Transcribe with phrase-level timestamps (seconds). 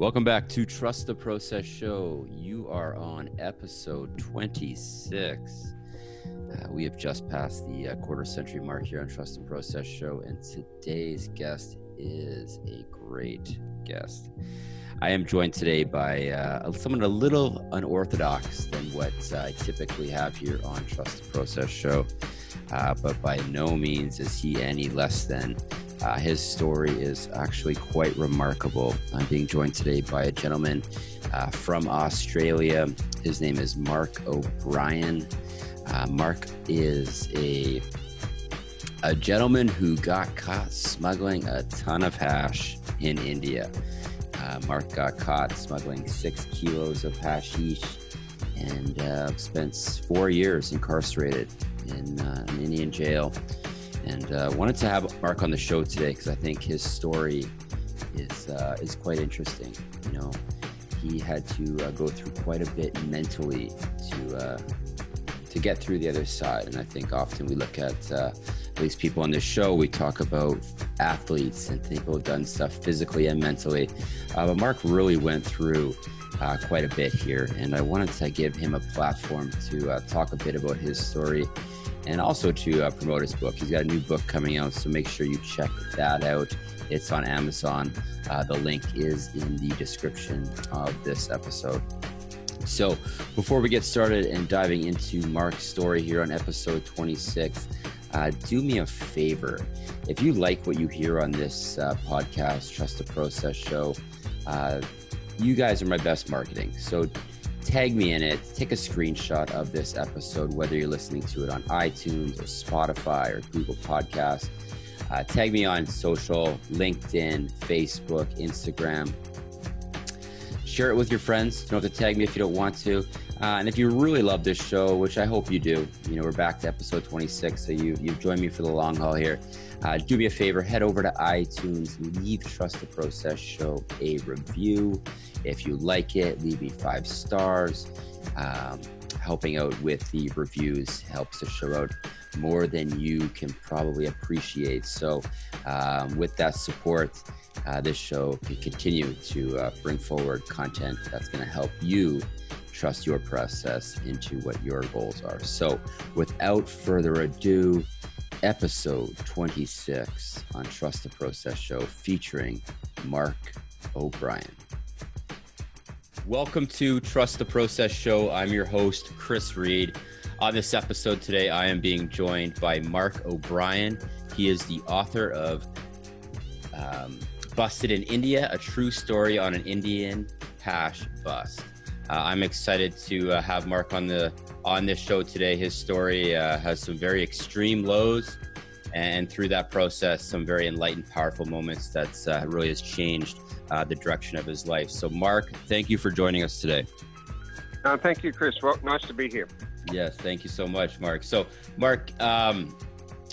[0.00, 2.26] Welcome back to Trust the Process Show.
[2.30, 5.74] You are on episode 26.
[6.24, 9.86] Uh, we have just passed the uh, quarter century mark here on Trust the Process
[9.86, 14.30] Show, and today's guest is a great guest.
[15.02, 20.34] I am joined today by uh, someone a little unorthodox than what I typically have
[20.34, 22.06] here on Trust the Process Show,
[22.72, 25.58] uh, but by no means is he any less than
[26.02, 28.94] uh, his story is actually quite remarkable.
[29.14, 30.82] I'm being joined today by a gentleman
[31.32, 32.86] uh, from Australia.
[33.22, 35.26] His name is Mark O'Brien.
[35.86, 37.82] Uh, Mark is a
[39.02, 43.70] a gentleman who got caught smuggling a ton of hash in India.
[44.34, 47.82] Uh, Mark got caught smuggling six kilos of hashish
[48.56, 49.74] and uh, spent
[50.06, 51.48] four years incarcerated
[51.86, 53.32] in uh, an Indian jail
[54.04, 57.44] and uh, wanted to have Mark on the show today because I think his story
[58.14, 59.74] is uh, is quite interesting.
[60.06, 60.30] You know,
[61.02, 63.70] he had to uh, go through quite a bit mentally
[64.10, 64.58] to uh,
[65.50, 68.30] to get through the other side, and I think often we look at uh,
[68.76, 70.58] at least people on this show, we talk about
[71.00, 73.88] athletes and people who've done stuff physically and mentally,
[74.36, 75.94] uh, but Mark really went through.
[76.68, 80.36] quite a bit here, and I wanted to give him a platform to talk a
[80.36, 81.44] bit about his story
[82.06, 83.54] and also to uh, promote his book.
[83.54, 86.54] He's got a new book coming out, so make sure you check that out.
[86.90, 87.92] It's on Amazon.
[88.28, 91.82] Uh, the link is in the description of this episode.
[92.64, 92.96] So,
[93.34, 97.68] before we get started and diving into Mark's story here on episode 26,
[98.12, 99.66] uh, do me a favor.
[100.08, 103.94] If you like what you hear on this uh, podcast, Trust the Process Show,
[104.46, 104.80] uh,
[105.38, 106.72] you guys are my best marketing.
[106.76, 107.08] So,
[107.70, 108.40] tag me in it.
[108.56, 113.30] Take a screenshot of this episode, whether you're listening to it on iTunes or Spotify
[113.30, 114.48] or Google Podcasts.
[115.08, 119.12] Uh, tag me on social, LinkedIn, Facebook, Instagram.
[120.66, 121.62] Share it with your friends.
[121.62, 123.06] You don't have to tag me if you don't want to.
[123.40, 126.22] Uh, and if you really love this show, which I hope you do, you know,
[126.22, 129.38] we're back to episode 26, so you, you've joined me for the long haul here.
[129.82, 134.18] Uh, do me a favor, head over to iTunes, leave Trust the Process Show a
[134.18, 135.02] review.
[135.44, 137.86] If you like it, leave me five stars.
[138.36, 138.80] Um,
[139.20, 141.90] helping out with the reviews helps the show out
[142.38, 144.84] more than you can probably appreciate.
[144.84, 145.22] So,
[145.66, 147.22] um, with that support,
[147.66, 152.20] uh, this show can continue to uh, bring forward content that's going to help you
[152.72, 155.40] trust your process into what your goals are.
[155.40, 155.80] So,
[156.14, 157.84] without further ado,
[158.42, 162.60] episode 26 on Trust the Process Show featuring
[163.04, 163.36] Mark
[163.94, 164.44] O'Brien.
[166.26, 168.30] Welcome to Trust the Process Show.
[168.30, 169.96] I'm your host, Chris Reed.
[170.38, 173.98] On this episode today, I am being joined by Mark O'Brien.
[174.36, 175.66] He is the author of
[176.74, 177.18] um,
[177.56, 180.26] Busted in India, a true story on an Indian
[180.62, 181.62] hash bust.
[182.10, 184.32] Uh, I'm excited to uh, have Mark on the
[184.64, 185.56] on this show today.
[185.56, 188.36] His story uh, has some very extreme lows,
[188.92, 193.38] and through that process, some very enlightened, powerful moments that uh, really has changed
[193.70, 194.90] uh, the direction of his life.
[194.90, 196.84] So, Mark, thank you for joining us today.
[197.84, 198.60] Uh, thank you, Chris.
[198.60, 199.46] Well, nice to be here.
[199.92, 201.22] Yes, thank you so much, Mark.
[201.22, 201.46] So,
[201.76, 202.76] Mark, um,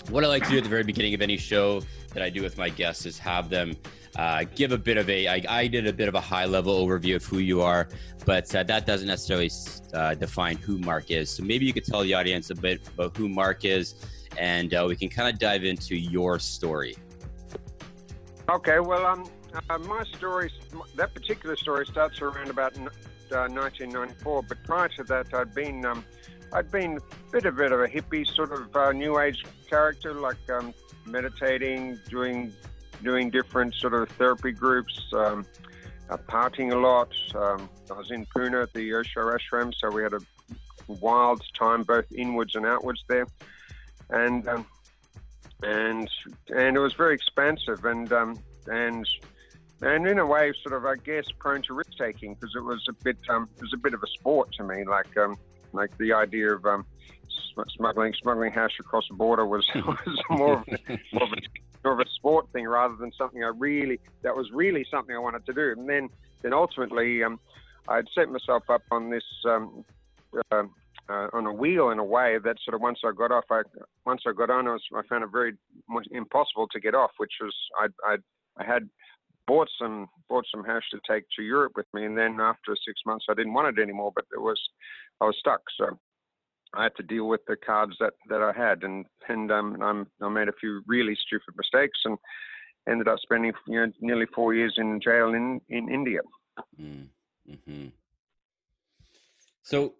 [0.08, 1.82] what I like to do at the very beginning of any show
[2.14, 3.74] that I do with my guests is have them
[4.16, 5.28] uh, give a bit of a.
[5.28, 7.88] I, I did a bit of a high level overview of who you are,
[8.24, 9.50] but uh, that doesn't necessarily
[9.94, 11.30] uh, define who Mark is.
[11.30, 13.94] So maybe you could tell the audience a bit about who Mark is,
[14.36, 16.96] and uh, we can kind of dive into your story.
[18.48, 19.28] Okay, well, um,
[19.68, 20.50] uh, my story,
[20.96, 25.84] that particular story starts around about 1994, uh, but prior to that, I'd been.
[25.84, 26.04] Um,
[26.50, 30.14] I'd been a bit, a bit of a hippie sort of uh, new age character,
[30.14, 30.72] like um,
[31.04, 32.54] meditating, doing
[33.02, 35.46] doing different sort of therapy groups, um,
[36.10, 37.12] uh, partying a lot.
[37.34, 40.20] Um, I was in Pune at the Osho Ashram, so we had a
[40.86, 43.26] wild time, both inwards and outwards there,
[44.10, 44.66] and um,
[45.62, 46.08] and
[46.48, 49.06] and it was very expansive and um, and
[49.80, 52.84] and in a way, sort of, I guess, prone to risk taking because it was
[52.88, 55.36] a bit um, it was a bit of a sport to me, like um,
[55.72, 56.84] like the idea of um,
[57.76, 60.66] smuggling smuggling hash across the border was, was more of,
[61.12, 61.36] more of a
[61.84, 65.18] more of a sport thing rather than something I really that was really something I
[65.18, 65.74] wanted to do.
[65.76, 66.08] And then
[66.42, 67.40] then ultimately, um,
[67.88, 69.84] I'd set myself up on this um,
[70.52, 70.64] uh,
[71.08, 73.62] uh, on a wheel in a way that sort of once I got off, I
[74.04, 75.54] once I got on, I, was, I found it very
[76.10, 77.12] impossible to get off.
[77.16, 78.16] Which was I I
[78.58, 78.88] I had
[79.46, 83.00] bought some bought some hash to take to Europe with me, and then after six
[83.06, 84.12] months, I didn't want it anymore.
[84.14, 84.60] But it was
[85.20, 85.62] I was stuck.
[85.78, 85.98] So
[86.74, 90.06] I had to deal with the cards that, that I had, and and um, I'm,
[90.20, 92.18] I made a few really stupid mistakes, and
[92.88, 96.20] ended up spending you know, nearly four years in jail in in India.
[96.80, 97.08] Mm,
[97.66, 97.86] hmm
[99.62, 99.94] So,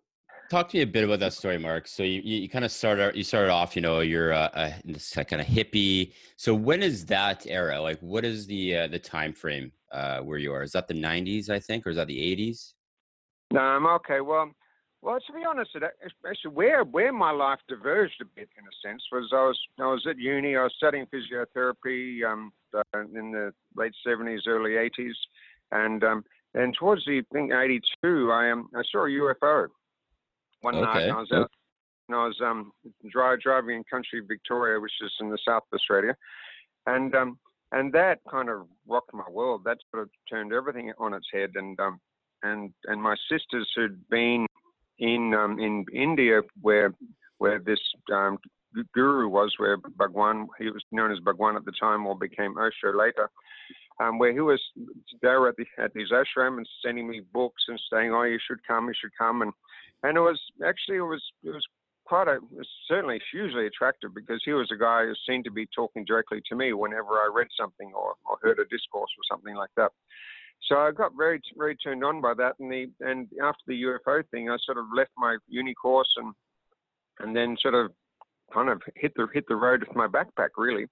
[0.51, 1.87] talk to me a bit about that story, Mark.
[1.87, 4.75] So you, you, you kind of started you started off, you know, you're a, a
[4.85, 6.13] this kind of hippie.
[6.37, 7.81] So when is that era?
[7.81, 10.63] Like, what is the uh, the time frame uh, where you are?
[10.63, 12.75] Is that the '90s, I think, or is that the '80s?
[13.53, 14.21] No, I'm okay.
[14.21, 14.51] Well,
[15.01, 15.71] well, to be honest,
[16.29, 19.87] actually, where where my life diverged a bit, in a sense, was I was I
[19.87, 20.57] was at uni.
[20.57, 22.53] I was studying physiotherapy um,
[23.15, 25.15] in the late '70s, early '80s,
[25.71, 26.25] and um,
[26.55, 29.69] and towards the think '82, I um I saw a UFO
[30.63, 30.85] one okay.
[30.85, 31.03] night.
[31.05, 31.51] And I was out.
[32.09, 32.73] And I was um
[33.11, 36.17] drive, driving in country Victoria, which is in the south of Australia,
[36.87, 37.39] and um
[37.71, 39.63] and that kind of rocked my world.
[39.65, 41.51] That sort of turned everything on its head.
[41.55, 42.01] And um
[42.43, 44.47] and and my sisters who'd been
[44.99, 46.95] in um, in India where
[47.39, 47.81] where this
[48.13, 48.39] um,
[48.95, 52.97] guru was, where Bhagwan he was known as Bhagwan at the time, or became Osho
[52.97, 53.31] later.
[54.01, 54.61] Um, where he was
[55.23, 58.65] there at the at his ashram and sending me books and saying, "Oh, you should
[58.67, 59.53] come, you should come," and
[60.03, 61.67] and it was actually it was it was
[62.09, 62.39] quite a
[62.89, 66.57] certainly hugely attractive because he was a guy who seemed to be talking directly to
[66.57, 69.93] me whenever I read something or, or heard a discourse or something like that.
[70.63, 74.23] So I got very very turned on by that, and the and after the UFO
[74.31, 76.35] thing, I sort of left my uni course and
[77.21, 77.91] and then sort of
[78.53, 80.87] kind of hit the hit the road with my backpack, really.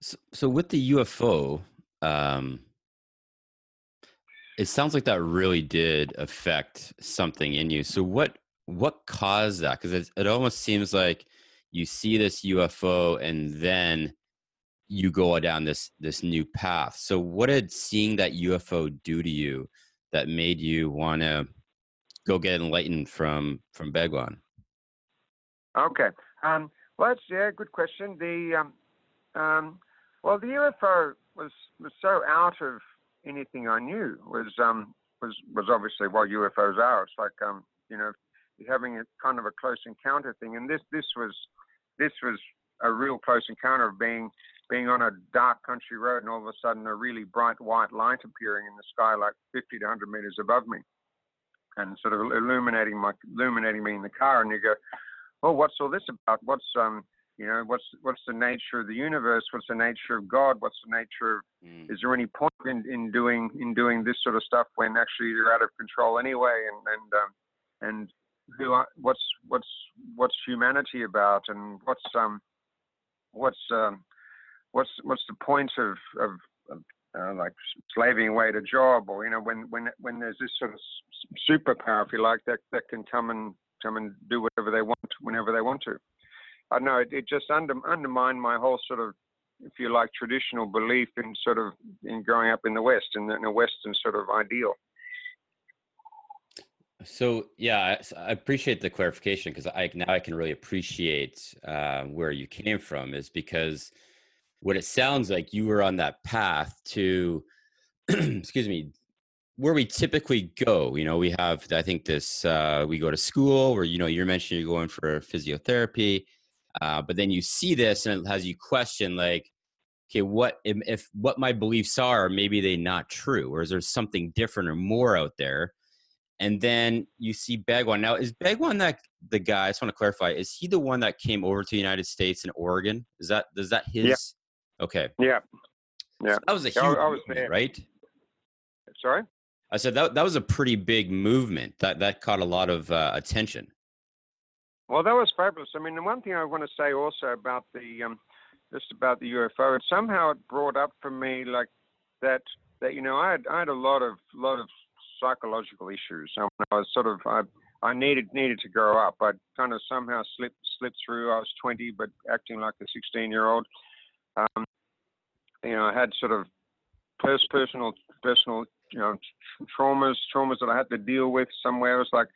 [0.00, 1.62] So, so with the UFO,
[2.02, 2.60] um,
[4.58, 7.82] it sounds like that really did affect something in you.
[7.82, 9.80] So what what caused that?
[9.80, 11.26] Because it, it almost seems like
[11.72, 14.12] you see this UFO and then
[14.94, 16.96] you go down this this new path.
[16.96, 19.68] So what did seeing that UFO do to you
[20.12, 21.48] that made you want to
[22.26, 24.38] go get enlightened from from Bhagwan?
[25.76, 26.10] Okay.
[26.44, 28.16] Um, well, that's yeah, good question.
[28.20, 28.72] The um,
[29.42, 29.78] um,
[30.22, 31.50] well, the UFO was
[31.80, 32.78] was so out of
[33.26, 34.16] anything I knew.
[34.26, 37.02] Was um was was obviously what UFOs are.
[37.02, 38.12] It's like um you know
[38.68, 41.34] having a kind of a close encounter thing, and this this was
[41.98, 42.38] this was
[42.82, 44.30] a real close encounter of being
[44.70, 47.92] being on a dark country road and all of a sudden a really bright white
[47.92, 50.78] light appearing in the sky like 50 to 100 meters above me
[51.76, 54.42] and sort of illuminating my illuminating me in the car.
[54.42, 54.74] And you go
[55.42, 56.40] well what's all this about?
[56.44, 57.04] What's um
[57.36, 59.44] you know what's what's the nature of the universe?
[59.50, 60.56] What's the nature of god?
[60.60, 61.90] What's the nature of mm.
[61.90, 65.30] is there any point in, in doing in doing this sort of stuff when actually
[65.30, 66.66] you're out of control anyway?
[66.70, 67.30] And and um,
[67.80, 68.08] and
[68.58, 69.68] who are, what's what's
[70.14, 71.42] what's humanity about?
[71.48, 72.40] And what's um
[73.32, 74.04] what's um
[74.74, 76.30] what's what's the point of of,
[76.70, 76.82] of
[77.18, 77.52] uh, like
[77.94, 80.80] slaving away at a job, or you know, when when when there's this sort of
[81.48, 84.98] superpower, if you like, that that can come and come and do whatever they want
[85.20, 85.96] whenever they want to.
[86.70, 89.14] I know it, it just under, undermined my whole sort of,
[89.60, 91.72] if you like, traditional belief in sort of
[92.02, 94.72] in growing up in the West in, in a Western sort of ideal.
[97.04, 102.32] So yeah, I appreciate the clarification because I now I can really appreciate uh, where
[102.32, 103.14] you came from.
[103.14, 103.92] Is because
[104.64, 107.44] what it sounds like you were on that path to
[108.08, 108.90] excuse me
[109.56, 113.16] where we typically go you know we have i think this uh, we go to
[113.16, 116.24] school where you know you're mentioning you're going for physiotherapy
[116.80, 119.52] uh, but then you see this and it has you question like
[120.10, 123.82] okay what if, if what my beliefs are maybe they not true or is there
[123.82, 125.74] something different or more out there
[126.40, 128.00] and then you see Bhagwan.
[128.00, 128.98] Now, is Bhagwan that
[129.30, 129.66] the guy?
[129.66, 130.30] I just want to clarify.
[130.30, 133.06] Is he the one that came over to the United States in Oregon?
[133.20, 134.34] Is that is that his?
[134.80, 135.08] Okay.
[135.18, 135.40] Yeah.
[136.22, 136.34] Yeah.
[136.34, 137.78] So that was a huge I, I was movement, right?
[139.00, 139.22] Sorry.
[139.70, 141.74] I said that that was a pretty big movement.
[141.80, 143.66] That that caught a lot of uh, attention.
[144.88, 145.70] Well, that was fabulous.
[145.74, 148.18] I mean, the one thing I want to say also about the um,
[148.72, 151.68] just about the UFO, and somehow it brought up for me like
[152.22, 152.42] that
[152.80, 154.66] that you know I had I had a lot of lot of
[155.20, 156.32] psychological issues.
[156.38, 157.42] I was sort of I
[157.82, 159.16] I needed needed to grow up.
[159.20, 161.32] I kind of somehow slipped slipped through.
[161.32, 163.66] I was 20, but acting like a 16 year old.
[164.36, 164.64] Um,
[165.62, 166.46] you know, I had sort of
[167.18, 169.16] personal, personal, you know,
[169.78, 171.96] traumas, traumas that I had to deal with somewhere.
[171.96, 172.28] It was like,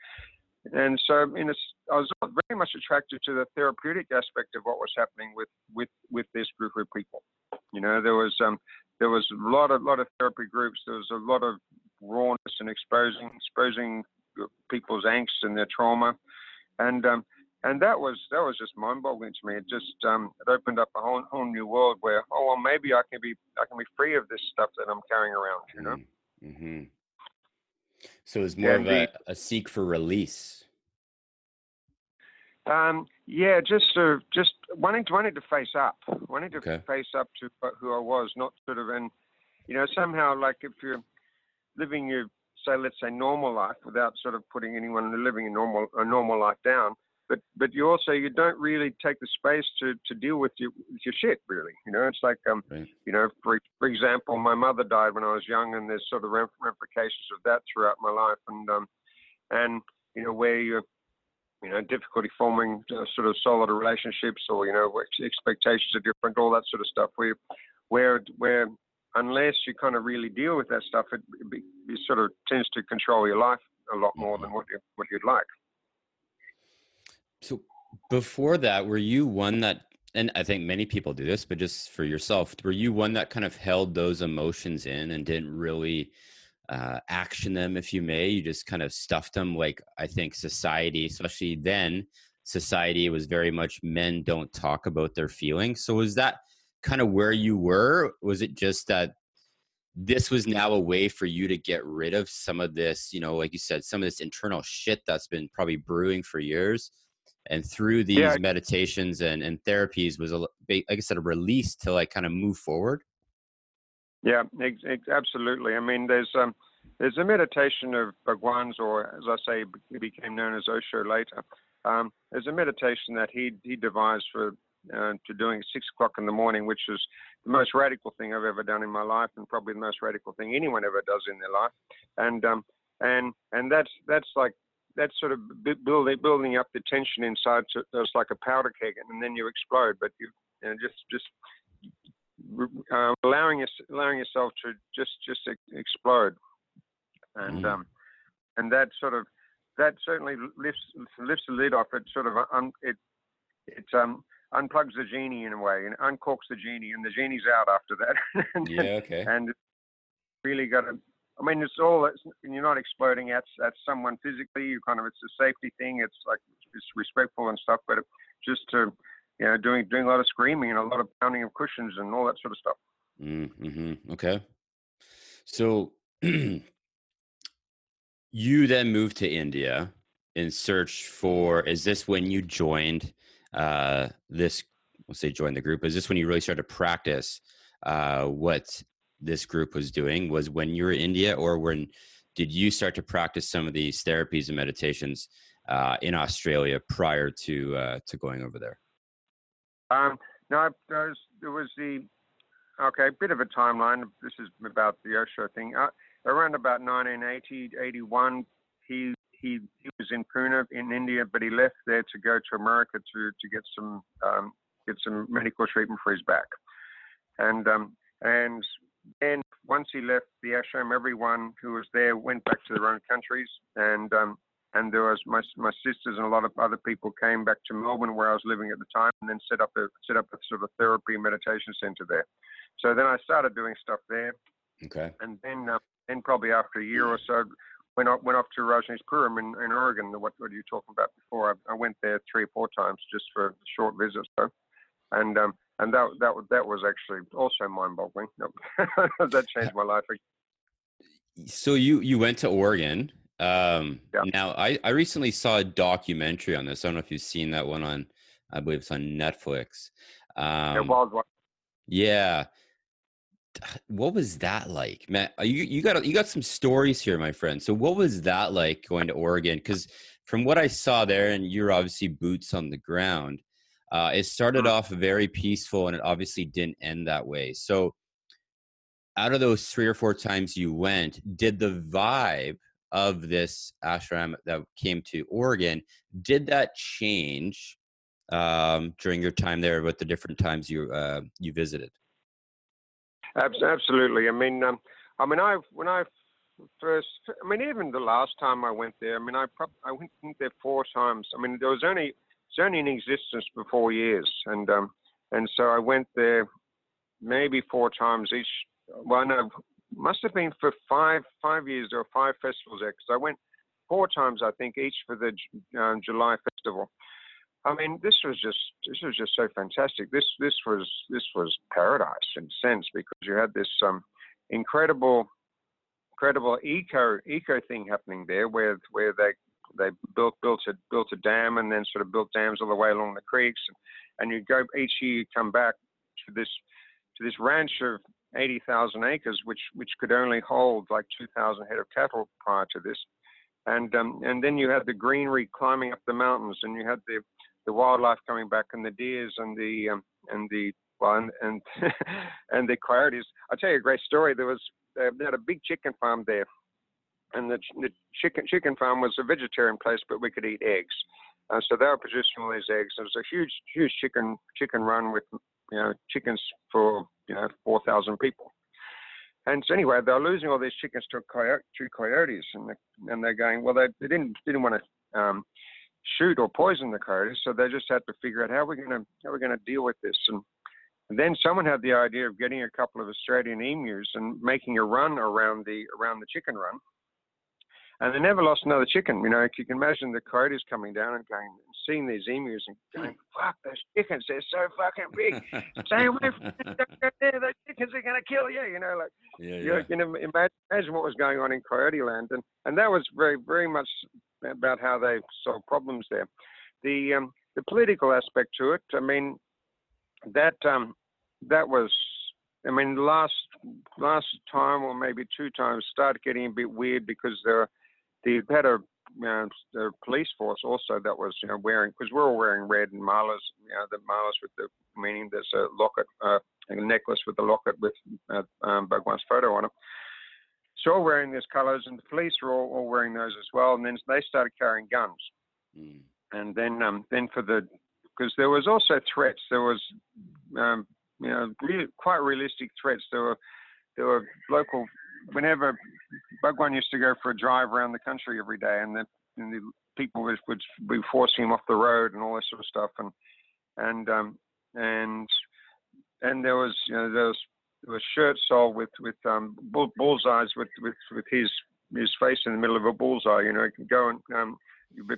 [0.72, 1.54] and so in a,
[1.92, 5.88] I was very much attracted to the therapeutic aspect of what was happening with with
[6.10, 7.22] with this group of people.
[7.72, 8.58] You know, there was um,
[8.98, 10.80] there was a lot of lot of therapy groups.
[10.86, 11.56] There was a lot of
[12.02, 14.02] rawness and exposing exposing
[14.70, 16.14] people's angst and their trauma,
[16.78, 17.24] and um,
[17.64, 19.56] and that was that was just mind-boggling to me.
[19.56, 22.94] It just um, it opened up a whole whole new world where oh well maybe
[22.94, 25.82] I can be I can be free of this stuff that I'm carrying around, you
[25.82, 25.96] know.
[26.44, 26.82] Mm-hmm.
[28.24, 30.64] So it's more of a, a seek for release.
[32.66, 35.96] Um, yeah, just uh, just wanting to wanting to face up,
[36.28, 36.80] wanting to okay.
[36.86, 37.48] face up to
[37.80, 39.10] who I was, not sort of and
[39.66, 41.02] you know somehow like if you're
[41.76, 42.26] living your
[42.64, 46.38] say let's say normal life without sort of putting anyone living a normal a normal
[46.38, 46.94] life down
[47.28, 50.70] but but you also you don't really take the space to to deal with your
[50.90, 51.72] with your shit really.
[51.86, 52.86] You know it's like um right.
[53.06, 56.24] you know for for example my mother died when I was young and there's sort
[56.24, 58.38] of ramifications of that throughout my life.
[58.48, 58.86] And um
[59.50, 59.82] and
[60.14, 60.82] you know where you
[61.62, 64.92] you know difficulty forming uh, sort of solid relationships or you know
[65.24, 67.34] expectations are different all that sort of stuff where
[67.88, 68.68] where where
[69.14, 71.20] unless you kind of really deal with that stuff it,
[71.52, 73.58] it, it sort of tends to control your life
[73.92, 75.46] a lot more than what you what you'd like
[77.40, 77.62] so
[78.10, 79.82] before that, were you one that,
[80.14, 83.30] and I think many people do this, but just for yourself, were you one that
[83.30, 86.10] kind of held those emotions in and didn't really
[86.68, 88.28] uh, action them, if you may?
[88.28, 92.06] You just kind of stuffed them like I think society, especially then,
[92.44, 95.84] society was very much men don't talk about their feelings.
[95.84, 96.36] So was that
[96.82, 98.14] kind of where you were?
[98.22, 99.14] Was it just that
[99.94, 103.20] this was now a way for you to get rid of some of this, you
[103.20, 106.90] know, like you said, some of this internal shit that's been probably brewing for years?
[107.46, 108.36] And through these yeah.
[108.38, 112.32] meditations and, and therapies was a, like i said a release to like kind of
[112.32, 113.02] move forward
[114.22, 116.54] yeah ex- ex- absolutely i mean there's um
[116.98, 121.44] there's a meditation of Bhagwan's, or as I say, he became known as Osho later.
[121.84, 124.52] Um, there's a meditation that he he devised for
[124.94, 127.00] uh, to doing at six o'clock in the morning, which is
[127.44, 130.32] the most radical thing I've ever done in my life, and probably the most radical
[130.32, 131.70] thing anyone ever does in their life.
[132.16, 132.64] And um,
[133.00, 134.52] and and that's that's like
[134.98, 135.38] that's sort of
[135.84, 137.64] building building up the tension inside.
[137.70, 139.96] So it's like a powder keg, and then you explode.
[140.00, 140.28] But you,
[140.62, 141.24] you know, just just
[142.92, 145.40] uh, allowing us allowing yourself to just just
[145.72, 146.34] explode,
[147.36, 147.72] and mm.
[147.72, 147.86] um,
[148.56, 149.24] and that sort of
[149.78, 150.82] that certainly lifts
[151.18, 152.02] lifts the lid off it.
[152.12, 152.96] Sort of un, it
[153.68, 157.42] it um unplugs the genie in a way and uncorks the genie, and the genie's
[157.56, 158.44] out after that.
[158.54, 159.24] and, yeah, okay.
[159.28, 159.50] And
[160.44, 160.98] really got to
[161.40, 164.66] I mean, it's all it's, you're not exploding at at someone physically.
[164.66, 166.00] You kind of it's a safety thing.
[166.02, 166.38] It's like
[166.74, 167.98] it's respectful and stuff, but
[168.44, 168.92] just to
[169.38, 171.94] you know doing doing a lot of screaming and a lot of pounding of cushions
[171.98, 172.76] and all that sort of stuff.
[173.22, 174.12] Mm-hmm.
[174.12, 174.42] Okay,
[175.44, 175.92] so
[176.22, 176.62] you
[178.66, 179.92] then moved to India
[180.34, 181.60] in search for.
[181.62, 183.12] Is this when you joined
[183.54, 184.64] uh, this?
[185.06, 185.84] Let's say join the group.
[185.84, 187.40] Is this when you really started to practice
[187.84, 188.82] uh, what
[189.20, 191.88] this group was doing was when you were in India, or when
[192.34, 195.28] did you start to practice some of these therapies and meditations
[195.68, 198.78] uh, in Australia prior to uh, to going over there?
[199.90, 200.18] Um,
[200.50, 202.04] no, there was, there was the
[202.80, 204.04] okay, a bit of a timeline.
[204.22, 205.74] This is about the Osho thing.
[205.76, 205.88] Uh,
[206.26, 208.44] around about 1980, 81,
[208.86, 212.56] he he he was in Pune in India, but he left there to go to
[212.56, 214.52] America to to get some um,
[214.86, 216.46] get some medical treatment for his back,
[217.38, 218.64] and um, and
[219.20, 223.00] then once he left the ashram, everyone who was there went back to their own
[223.08, 224.36] countries, and um,
[224.74, 227.74] and there was my my sisters and a lot of other people came back to
[227.74, 230.26] Melbourne where I was living at the time, and then set up a set up
[230.32, 232.26] a sort of a therapy meditation center there.
[232.80, 234.34] So then I started doing stuff there.
[234.84, 235.10] Okay.
[235.20, 237.44] And then uh, then probably after a year or so,
[237.96, 240.12] went off went off to Rajneeshpuram in, in Oregon.
[240.12, 241.50] What what are you talking about before?
[241.50, 244.28] I, I went there three or four times just for short visits.
[244.38, 244.48] So,
[245.12, 248.26] and um, and that that that was actually also mind-boggling.
[248.78, 250.02] that changed my life.
[251.46, 253.12] So you you went to Oregon.
[253.40, 254.22] Um, yeah.
[254.32, 256.84] Now I I recently saw a documentary on this.
[256.84, 258.06] I don't know if you've seen that one on.
[258.52, 259.90] I believe it's on Netflix.
[260.36, 261.24] Um, it was.
[261.86, 262.44] Yeah.
[263.88, 265.30] What was that like, man?
[265.40, 267.60] You you got you got some stories here, my friend.
[267.60, 269.58] So what was that like going to Oregon?
[269.58, 269.88] Because
[270.26, 273.42] from what I saw there, and you're obviously boots on the ground
[273.92, 277.52] uh, it started off very peaceful and it obviously didn't end that way.
[277.52, 277.94] So,
[279.16, 282.58] out of those three or four times you went, did the vibe
[282.92, 285.82] of this ashram that came to Oregon,
[286.22, 287.76] did that change
[288.30, 291.90] um, during your time there with the different times you uh, you visited?
[293.36, 294.28] Absolutely.
[294.28, 294.78] I mean, um,
[295.18, 296.04] I mean, I when I
[296.80, 299.92] first, I mean, even the last time I went there, I mean, I prob- I
[299.92, 301.28] went there four times.
[301.36, 302.14] I mean, there was only
[302.48, 304.90] it's only in existence for four years, and um,
[305.32, 306.48] and so I went there
[307.20, 308.46] maybe four times each.
[309.04, 309.50] Well, no,
[309.94, 313.38] must have been for five five years or five festivals there because I went
[313.88, 315.32] four times I think each for the
[315.78, 316.90] um, July festival.
[317.64, 320.10] I mean, this was just this was just so fantastic.
[320.10, 324.02] This this was this was paradise in a sense because you had this um,
[324.50, 325.28] incredible
[326.12, 329.32] incredible eco eco thing happening there where where they
[329.76, 332.74] they built built a built a dam and then sort of built dams all the
[332.74, 333.76] way along the creeks and,
[334.20, 335.74] and you go each year you come back
[336.26, 336.48] to this
[337.16, 338.00] to this ranch of
[338.36, 342.98] 80,000 acres, which which could only hold like 2,000 head of cattle prior to this,
[343.66, 347.00] and um, and then you had the greenery climbing up the mountains, and you had
[347.06, 347.20] the
[347.66, 351.62] the wildlife coming back, and the deers and the um, and the well, and and,
[352.52, 353.26] and the coyotes.
[353.50, 354.34] I'll tell you a great story.
[354.34, 354.62] There was
[354.96, 356.46] they had a big chicken farm there,
[357.34, 360.94] and the, the chicken chicken farm was a vegetarian place, but we could eat eggs.
[361.50, 362.94] Uh, so they were producing all these eggs.
[362.98, 367.48] It was a huge, huge chicken chicken run with you know chickens for you know
[367.64, 368.52] four thousand people.
[369.46, 373.24] And so anyway, they're losing all these chickens to, coyote, to coyotes, and they, and
[373.24, 373.74] they're going well.
[373.74, 374.82] They, they didn't didn't want
[375.14, 375.44] to um,
[376.18, 378.90] shoot or poison the coyotes, so they just had to figure out how we're going
[378.90, 380.16] to how we're going to deal with this.
[380.28, 380.42] And,
[381.08, 384.76] and then someone had the idea of getting a couple of Australian emus and making
[384.76, 386.78] a run around the around the chicken run
[388.00, 389.22] and they never lost another chicken.
[389.22, 392.62] You know, you can imagine the coyotes coming down and going, and seeing these emus
[392.68, 394.24] and going, "Fuck those chickens!
[394.28, 395.42] They're so fucking big.
[395.86, 396.76] Stay away from them.
[397.20, 399.82] Those chickens are going to kill you." You know, like yeah, yeah.
[399.88, 403.04] you know, imagine, imagine what was going on in coyote land, and and that was
[403.16, 403.88] very very much
[404.44, 406.28] about how they solved problems there.
[406.84, 409.36] The um, the political aspect to it, I mean,
[410.32, 410.94] that um,
[411.48, 411.90] that was
[412.66, 413.32] I mean, last
[413.98, 417.68] last time or maybe two times started getting a bit weird because there
[418.24, 418.78] they had a,
[419.16, 422.68] you know, a police force also that was you know wearing because we're all wearing
[422.68, 424.68] red and malas, you know, the malas with the
[425.00, 427.92] meaning there's a locket, uh, a necklace with a locket with
[428.30, 429.70] uh, um, Bhagwan's photo on it.
[430.84, 433.74] So all wearing these colours, and the police were all, all, wearing those as well.
[433.74, 435.16] And then they started carrying guns.
[435.76, 436.00] Mm.
[436.32, 437.66] And then um, then for the
[438.18, 439.40] because there was also threats.
[439.50, 439.80] There was
[440.56, 440.86] um,
[441.20, 443.02] you know really, quite realistic threats.
[443.10, 443.38] There were
[443.96, 444.86] there were local
[445.32, 445.78] whenever
[446.42, 449.04] Bhagwan used to go for a drive around the country every day, and the,
[449.36, 449.60] and the
[449.96, 452.90] people would, would be forcing him off the road and all this sort of stuff,
[452.98, 453.10] and
[453.76, 454.38] and um,
[454.74, 455.28] and
[456.22, 457.38] and there was you know there was
[457.84, 461.50] there was shirts sold with with um, bull, bullseyes with with with his
[461.96, 463.42] his face in the middle of a bullseye.
[463.42, 464.56] You know, it can go and um,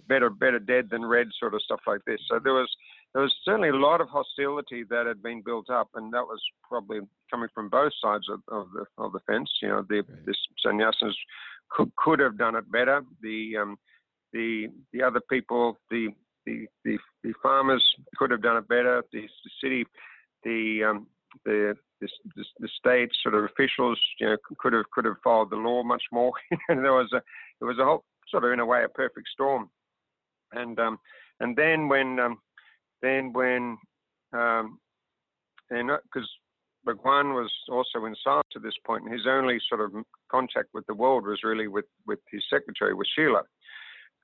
[0.09, 2.21] better better dead than red sort of stuff like this.
[2.29, 2.71] So there was
[3.13, 6.41] there was certainly a lot of hostility that had been built up, and that was
[6.69, 9.51] probably coming from both sides of, of the of the fence.
[9.61, 10.27] You know, the right.
[10.27, 11.15] the sannyasins
[11.71, 13.03] could, could have done it better.
[13.21, 13.77] The um,
[14.33, 16.09] the the other people, the
[16.47, 17.85] the, the the farmers
[18.17, 19.03] could have done it better.
[19.13, 19.85] The, the city,
[20.45, 21.07] the um,
[21.45, 22.09] the, the
[22.61, 26.05] the state sort of officials, you know, could have could have followed the law much
[26.13, 26.33] more.
[26.69, 27.21] and there was a
[27.59, 29.69] there was a whole sort of in a way a perfect storm.
[30.53, 30.99] And um,
[31.41, 32.39] and then when um,
[33.03, 33.77] then when
[34.33, 34.79] um,
[35.69, 36.29] because
[36.85, 39.93] Bhagwan was also in silence at this point, and his only sort of
[40.31, 43.43] contact with the world was really with with his secretary, with Sheila.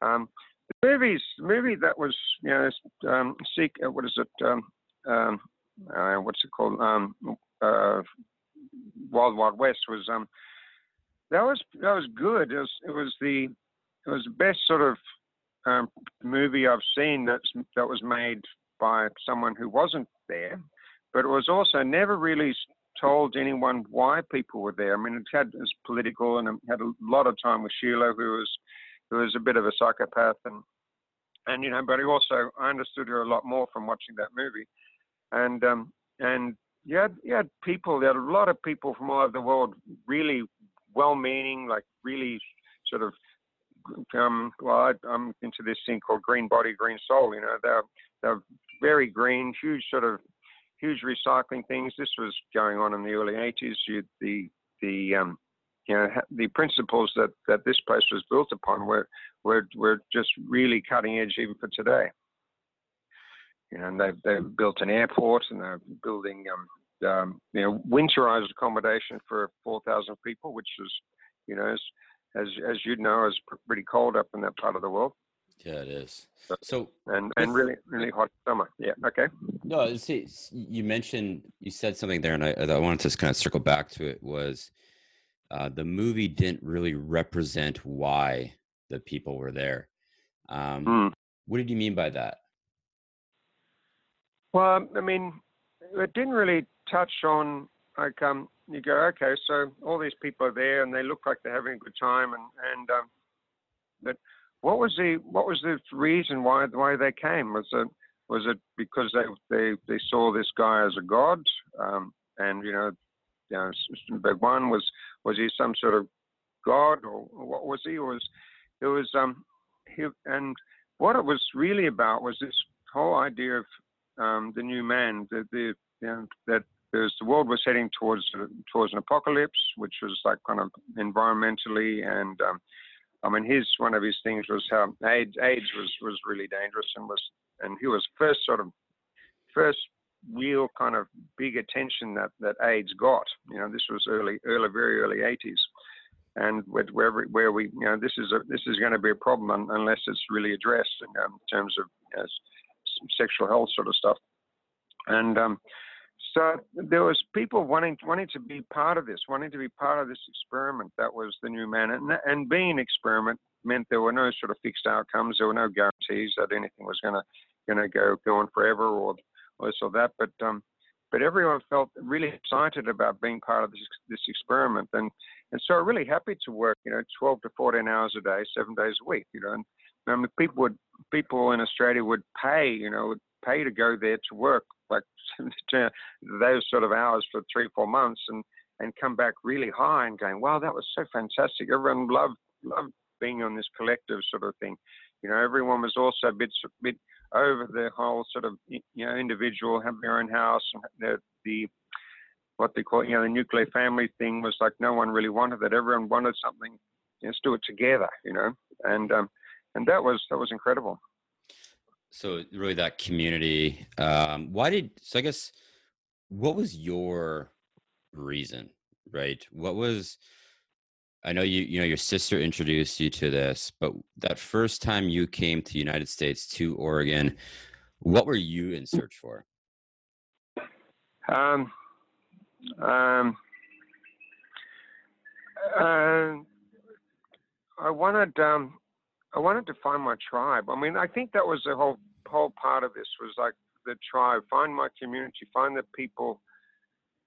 [0.02, 0.28] Um,
[0.82, 2.70] the movies, movie that was, you know,
[3.08, 4.44] um, seek, uh, what is it?
[4.44, 4.62] Um,
[5.06, 5.40] um,
[5.94, 6.80] uh, what's it called?
[6.80, 7.14] Um,
[7.62, 8.02] uh,
[9.10, 10.26] Wild Wild West was um,
[11.30, 12.52] that was that was good.
[12.52, 13.48] It was it was the
[14.06, 14.96] it was the best sort of
[15.66, 15.88] um,
[16.22, 18.40] movie I've seen that's that was made
[18.78, 20.60] by someone who wasn't there,
[21.12, 22.54] but it was also never really
[23.00, 24.94] told anyone why people were there.
[24.94, 27.72] I mean, it had it was political and it had a lot of time with
[27.80, 28.50] Sheila, who was
[29.10, 30.62] who was a bit of a psychopath, and
[31.46, 34.66] and you know, but also I understood her a lot more from watching that movie,
[35.32, 39.10] and um, and you had you had people, you had a lot of people from
[39.10, 39.74] all over the world,
[40.06, 40.42] really
[40.94, 42.38] well-meaning, like really
[42.88, 43.12] sort of
[44.14, 47.34] um, well, I, am into this thing called green body, green soul.
[47.34, 47.82] You know, they're
[48.22, 48.40] they're
[48.80, 50.20] very green, huge sort of
[50.80, 51.92] huge recycling things.
[51.98, 53.74] This was going on in the early 80s.
[53.88, 54.48] You, the
[54.82, 55.38] the um,
[55.88, 59.08] you know the principles that, that this place was built upon were
[59.44, 62.10] were were just really cutting edge even for today.
[63.72, 67.82] You know, and they've they've built an airport and they're building um, um, you know
[67.88, 70.92] winterized accommodation for 4,000 people, which is
[71.46, 71.80] you know as
[72.36, 75.12] as as you know is pretty cold up in that part of the world.
[75.64, 76.26] Yeah, it is.
[76.62, 78.70] So and and really really hot summer.
[78.78, 78.92] Yeah.
[79.04, 79.26] Okay.
[79.64, 83.36] No, see, you mentioned you said something there, and I, I wanted to kind of
[83.36, 84.22] circle back to it.
[84.22, 84.70] Was
[85.50, 88.52] uh, the movie didn't really represent why
[88.90, 89.88] the people were there?
[90.48, 91.12] Um, mm.
[91.48, 92.38] What did you mean by that?
[94.52, 95.32] Well, I mean,
[95.96, 100.52] it didn't really touch on like um, you go, okay, so all these people are
[100.52, 102.42] there and they look like they're having a good time, and
[102.72, 103.10] and um,
[104.02, 104.16] but
[104.60, 107.52] what was the what was the reason why why they came?
[107.52, 107.88] Was it
[108.28, 111.42] was it because they they, they saw this guy as a god,
[111.78, 112.90] um, and you know,
[113.50, 114.84] you know, Bhagwan was
[115.24, 116.06] was he some sort of
[116.64, 117.96] god or, what was he?
[117.98, 118.28] Or was
[118.80, 119.44] it was um
[119.94, 120.56] he and
[120.98, 122.54] what it was really about was this
[122.92, 123.64] whole idea of
[124.18, 128.24] um, the new man, the, the you know, that there's the world was heading towards
[128.72, 132.58] towards an apocalypse, which was like kind of environmentally and um,
[133.22, 136.87] I mean his one of his things was how AIDS AIDS was was really dangerous
[136.96, 137.22] and was
[137.61, 138.68] and he was first sort of
[139.52, 139.79] first
[140.33, 141.07] real kind of
[141.38, 143.26] big attention that that AIDS got.
[143.50, 145.59] You know, this was early early very early 80s
[146.37, 149.11] and with where where we you know this is a this is going to be
[149.11, 152.26] a problem unless it's really addressed in, um, terms of you know,
[153.18, 154.18] sexual health sort of stuff
[155.09, 155.59] and um,
[156.37, 160.01] so there was people wanting wanting to be part of this wanting to be part
[160.01, 161.90] of this experiment that was the new man.
[161.90, 165.55] And, and being an experiment meant there were no sort of fixed outcomes there were
[165.55, 167.22] no guarantees that anything was going to
[167.66, 169.14] going to go on forever or,
[169.59, 170.12] or this or that.
[170.18, 170.62] But um,
[171.11, 174.88] but everyone felt really excited about being part of this, this experiment.
[174.92, 175.09] And,
[175.53, 178.75] and so really happy to work, you know, 12 to 14 hours a day, seven
[178.75, 179.64] days a week, you know, and
[180.07, 180.77] mean, people would,
[181.12, 185.03] people in Australia would pay, you know, would pay to go there to work like
[186.40, 188.44] those sort of hours for three, four months and,
[188.81, 191.68] and come back really high and going, wow, that was so fantastic.
[191.72, 194.77] Everyone loved, loved being on this collective sort of thing.
[195.22, 196.51] You know, everyone was also a bit,
[196.83, 196.96] bit
[197.35, 201.66] over the whole sort of you know individual have their own house and the, the
[202.57, 205.61] what they call you know the nuclear family thing was like no one really wanted
[205.61, 205.72] that.
[205.72, 206.72] Everyone wanted something.
[207.20, 208.09] You know, let's do it together.
[208.25, 208.53] You know,
[208.85, 209.29] and um,
[209.75, 210.99] and that was that was incredible.
[212.16, 213.87] So really, that community.
[213.98, 215.18] Um, why did so?
[215.18, 215.52] I guess
[216.31, 217.52] what was your
[218.14, 218.70] reason,
[219.12, 219.46] right?
[219.52, 220.16] What was
[221.22, 225.11] I know you you know your sister introduced you to this, but that first time
[225.11, 227.37] you came to the United States to Oregon,
[227.98, 229.44] what were you in search for?
[231.29, 231.70] Um,
[232.81, 233.37] um,
[235.79, 236.33] uh,
[237.79, 238.79] I wanted um,
[239.35, 240.70] I wanted to find my tribe.
[240.70, 243.96] I mean, I think that was the whole whole part of this was like the
[244.10, 246.42] tribe, find my community, find the people.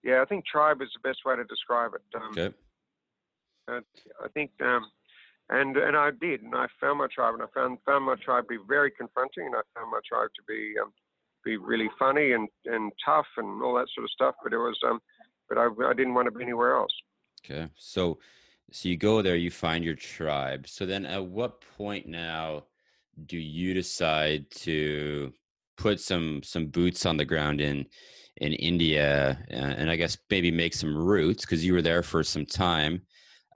[0.03, 2.01] Yeah, I think tribe is the best way to describe it.
[2.15, 2.55] Um, okay.
[3.69, 4.89] I think, um,
[5.49, 8.45] and and I did, and I found my tribe, and I found found my tribe
[8.45, 10.91] to be very confronting, and I found my tribe to be um,
[11.43, 14.35] be really funny and and tough and all that sort of stuff.
[14.43, 14.99] But it was, um,
[15.47, 16.93] but I I didn't want to be anywhere else.
[17.43, 18.19] Okay, so
[18.71, 20.67] so you go there, you find your tribe.
[20.67, 22.65] So then, at what point now
[23.25, 25.34] do you decide to
[25.77, 27.86] put some some boots on the ground in
[28.38, 32.23] in India, and, and I guess maybe make some roots because you were there for
[32.23, 33.01] some time?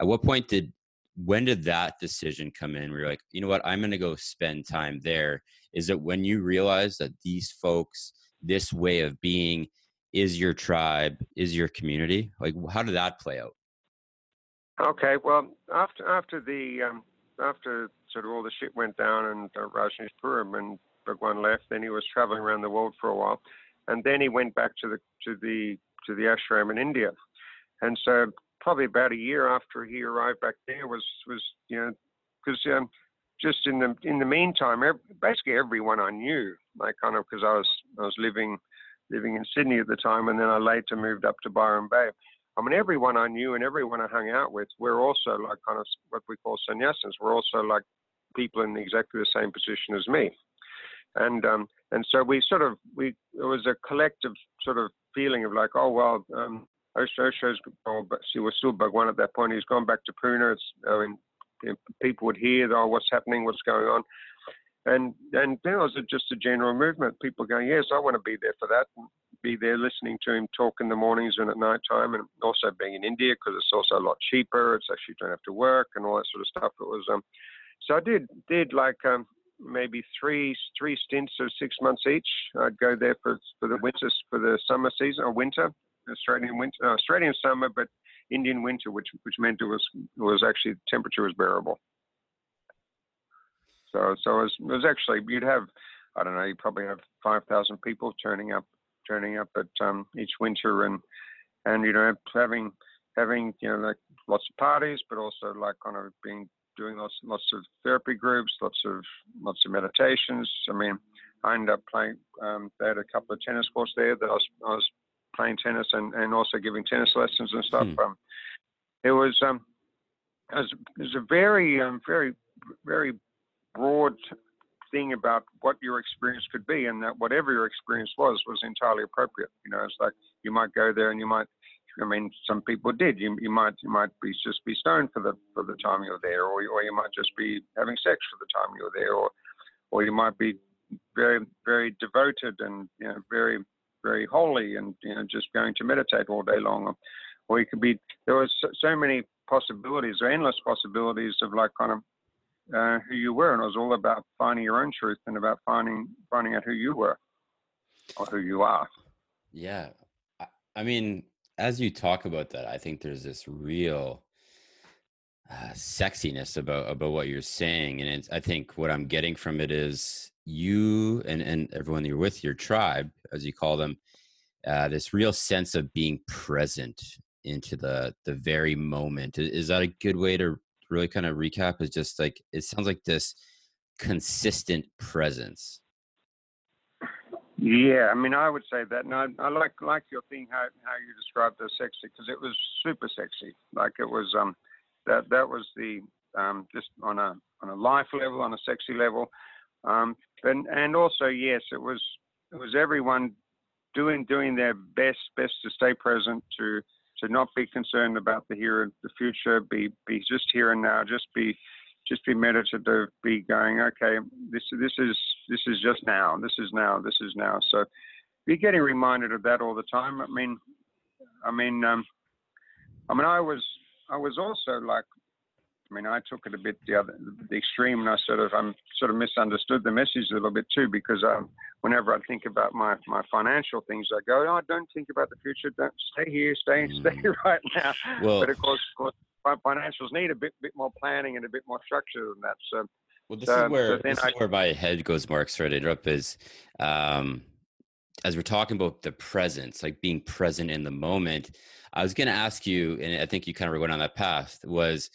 [0.04, 0.72] at what point did
[1.16, 3.66] when did that decision come in where you're like you know what?
[3.66, 5.42] I'm going to go spend time there.
[5.74, 9.68] Is it when you realize that these folks this way of being
[10.12, 12.32] is your tribe is your community?
[12.40, 13.56] Like how did that play out?
[14.82, 17.04] Okay well after after the um,
[17.42, 21.84] after sort of all the shit went down and uh, Rajneeshpuram and Bhagwan left then
[21.84, 23.42] he was traveling around the world for a while
[23.88, 27.12] and then he went back to the to the to the ashram in India
[27.82, 28.28] and so
[28.62, 31.92] probably about a year after he arrived back there was was you know
[32.46, 32.90] because um,
[33.42, 34.82] just in the in the meantime,
[35.22, 37.68] basically everyone I knew, like kind of because I was
[38.00, 38.58] I was living
[39.12, 42.10] living in Sydney at the time, and then I later moved up to Byron Bay.
[42.58, 45.80] I mean, everyone I knew and everyone I hung out with were also like kind
[45.80, 47.14] of what we call sannyasins.
[47.20, 47.84] We're also like
[48.36, 50.32] people in exactly the same position as me,
[51.16, 55.46] and um, and so we sort of we it was a collective sort of feeling
[55.46, 56.68] of like, oh well, um,
[56.98, 57.60] Osho's,
[58.10, 59.54] but she was still Bhagwan at that point.
[59.54, 60.54] He's gone back to Pune.
[60.54, 64.04] It's, I mean, people would hear, oh, what's happening, what's going on.
[64.86, 67.20] And and then it was just a general movement.
[67.22, 68.88] People going, yes, I want to be there for that.
[68.98, 69.08] And
[69.42, 72.14] be there listening to him talk in the mornings and at night time.
[72.16, 74.76] And also being in India because it's also a lot cheaper.
[74.76, 76.74] It's actually you don't have to work and all that sort of stuff.
[76.82, 77.24] It was um,
[77.86, 79.26] so I did did like um,
[79.60, 82.28] maybe three three stints of six months each.
[82.60, 85.72] I'd go there for for the winter for the summer season or winter,
[86.10, 87.88] Australian winter, uh, Australian summer, but
[88.32, 89.84] Indian winter, which which meant it was
[90.18, 91.80] was actually temperature was bearable.
[93.92, 95.64] So so it was, it was actually you'd have
[96.16, 98.66] I don't know you probably have five thousand people turning up
[99.08, 101.00] turning up at um, each winter and
[101.66, 102.72] and you know having
[103.18, 107.14] having you know like lots of parties, but also like kind of being doing lots
[107.24, 109.04] lots of therapy groups, lots of
[109.42, 110.50] lots of meditations.
[110.70, 110.98] I mean,
[111.44, 112.18] I ended up playing.
[112.42, 114.90] Um, they had a couple of tennis courts there that I was I was
[115.36, 117.88] playing tennis and, and also giving tennis lessons and stuff.
[117.88, 118.00] Hmm.
[118.00, 118.18] Um,
[119.04, 119.62] it was um,
[120.52, 122.34] it was, it was a very um, very
[122.86, 123.14] very
[123.76, 124.16] broad
[124.92, 129.04] thing about what your experience could be, and that whatever your experience was was entirely
[129.04, 129.50] appropriate.
[129.66, 131.48] You know, it's like you might go there and you might.
[132.02, 133.20] I mean, some people did.
[133.20, 136.20] You, you might you might be just be stoned for the for the time you're
[136.24, 139.30] there, or or you might just be having sex for the time you're there, or
[139.92, 140.56] or you might be
[141.16, 143.60] very very devoted and you know very
[144.04, 146.96] very holy and you know just going to meditate all day long, or,
[147.48, 148.00] or you could be.
[148.26, 152.00] There was so, so many possibilities, or endless possibilities of like kind of
[152.74, 155.60] uh, who you were, and it was all about finding your own truth and about
[155.66, 157.18] finding finding out who you were
[158.18, 158.88] or who you are.
[159.52, 159.90] Yeah,
[160.40, 161.24] I, I mean,
[161.58, 164.24] as you talk about that, I think there's this real
[165.50, 169.60] uh, sexiness about about what you're saying, and it's, I think what I'm getting from
[169.62, 173.98] it is you and and everyone you're with, your tribe, as you call them,
[174.66, 177.02] uh, this real sense of being present
[177.44, 179.38] into the the very moment.
[179.38, 180.58] Is that a good way to
[180.90, 181.82] really kind of recap?
[181.82, 183.36] Is just like it sounds like this
[184.00, 185.82] consistent presence.
[187.66, 190.66] Yeah, I mean, I would say that, and I, I like like your thing how
[190.84, 192.54] how you described the sexy because it was
[192.86, 193.56] super sexy.
[193.74, 194.54] Like it was um
[195.06, 196.02] that that was the
[196.38, 199.32] um just on a on a life level, on a sexy level,
[199.86, 202.04] um and and also yes, it was
[202.52, 203.32] it was everyone
[203.96, 206.82] doing doing their best best to stay present to
[207.20, 210.82] to not be concerned about the here and the future, be be just here and
[210.82, 211.58] now, just be
[212.08, 214.18] just be meditative, be going, okay,
[214.52, 215.18] this this is
[215.50, 217.60] this is just now, this is now, this is now.
[217.70, 217.86] So
[218.46, 220.22] be getting reminded of that all the time.
[220.22, 220.58] I mean,
[221.46, 222.04] I mean, um,
[223.10, 223.64] I mean, I was
[224.10, 225.06] I was also like,
[225.92, 227.18] I mean, I took it a bit the other
[227.50, 230.66] the extreme, and I sort of I'm sort of misunderstood the message a little bit
[230.74, 231.50] too because um,
[231.82, 235.38] whenever I think about my my financial things, I go, oh, don't think about the
[235.42, 237.94] future, don't stay here, stay stay right now.
[238.22, 241.50] Well, but of course, of course financials need a bit bit more planning and a
[241.50, 242.56] bit more structure than that.
[242.72, 242.86] So,
[243.30, 245.30] well, this is where so this I, is where my head goes.
[245.30, 246.08] Mark, sorry to interrupt.
[246.08, 246.38] Is
[246.80, 247.42] um,
[248.24, 251.52] as we're talking about the presence, like being present in the moment.
[251.96, 254.16] I was going to ask you, and I think you kind of went on that
[254.16, 254.60] path.
[254.64, 255.12] Was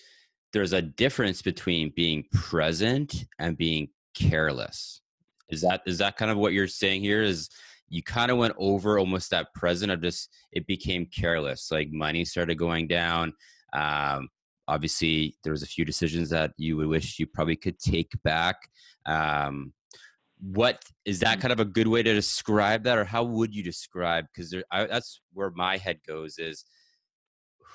[0.52, 5.00] there's a difference between being present and being careless?
[5.48, 7.22] Is that is that kind of what you're saying here?
[7.22, 7.48] Is
[7.88, 12.24] you kind of went over almost that present of just it became careless like money
[12.24, 13.32] started going down
[13.72, 14.28] um,
[14.66, 18.56] obviously, there was a few decisions that you would wish you probably could take back.
[19.06, 19.72] Um,
[20.40, 21.40] what is that mm.
[21.40, 24.26] kind of a good way to describe that, or how would you describe?
[24.32, 26.64] Because that's where my head goes is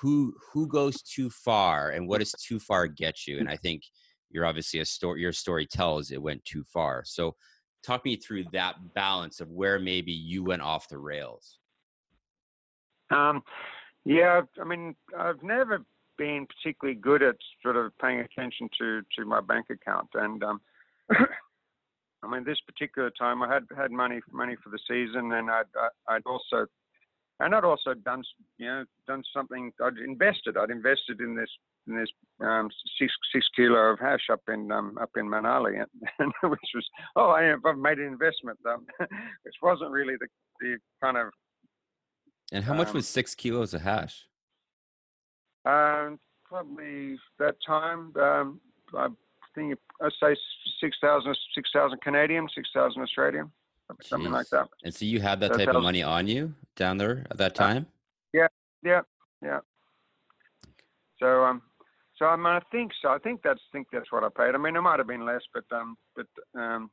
[0.00, 3.38] who who goes too far, and what does too far get you?
[3.38, 3.82] And I think
[4.30, 5.20] you're obviously a story.
[5.20, 7.02] Your story tells it went too far.
[7.04, 7.36] So,
[7.82, 11.58] talk me through that balance of where maybe you went off the rails.
[13.10, 13.42] Um,
[14.04, 15.84] yeah, I mean, I've never
[16.16, 20.60] been particularly good at sort of paying attention to to my bank account, and um,
[21.10, 25.64] I mean, this particular time I had had money money for the season, and I'd
[26.08, 26.66] I'd also
[27.40, 28.22] and I'd also done
[28.58, 29.72] you know done something.
[29.82, 30.56] I'd invested.
[30.56, 31.50] I'd invested in this
[31.86, 32.08] in this
[32.40, 36.08] um, six six kilo of hash up in um, up in Manali, and,
[36.42, 36.86] and which was
[37.16, 40.28] oh I have made an investment, um, which wasn't really the
[40.60, 41.28] the kind of
[42.52, 44.26] and how much um, was six kilos of hash?
[45.64, 48.12] Um, probably that time.
[48.20, 48.60] Um,
[48.96, 49.08] I
[49.54, 50.36] think I say
[50.80, 51.70] 6,000 6,
[52.02, 53.50] Canadian, 6,000 Australian,
[54.02, 54.32] something Jeez.
[54.32, 54.68] like that.
[54.84, 57.64] And so you had that type of money on you down there at that uh,
[57.64, 57.86] time?
[58.32, 58.48] Yeah,
[58.82, 59.00] yeah,
[59.42, 59.60] yeah.
[61.18, 61.62] So, um,
[62.18, 63.08] so I mean, I think so.
[63.08, 64.54] I think that's think that's what I paid.
[64.54, 66.90] I mean, it might have been less, but um, but um,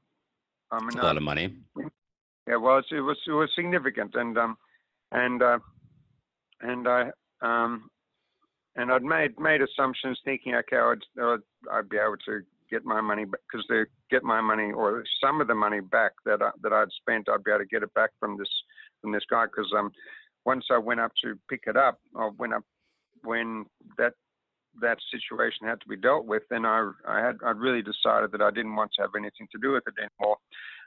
[0.71, 1.55] I mean, a lot of money.
[2.47, 4.57] Yeah, well, it was it was significant, and um,
[5.11, 5.59] and uh,
[6.61, 7.89] and I um,
[8.75, 11.39] and I'd made made assumptions thinking, okay, I'd I'd,
[11.71, 15.47] I'd be able to get my money because they get my money or some of
[15.47, 18.11] the money back that I, that I'd spent, I'd be able to get it back
[18.19, 18.49] from this
[19.01, 19.91] from this guy because um
[20.45, 22.63] once I went up to pick it up, I went up
[23.23, 23.65] when
[23.97, 24.13] that
[24.81, 28.41] that situation had to be dealt with, then I I had I really decided that
[28.41, 30.37] I didn't want to have anything to do with it anymore.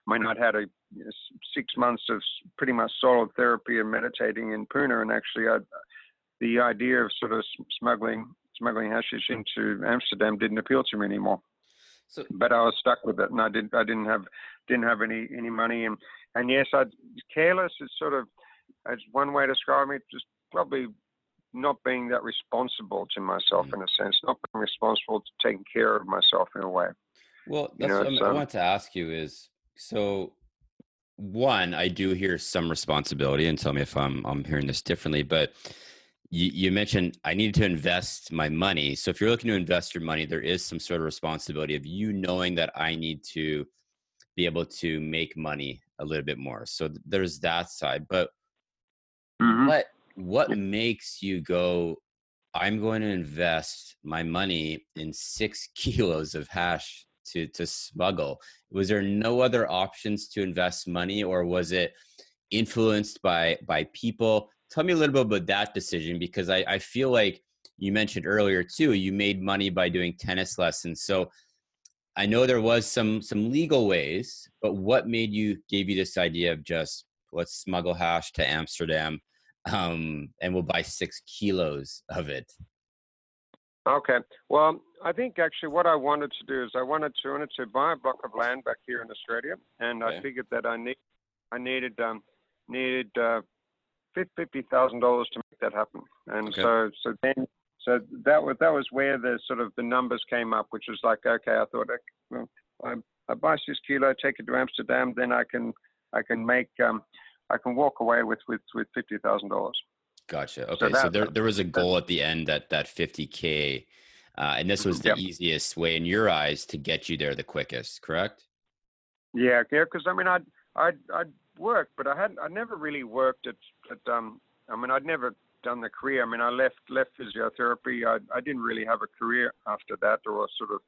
[0.06, 1.10] I mean, I'd had a you know,
[1.54, 2.20] six months of
[2.58, 5.62] pretty much solid therapy and meditating in Pune, and actually, I'd,
[6.40, 7.44] the idea of sort of
[7.78, 11.40] smuggling smuggling hashish into Amsterdam didn't appeal to me anymore.
[12.06, 14.24] So, but I was stuck with it, and I didn't I didn't have
[14.68, 15.96] didn't have any any money, and
[16.34, 16.84] and yes, I
[17.32, 18.26] careless is sort of
[18.90, 20.86] as one way to describe me, just probably
[21.52, 23.76] not being that responsible to myself mm-hmm.
[23.76, 26.88] in a sense, not being responsible to taking care of myself in a way.
[27.46, 30.32] Well, that's you know, what I want to ask you is so
[31.16, 35.22] one, I do hear some responsibility, and tell me if I'm I'm hearing this differently.
[35.22, 35.52] But
[36.30, 38.94] you, you mentioned I needed to invest my money.
[38.94, 41.86] So if you're looking to invest your money, there is some sort of responsibility of
[41.86, 43.66] you knowing that I need to
[44.36, 46.66] be able to make money a little bit more.
[46.66, 48.06] So there's that side.
[48.08, 48.30] But
[49.40, 49.66] mm-hmm.
[49.66, 51.96] what what makes you go?
[52.54, 58.88] I'm going to invest my money in six kilos of hash to to smuggle was
[58.88, 61.94] there no other options to invest money or was it
[62.50, 64.50] influenced by by people.
[64.70, 67.42] Tell me a little bit about that decision because I, I feel like
[67.78, 68.92] you mentioned earlier too.
[68.92, 71.30] You made money by doing tennis lessons, so
[72.16, 76.16] I know there was some some legal ways, but what made you gave you this
[76.16, 79.20] idea of just let's smuggle hash to Amsterdam,
[79.70, 82.50] um, and we'll buy six kilos of it.
[83.86, 84.18] Okay.
[84.48, 87.66] Well, I think actually what I wanted to do is I wanted to wanted to
[87.66, 90.16] buy a block of land back here in Australia, and okay.
[90.16, 90.96] I figured that I need
[91.52, 92.22] I needed um,
[92.68, 93.42] needed uh,
[94.14, 96.62] fifty thousand dollars to make that happen, and okay.
[96.62, 97.46] so so then
[97.84, 101.00] so that was that was where the sort of the numbers came up, which was
[101.02, 101.88] like okay, I thought
[102.30, 102.48] well,
[102.82, 102.94] I,
[103.28, 105.74] I buy six kilo, take it to Amsterdam, then I can
[106.14, 107.02] I can make um,
[107.50, 109.78] I can walk away with with with fifty thousand dollars.
[110.26, 110.66] Gotcha.
[110.68, 113.26] Okay, so, that, so, there there was a goal at the end that that fifty
[113.26, 113.86] k,
[114.38, 115.18] uh, and this was the yep.
[115.18, 118.44] easiest way in your eyes to get you there the quickest, correct?
[119.34, 119.84] Yeah, yeah.
[119.84, 122.38] Because I mean, I'd I'd I'd worked, but I hadn't.
[122.38, 123.56] I never really worked at
[123.90, 124.40] at um.
[124.68, 126.22] I mean, I'd never done the career.
[126.22, 128.06] I mean, I left left physiotherapy.
[128.06, 130.80] I I didn't really have a career after that, or sort of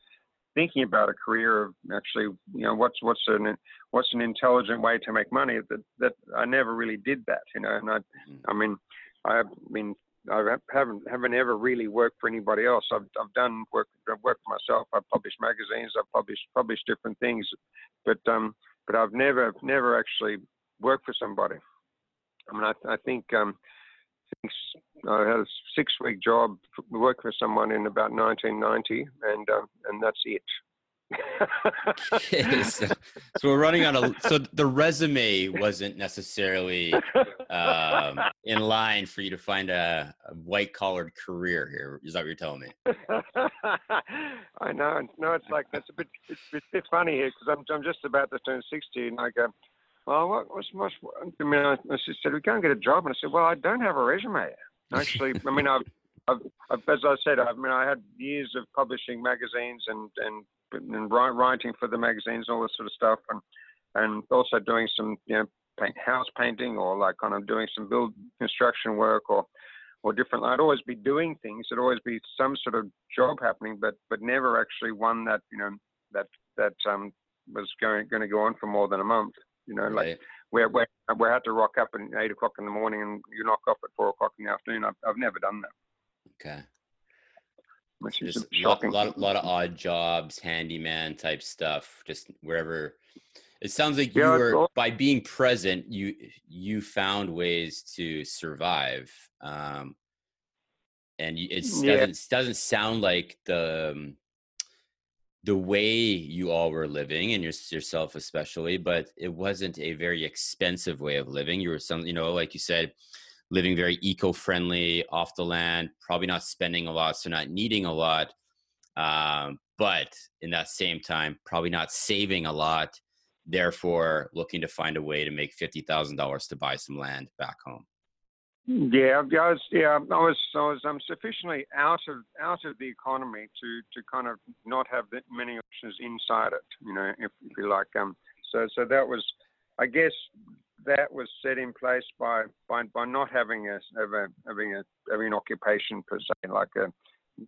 [0.54, 3.56] thinking about a career of actually, you know, what's what's an
[3.90, 5.58] what's an intelligent way to make money.
[5.68, 7.76] That that I never really did that, you know.
[7.76, 8.50] And I, mm-hmm.
[8.50, 8.76] I mean,
[9.26, 9.94] I mean,
[10.30, 12.84] I haven't haven't ever really worked for anybody else.
[12.92, 14.88] I've I've done work I've worked for myself.
[14.92, 15.92] I've published magazines.
[15.98, 17.46] I've published published different things,
[18.04, 18.54] but um,
[18.86, 20.38] but I've never never actually
[20.80, 21.56] worked for somebody.
[22.50, 23.56] I mean, I, I think um,
[25.08, 26.56] I had a six week job
[26.90, 30.42] working for someone in about 1990, and um, and that's it.
[32.12, 32.86] Okay, so,
[33.38, 36.92] so, we're running on a so the resume wasn't necessarily
[37.50, 42.00] um, in line for you to find a, a white collared career here.
[42.02, 42.68] Is that what you're telling me?
[44.60, 45.00] I know.
[45.18, 47.84] No, it's like that's a bit it's, it's a bit funny here because I'm I'm
[47.84, 49.48] just about to turn 60, and I go,
[50.06, 50.94] well, what, what's, what's,
[51.40, 53.06] I mean, I, I said, we can't get a job.
[53.06, 54.50] And I said, well, I don't have a resume.
[54.94, 55.82] Actually, I mean, I've,
[56.28, 56.38] I've,
[56.70, 60.44] I've, as I said, I mean, I had years of publishing magazines and, and,
[60.76, 63.18] and writing for the magazines, and all this sort of stuff.
[63.30, 63.40] And,
[63.94, 65.46] and also doing some, you know,
[65.80, 69.44] paint, house painting or like kind of doing some build construction work or,
[70.02, 70.44] or different.
[70.44, 71.66] I'd always be doing things.
[71.68, 75.58] There'd always be some sort of job happening, but, but never actually one that, you
[75.58, 75.70] know,
[76.12, 77.12] that, that, um,
[77.52, 79.34] was going, going to go on for more than a month.
[79.66, 80.10] You know, right.
[80.10, 80.84] like where we
[81.18, 83.78] we had to rock up at eight o'clock in the morning and you knock off
[83.82, 84.84] at four o'clock in the afternoon.
[84.84, 86.46] I've I've never done that.
[86.46, 86.62] Okay.
[88.06, 88.92] Which is just shocking.
[88.92, 92.94] Lot, lot, lot of odd jobs, handyman type stuff, just wherever.
[93.60, 96.14] It sounds like you yeah, were by being present, you
[96.46, 99.96] you found ways to survive, um,
[101.18, 104.16] and it doesn't doesn't sound like the um,
[105.42, 111.00] the way you all were living and yourself especially but it wasn't a very expensive
[111.00, 112.92] way of living you were some you know like you said
[113.50, 117.92] living very eco-friendly off the land probably not spending a lot so not needing a
[117.92, 118.32] lot
[118.96, 122.90] um, but in that same time probably not saving a lot
[123.46, 127.84] therefore looking to find a way to make $50000 to buy some land back home
[128.66, 129.62] yeah, I was.
[129.70, 130.36] Yeah, I was.
[130.56, 134.88] I was um, sufficiently out of out of the economy to to kind of not
[134.90, 136.66] have that many options inside it.
[136.84, 137.86] You know, if, if you like.
[137.96, 138.16] Um.
[138.52, 139.24] So so that was,
[139.78, 140.10] I guess,
[140.84, 143.78] that was set in place by by, by not having a,
[144.46, 146.92] having a having an occupation per se, like a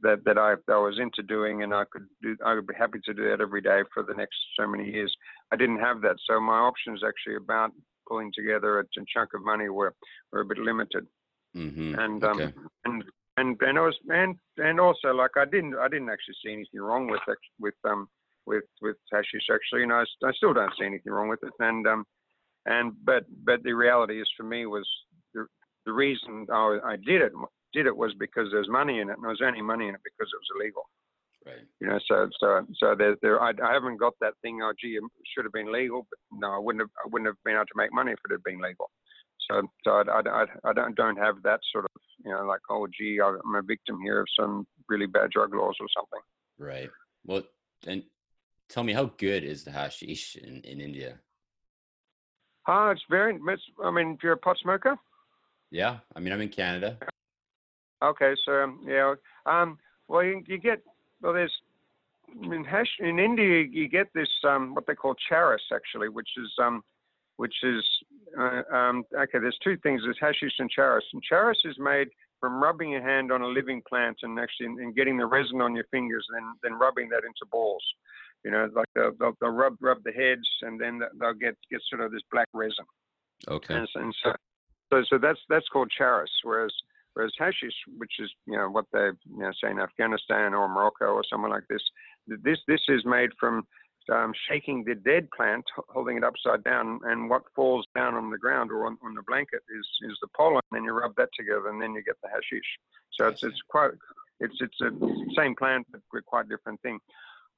[0.03, 2.37] that that I, I was into doing, and I could do.
[2.45, 5.14] I would be happy to do that every day for the next so many years.
[5.53, 7.73] I didn't have that, so my options actually about
[8.07, 9.95] pulling together a, a chunk of money were,
[10.33, 11.07] were a bit limited.
[11.57, 11.95] Mm-hmm.
[11.99, 12.53] And um,
[12.85, 13.05] and
[13.37, 16.81] and and I was and and also like I didn't I didn't actually see anything
[16.81, 18.09] wrong with it with um
[18.47, 19.81] with with hashish actually.
[19.81, 21.53] You know, I, I still don't see anything wrong with it.
[21.59, 22.05] And um
[22.68, 24.87] and but but the reality is for me was
[25.35, 25.46] the
[25.87, 27.33] the reason I, I did it
[27.72, 30.00] did it was because there's money in it, and there was only money in it
[30.04, 30.83] because it was illegal.
[31.46, 31.66] Right.
[31.81, 34.61] You know, so so so there, there I, I haven't got that thing.
[34.62, 35.02] Oh, gee, it
[35.35, 36.90] should have been legal, but no, I wouldn't have.
[37.04, 38.90] I wouldn't have been able to make money if it had been legal.
[39.50, 41.90] So so I, I, I don't don't have that sort of
[42.25, 45.77] you know like oh gee I'm a victim here of some really bad drug laws
[45.81, 46.21] or something.
[46.58, 46.90] Right.
[47.25, 47.44] Well,
[47.87, 48.02] and
[48.69, 51.21] tell me how good is the hashish in, in India?
[52.69, 53.38] Ah, uh, it's very.
[53.48, 54.96] It's, I mean, if you're a pot smoker.
[55.71, 56.98] Yeah, I mean I'm in Canada.
[58.02, 59.14] Okay, so um, yeah,
[59.46, 60.83] um, well you, you get
[61.21, 61.52] well, there's
[62.42, 66.50] in hash in India you get this um, what they call charas actually, which is
[66.62, 66.85] um,
[67.37, 67.85] which is
[68.38, 69.38] uh, um, okay.
[69.38, 70.02] There's two things.
[70.04, 71.00] There's hashish and charas.
[71.12, 72.08] And charas is made
[72.40, 75.75] from rubbing your hand on a living plant and actually and getting the resin on
[75.75, 77.83] your fingers, and then then rubbing that into balls.
[78.45, 81.81] You know, like they'll, they'll, they'll rub rub the heads, and then they'll get get
[81.89, 82.85] sort of this black resin.
[83.49, 83.75] Okay.
[83.75, 84.33] And, and so,
[84.91, 86.27] so, so that's that's called charas.
[86.43, 86.73] Whereas
[87.15, 91.07] whereas hashish, which is you know what they you know, say in Afghanistan or Morocco
[91.07, 91.83] or somewhere like this,
[92.27, 93.65] this this is made from
[94.13, 98.39] um, shaking the dead plant, holding it upside down, and what falls down on the
[98.39, 100.63] ground or on, on the blanket is is the pollen.
[100.73, 102.67] And you rub that together, and then you get the hashish.
[103.13, 103.91] So it's it's quite
[104.41, 104.91] it's it's a
[105.37, 106.99] same plant but quite different thing.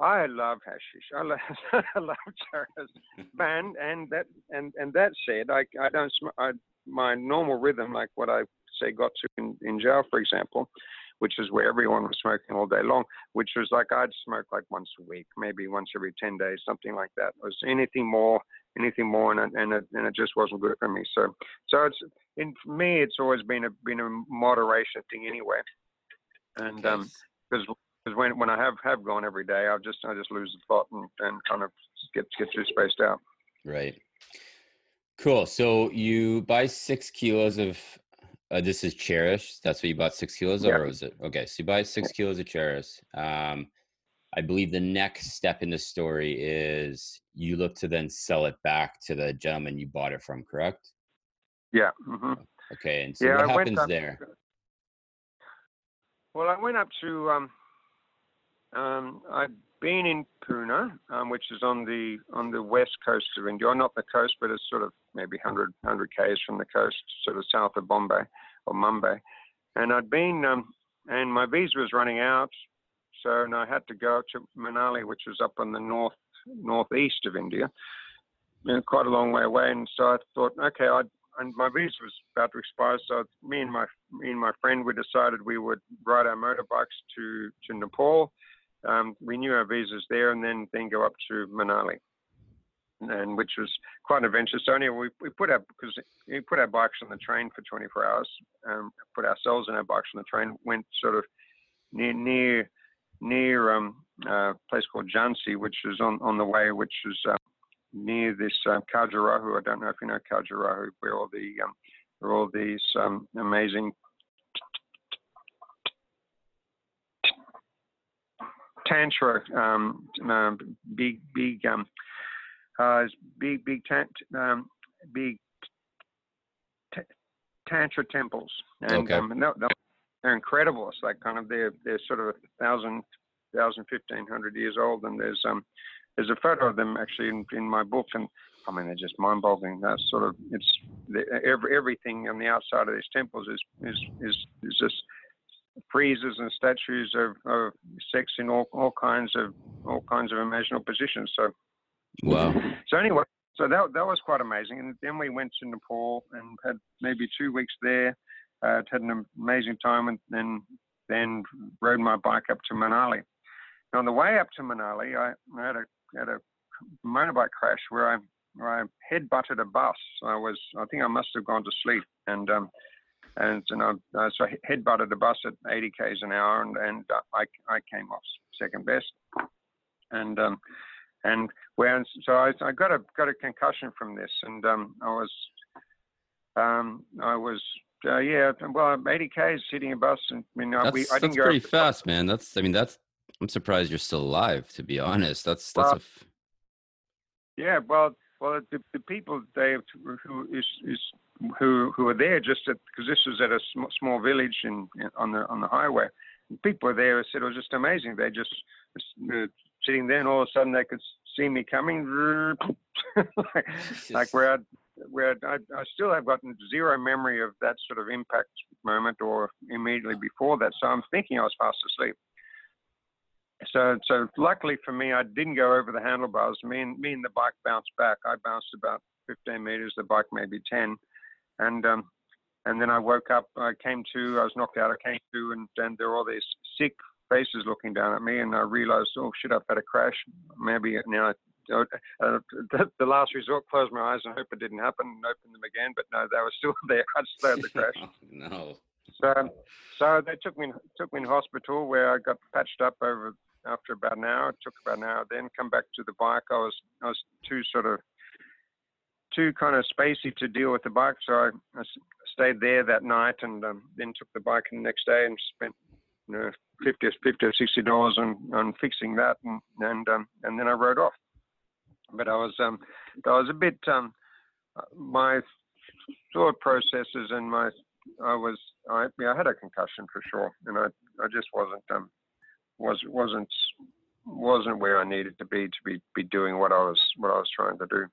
[0.01, 1.09] I love hashish.
[1.17, 1.39] I love,
[1.95, 2.17] I love
[2.55, 2.89] charas.
[3.39, 6.53] And and that and and that said, I I don't sm- I,
[6.87, 8.43] my normal rhythm, like what I
[8.81, 10.69] say got to in, in jail, for example,
[11.19, 14.65] which is where everyone was smoking all day long, which was like I'd smoke like
[14.71, 17.29] once a week, maybe once every 10 days, something like that.
[17.37, 18.41] It was anything more,
[18.79, 21.03] anything more, and it, and it, and it just wasn't good for me.
[21.15, 21.35] So,
[21.69, 21.99] so it's,
[22.39, 25.61] in for me, it's always been a, been a moderation thing anyway.
[26.57, 27.11] And, um,
[27.51, 27.67] because
[28.11, 30.67] because when when I have have gone every day, I just I just lose the
[30.67, 31.71] plot and, and kind of
[32.15, 33.21] get get too spaced out.
[33.65, 34.01] Right.
[35.19, 35.47] Cool.
[35.47, 37.79] So you buy six kilos of
[38.51, 39.61] uh, this is charas.
[39.63, 40.77] That's what you bought six kilos of, Yeah.
[40.77, 41.15] or was it?
[41.23, 43.01] Okay, so you buy six kilos of charas.
[43.15, 43.69] Um,
[44.37, 48.55] I believe the next step in the story is you look to then sell it
[48.65, 50.93] back to the gentleman you bought it from, correct?
[51.73, 51.91] Yeah.
[52.05, 52.35] hmm
[52.73, 54.19] Okay, and so Yeah, what I happens up- there?
[56.33, 57.51] Well, I went up to um,
[58.77, 63.49] um, I'd been in Pune, um, which is on the on the west coast of
[63.49, 66.97] India, not the coast, but it's sort of maybe 100 100 k's from the coast,
[67.25, 68.23] sort of south of Bombay
[68.67, 69.19] or Mumbai.
[69.77, 70.73] And I'd been, um,
[71.09, 72.51] and my visa was running out,
[73.23, 76.15] so and I had to go to Manali, which was up on the north
[76.47, 77.71] northeast of India,
[78.65, 79.71] you know, quite a long way away.
[79.71, 81.07] And so I thought, okay, I'd
[81.39, 84.85] and my visa was about to expire, so me and my me and my friend
[84.85, 88.33] we decided we would ride our motorbikes to to Nepal.
[88.87, 91.99] Um, we knew our visas there, and then then go up to Manali,
[93.01, 93.71] and which was
[94.05, 94.59] quite an adventure.
[94.65, 95.95] So anyway, we, we put our because
[96.29, 98.29] we put our bikes on the train for 24 hours.
[98.69, 100.57] Um, put ourselves and our bikes on the train.
[100.65, 101.25] Went sort of
[101.93, 102.71] near near
[103.21, 107.37] near um, a place called Jhansi, which is on on the way, which is uh,
[107.93, 109.59] near this um, Khajuraho.
[109.59, 111.73] I don't know if you know Khajuraho, where all the um,
[112.21, 113.93] where all these um, amazing
[118.87, 121.87] tantra um, um, big big um,
[122.79, 123.05] uh,
[123.39, 124.67] big big tant, um,
[125.13, 125.39] big
[126.95, 127.01] t-
[127.69, 128.51] tantra temples,
[128.81, 129.15] and Okay.
[129.15, 129.69] um, no, no,
[130.23, 130.89] they're incredible.
[130.89, 133.03] It's like kind of they're they're sort of a thousand,
[133.55, 135.65] thousand, fifteen hundred years old, and there's um
[136.17, 138.29] there's a photo of them actually in, in my book, and
[138.69, 139.81] I mean they're just mind-boggling.
[139.81, 140.71] That's sort of it's
[141.09, 145.03] the, every, everything on the outside of these temples is is is, is just
[145.95, 147.73] friezes and statues of, of
[148.15, 149.55] sex in all, all kinds of
[149.85, 151.33] all kinds of imaginable positions.
[151.39, 151.51] So
[152.23, 152.55] Wow.
[152.89, 153.23] so anyway,
[153.55, 154.79] so that that was quite amazing.
[154.79, 158.17] And then we went to Nepal and had maybe two weeks there.
[158.63, 160.63] Uh, had an amazing time, and then
[161.09, 161.43] then
[161.81, 163.23] rode my bike up to Manali.
[163.93, 165.85] And on the way up to Manali, I, I had a
[166.17, 166.39] had a
[167.07, 168.19] motorbike crash where I
[168.55, 169.97] where I head butted a bus.
[170.25, 172.71] I was I think I must have gone to sleep, and um
[173.37, 176.63] and and I, uh, so I head butted a bus at 80 k's an hour,
[176.63, 178.23] and and uh, I I came off
[178.61, 179.07] second best,
[180.11, 180.61] and um
[181.25, 185.09] and where so I, I got a got a concussion from this, and um, I
[185.09, 185.31] was
[186.57, 187.63] um, I was
[188.07, 191.05] uh, yeah well 80 k's hitting a bus, and I mean uh, That's, we I
[191.05, 191.71] that's didn't go pretty over the top.
[191.71, 192.27] fast, man.
[192.27, 192.99] That's I mean that's
[193.41, 194.69] I'm surprised you're still alive.
[194.75, 196.25] To be honest, that's that's Well, a f-
[197.57, 199.77] Yeah, well, well, the, the people they
[200.25, 200.99] who is is
[201.59, 205.11] who who were there just because this was at a sm- small village in, in
[205.17, 206.07] on the on the highway.
[206.63, 208.17] People were there said it was just amazing.
[208.17, 208.55] They just
[209.33, 209.47] uh,
[209.85, 211.01] sitting there, and all of a sudden they could
[211.37, 212.05] see me coming,
[213.17, 213.67] like,
[214.11, 214.65] like where I'd,
[215.11, 218.49] where I'd, I, I still have gotten zero memory of that sort of impact
[218.85, 220.73] moment or immediately before that.
[220.81, 222.17] So I'm thinking I was fast asleep.
[223.73, 226.59] So, so luckily for me, I didn't go over the handlebars.
[226.65, 228.19] Me and me and the bike bounced back.
[228.25, 229.93] I bounced about 15 meters.
[229.97, 230.97] The bike maybe 10,
[231.59, 232.05] and um,
[232.65, 233.47] and then I woke up.
[233.57, 234.41] I came to.
[234.41, 234.91] I was knocked out.
[234.91, 236.45] I came to, and then there were all these
[236.79, 236.95] sick
[237.29, 240.17] faces looking down at me, and I realized, oh shit, I've had a crash.
[240.59, 241.33] Maybe now.
[241.71, 241.85] Uh,
[242.21, 242.39] uh,
[242.99, 245.93] the, last resort, closed my eyes and hope it didn't happen, and opened them again.
[245.95, 247.05] But no, they were still there.
[247.17, 248.09] I just had the crash.
[248.29, 248.77] no.
[249.21, 249.51] So,
[249.99, 253.35] so they took me took me in hospital where I got patched up over
[253.67, 254.55] after about an hour.
[254.63, 255.27] Took about an hour.
[255.31, 256.45] Then come back to the bike.
[256.51, 258.01] I was I was too sort of
[259.35, 261.51] too kind of spacey to deal with the bike, so I
[262.33, 265.75] stayed there that night and um, then took the bike the next day and spent
[266.29, 266.51] you know
[266.85, 270.69] 50 or 50 or 60 dollars on on fixing that and and um, and then
[270.69, 271.13] I rode off.
[272.13, 272.79] But I was um
[273.27, 274.13] I was a bit um
[274.97, 275.41] my
[276.33, 277.71] thought processes and my
[278.25, 278.59] I was
[278.91, 280.87] I I had a concussion for sure, and I
[281.23, 282.11] I just wasn't um
[282.81, 283.49] was wasn't
[284.27, 287.39] wasn't where I needed to be to be be doing what I was what I
[287.39, 288.07] was trying to do.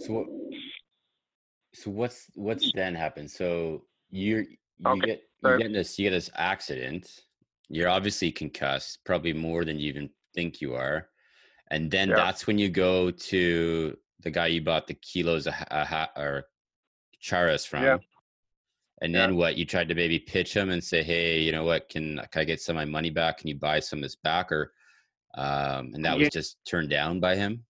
[0.00, 0.26] So what?
[1.74, 3.30] So what's what's then happened?
[3.30, 5.06] So you're you okay.
[5.06, 7.08] get you so, get this you get this accident.
[7.68, 11.08] You're obviously concussed, probably more than you even think you are,
[11.70, 12.16] and then yeah.
[12.16, 16.44] that's when you go to the guy you bought the kilos of ha- or
[17.22, 17.82] charas from.
[17.82, 17.98] Yeah.
[19.02, 19.36] And then yeah.
[19.36, 19.56] what?
[19.56, 21.88] You tried to maybe pitch him and say, "Hey, you know what?
[21.88, 23.38] Can can I get some of my money back?
[23.38, 24.72] Can you buy some of this back?" Or,
[25.36, 26.24] um, and that yeah.
[26.24, 27.62] was just turned down by him.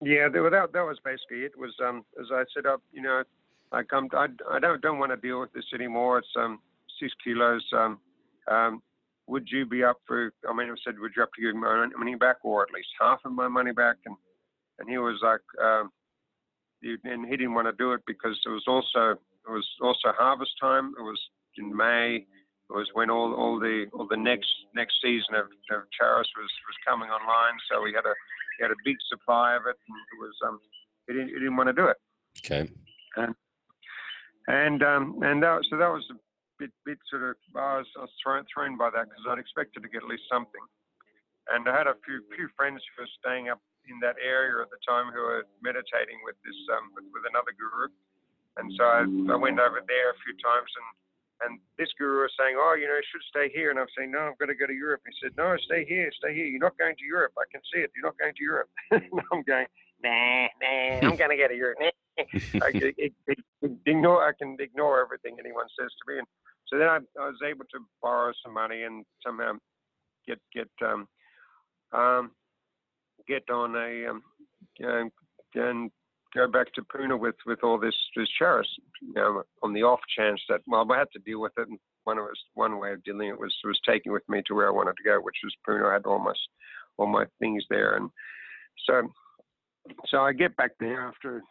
[0.00, 1.56] Yeah, that that was basically it.
[1.56, 3.22] Was um, as I said up, you know,
[3.70, 6.18] I come, I, I don't don't want to deal with this anymore.
[6.18, 6.58] It's um
[7.00, 7.64] six kilos.
[7.72, 8.00] Um,
[8.50, 8.82] um,
[9.26, 10.32] would you be up for?
[10.48, 12.88] I mean, I said, would you up to give my money back, or at least
[13.00, 13.96] half of my money back?
[14.04, 14.16] And
[14.78, 15.90] and he was like, um,
[16.82, 20.52] and he didn't want to do it because it was also it was also harvest
[20.60, 20.94] time.
[20.98, 21.20] It was
[21.58, 22.26] in May.
[22.70, 26.50] It was when all, all the all the next next season of, of charas was,
[26.64, 27.56] was coming online.
[27.70, 28.14] So we had a
[28.56, 30.60] he had a big supply of it, and it was um
[31.06, 31.98] he didn't he didn't want to do it.
[32.40, 32.70] Okay.
[33.16, 33.34] And
[34.48, 36.16] and um and that so that was a
[36.58, 39.82] bit bit sort of I was, I was thrown thrown by that because I'd expected
[39.82, 40.64] to get at least something.
[41.52, 44.72] And I had a few few friends who were staying up in that area at
[44.72, 47.92] the time who were meditating with this um, with, with another guru,
[48.56, 49.02] and so I,
[49.32, 50.88] I went over there a few times and.
[51.42, 54.12] And this guru was saying, "Oh, you know, you should stay here." And I'm saying,
[54.12, 56.46] "No, I've got to go to Europe." He said, "No, stay here, stay here.
[56.46, 57.32] You're not going to Europe.
[57.36, 57.90] I can see it.
[57.94, 58.70] You're not going to Europe."
[59.32, 59.66] I'm going,
[60.00, 61.78] "Nah, nah, I'm going to go to Europe."
[62.18, 63.38] I, it, it,
[63.86, 66.18] ignore, I can ignore everything anyone says to me.
[66.18, 66.26] And
[66.66, 69.52] so then I, I was able to borrow some money and somehow
[70.26, 71.08] get get um,
[71.92, 72.30] um,
[73.28, 74.22] get on a um,
[74.78, 75.10] and,
[75.54, 75.90] and
[76.34, 78.64] go back to Puna with with all this this charas,
[79.00, 81.68] you know, on the off chance that well I had to deal with it.
[81.68, 84.54] And one of us one way of dealing it was was taking with me to
[84.54, 85.88] where I wanted to go, which was Puna.
[85.88, 86.32] I had all my
[86.96, 88.10] all my things there, and
[88.86, 89.02] so
[90.06, 91.42] so I get back there after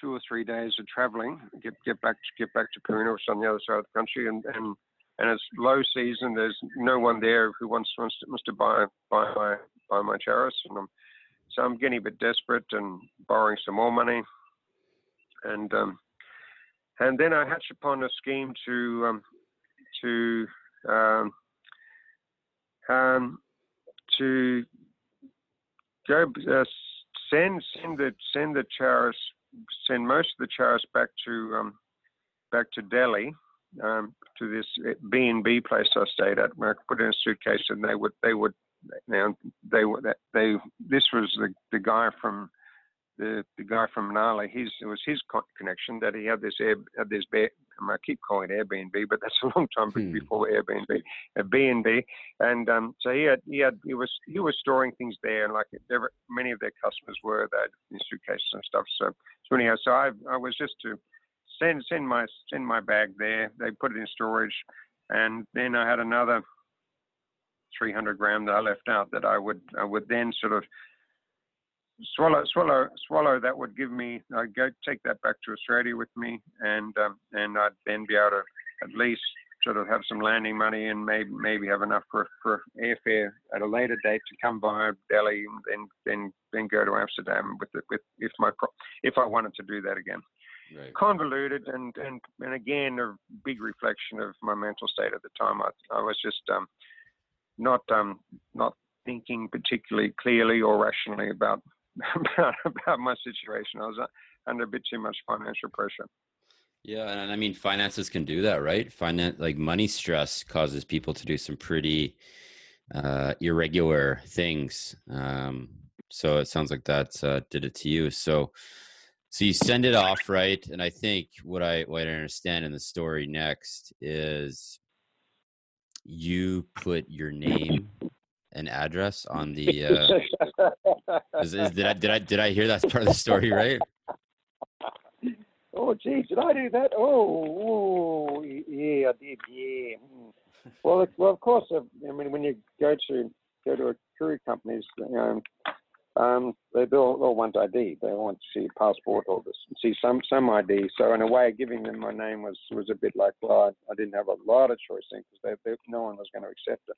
[0.00, 3.32] two or three days of traveling, get get back get back to Puna, which is
[3.32, 4.76] on the other side of the country, and and
[5.18, 6.34] and it's low season.
[6.34, 9.56] There's no one there who wants wants to, wants to buy buy my
[9.88, 10.88] buy my charas, and I'm
[11.52, 14.22] so I'm getting a bit desperate and borrowing some more money.
[15.44, 15.98] And um,
[16.98, 19.22] and then I hatched upon a scheme to um,
[20.02, 20.46] to
[20.88, 21.30] um,
[22.88, 23.38] um
[24.18, 24.64] to
[26.08, 26.64] go uh,
[27.30, 29.12] send send the send the charas
[29.86, 31.74] send most of the charas back to um,
[32.52, 33.34] back to Delhi
[33.82, 34.66] um, to this
[35.10, 36.56] B and B place I stayed at.
[36.56, 38.54] Where I put in a suitcase and they would they would
[39.08, 39.34] now
[39.70, 42.50] they were that they this was the the guy from
[43.18, 44.48] the the guy from Manali.
[44.50, 45.20] He's it was his
[45.58, 46.76] connection that he had this air
[47.08, 47.50] this bear,
[47.88, 50.12] I keep calling it Airbnb, but that's a long time hmm.
[50.12, 51.00] before Airbnb,
[51.38, 52.02] a B&B.
[52.40, 55.54] And um, so he had, he had, he was, he was storing things there, and
[55.54, 58.84] like there, many of their customers were, they had in suitcases and stuff.
[59.00, 59.10] So,
[59.48, 60.98] so anyhow, so I, I was just to
[61.60, 63.52] send, send my, send my bag there.
[63.58, 64.54] They put it in storage,
[65.08, 66.42] and then I had another
[67.78, 70.64] 300 gram that I left out that I would I would then sort of
[72.14, 76.08] swallow swallow swallow that would give me I'd go take that back to Australia with
[76.16, 78.42] me and um, and I'd then be able to
[78.82, 79.22] at least
[79.62, 83.62] sort of have some landing money and maybe maybe have enough for, for airfare at
[83.62, 87.70] a later date to come by Delhi and then then then go to Amsterdam with
[87.72, 88.50] the, with if my
[89.02, 90.20] if I wanted to do that again.
[90.76, 90.94] Right.
[90.94, 93.14] Convoluted and, and and again a
[93.44, 95.60] big reflection of my mental state at the time.
[95.62, 96.66] I I was just um,
[97.60, 98.20] not um,
[98.54, 101.62] not thinking particularly clearly or rationally about
[102.14, 103.80] about about my situation.
[103.80, 104.06] I was uh,
[104.48, 106.08] under a bit too much financial pressure.
[106.82, 108.92] Yeah, and I mean finances can do that, right?
[108.92, 112.16] Finance like money stress causes people to do some pretty
[112.94, 114.96] uh, irregular things.
[115.10, 115.68] Um,
[116.10, 118.10] so it sounds like that uh, did it to you.
[118.10, 118.50] So
[119.28, 120.64] so you send it off, right?
[120.68, 124.79] And I think what I what I understand in the story next is
[126.04, 127.90] you put your name
[128.52, 132.82] and address on the uh is, is, did i did i did i hear that
[132.82, 133.80] part of the story right
[135.74, 140.30] oh geez did i do that oh, oh yeah i did yeah hmm.
[140.82, 143.30] well well of course uh, i mean when you go to
[143.64, 145.40] go to a courier companies you know,
[146.20, 147.96] um, they all, all want ID.
[148.02, 149.42] They want to see passport or
[149.80, 150.90] see some some ID.
[150.98, 153.94] So in a way, giving them my name was was a bit like, well, I,
[153.94, 156.50] didn't have a lot of choice in because they, they, no one was going to
[156.50, 156.96] accept it.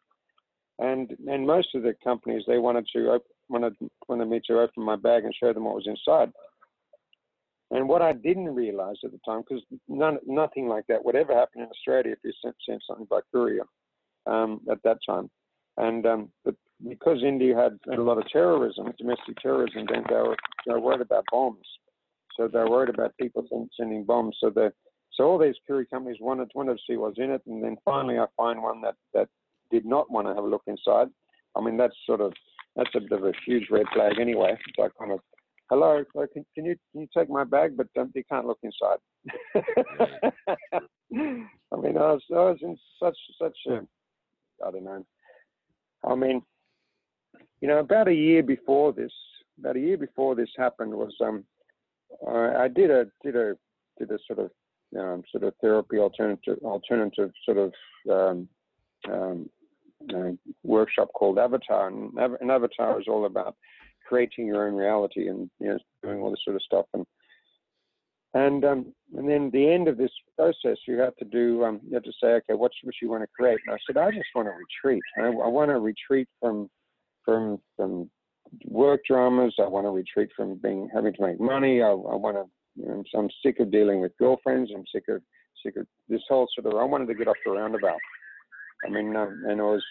[0.79, 3.77] And and most of the companies they wanted to op- wanted
[4.09, 6.33] wanted me to open my bag and show them what was inside.
[7.70, 11.62] And what I didn't realize at the time, because nothing like that would ever happen
[11.62, 13.64] in Australia if you sent, sent something by courier
[14.27, 15.31] um, at that time.
[15.79, 16.55] And um, but
[16.89, 21.01] because India had a lot of terrorism, domestic terrorism, then they were, they were worried
[21.01, 21.66] about bombs.
[22.37, 24.37] So they were worried about people sending bombs.
[24.41, 24.72] So the
[25.12, 28.18] so all these courier companies wanted wanted to see what's in it, and then finally
[28.18, 29.28] I find one that that
[29.70, 31.09] did not want to have a look inside.
[31.57, 32.33] I mean that's sort of
[32.76, 34.53] that's a bit of a huge red flag anyway.
[34.53, 35.20] It's like kind of
[35.68, 38.99] hello, can, can you can you take my bag, but um, you can't look inside.
[41.14, 43.80] I mean, I was I was in such such a
[44.66, 45.05] I don't know.
[46.05, 46.43] I mean,
[47.62, 49.12] you know, about a year before this,
[49.58, 51.44] about a year before this happened was um,
[52.28, 53.54] I, I did a did a
[53.98, 54.50] did a sort of
[54.98, 57.72] um, sort of therapy alternative alternative sort of
[58.10, 58.48] um,
[59.10, 59.48] um,
[60.12, 60.30] uh,
[60.64, 63.54] workshop called Avatar, and, and Avatar is all about
[64.08, 66.86] creating your own reality and you know doing all this sort of stuff.
[66.94, 67.06] And
[68.34, 71.94] and um, and then the end of this process you have to do um, you
[71.94, 73.60] have to say okay what what you want to create?
[73.68, 75.02] And I said I just want to retreat.
[75.16, 76.68] I, I want to retreat from
[77.25, 78.11] from from
[78.66, 82.37] work dramas I want to retreat from being having to make money I, I want
[82.37, 82.45] to
[82.75, 85.23] you know, I'm sick of dealing with girlfriends I'm sick of
[85.64, 87.99] sick of this whole sort of I wanted to get off the roundabout
[88.85, 89.85] I mean um, and it was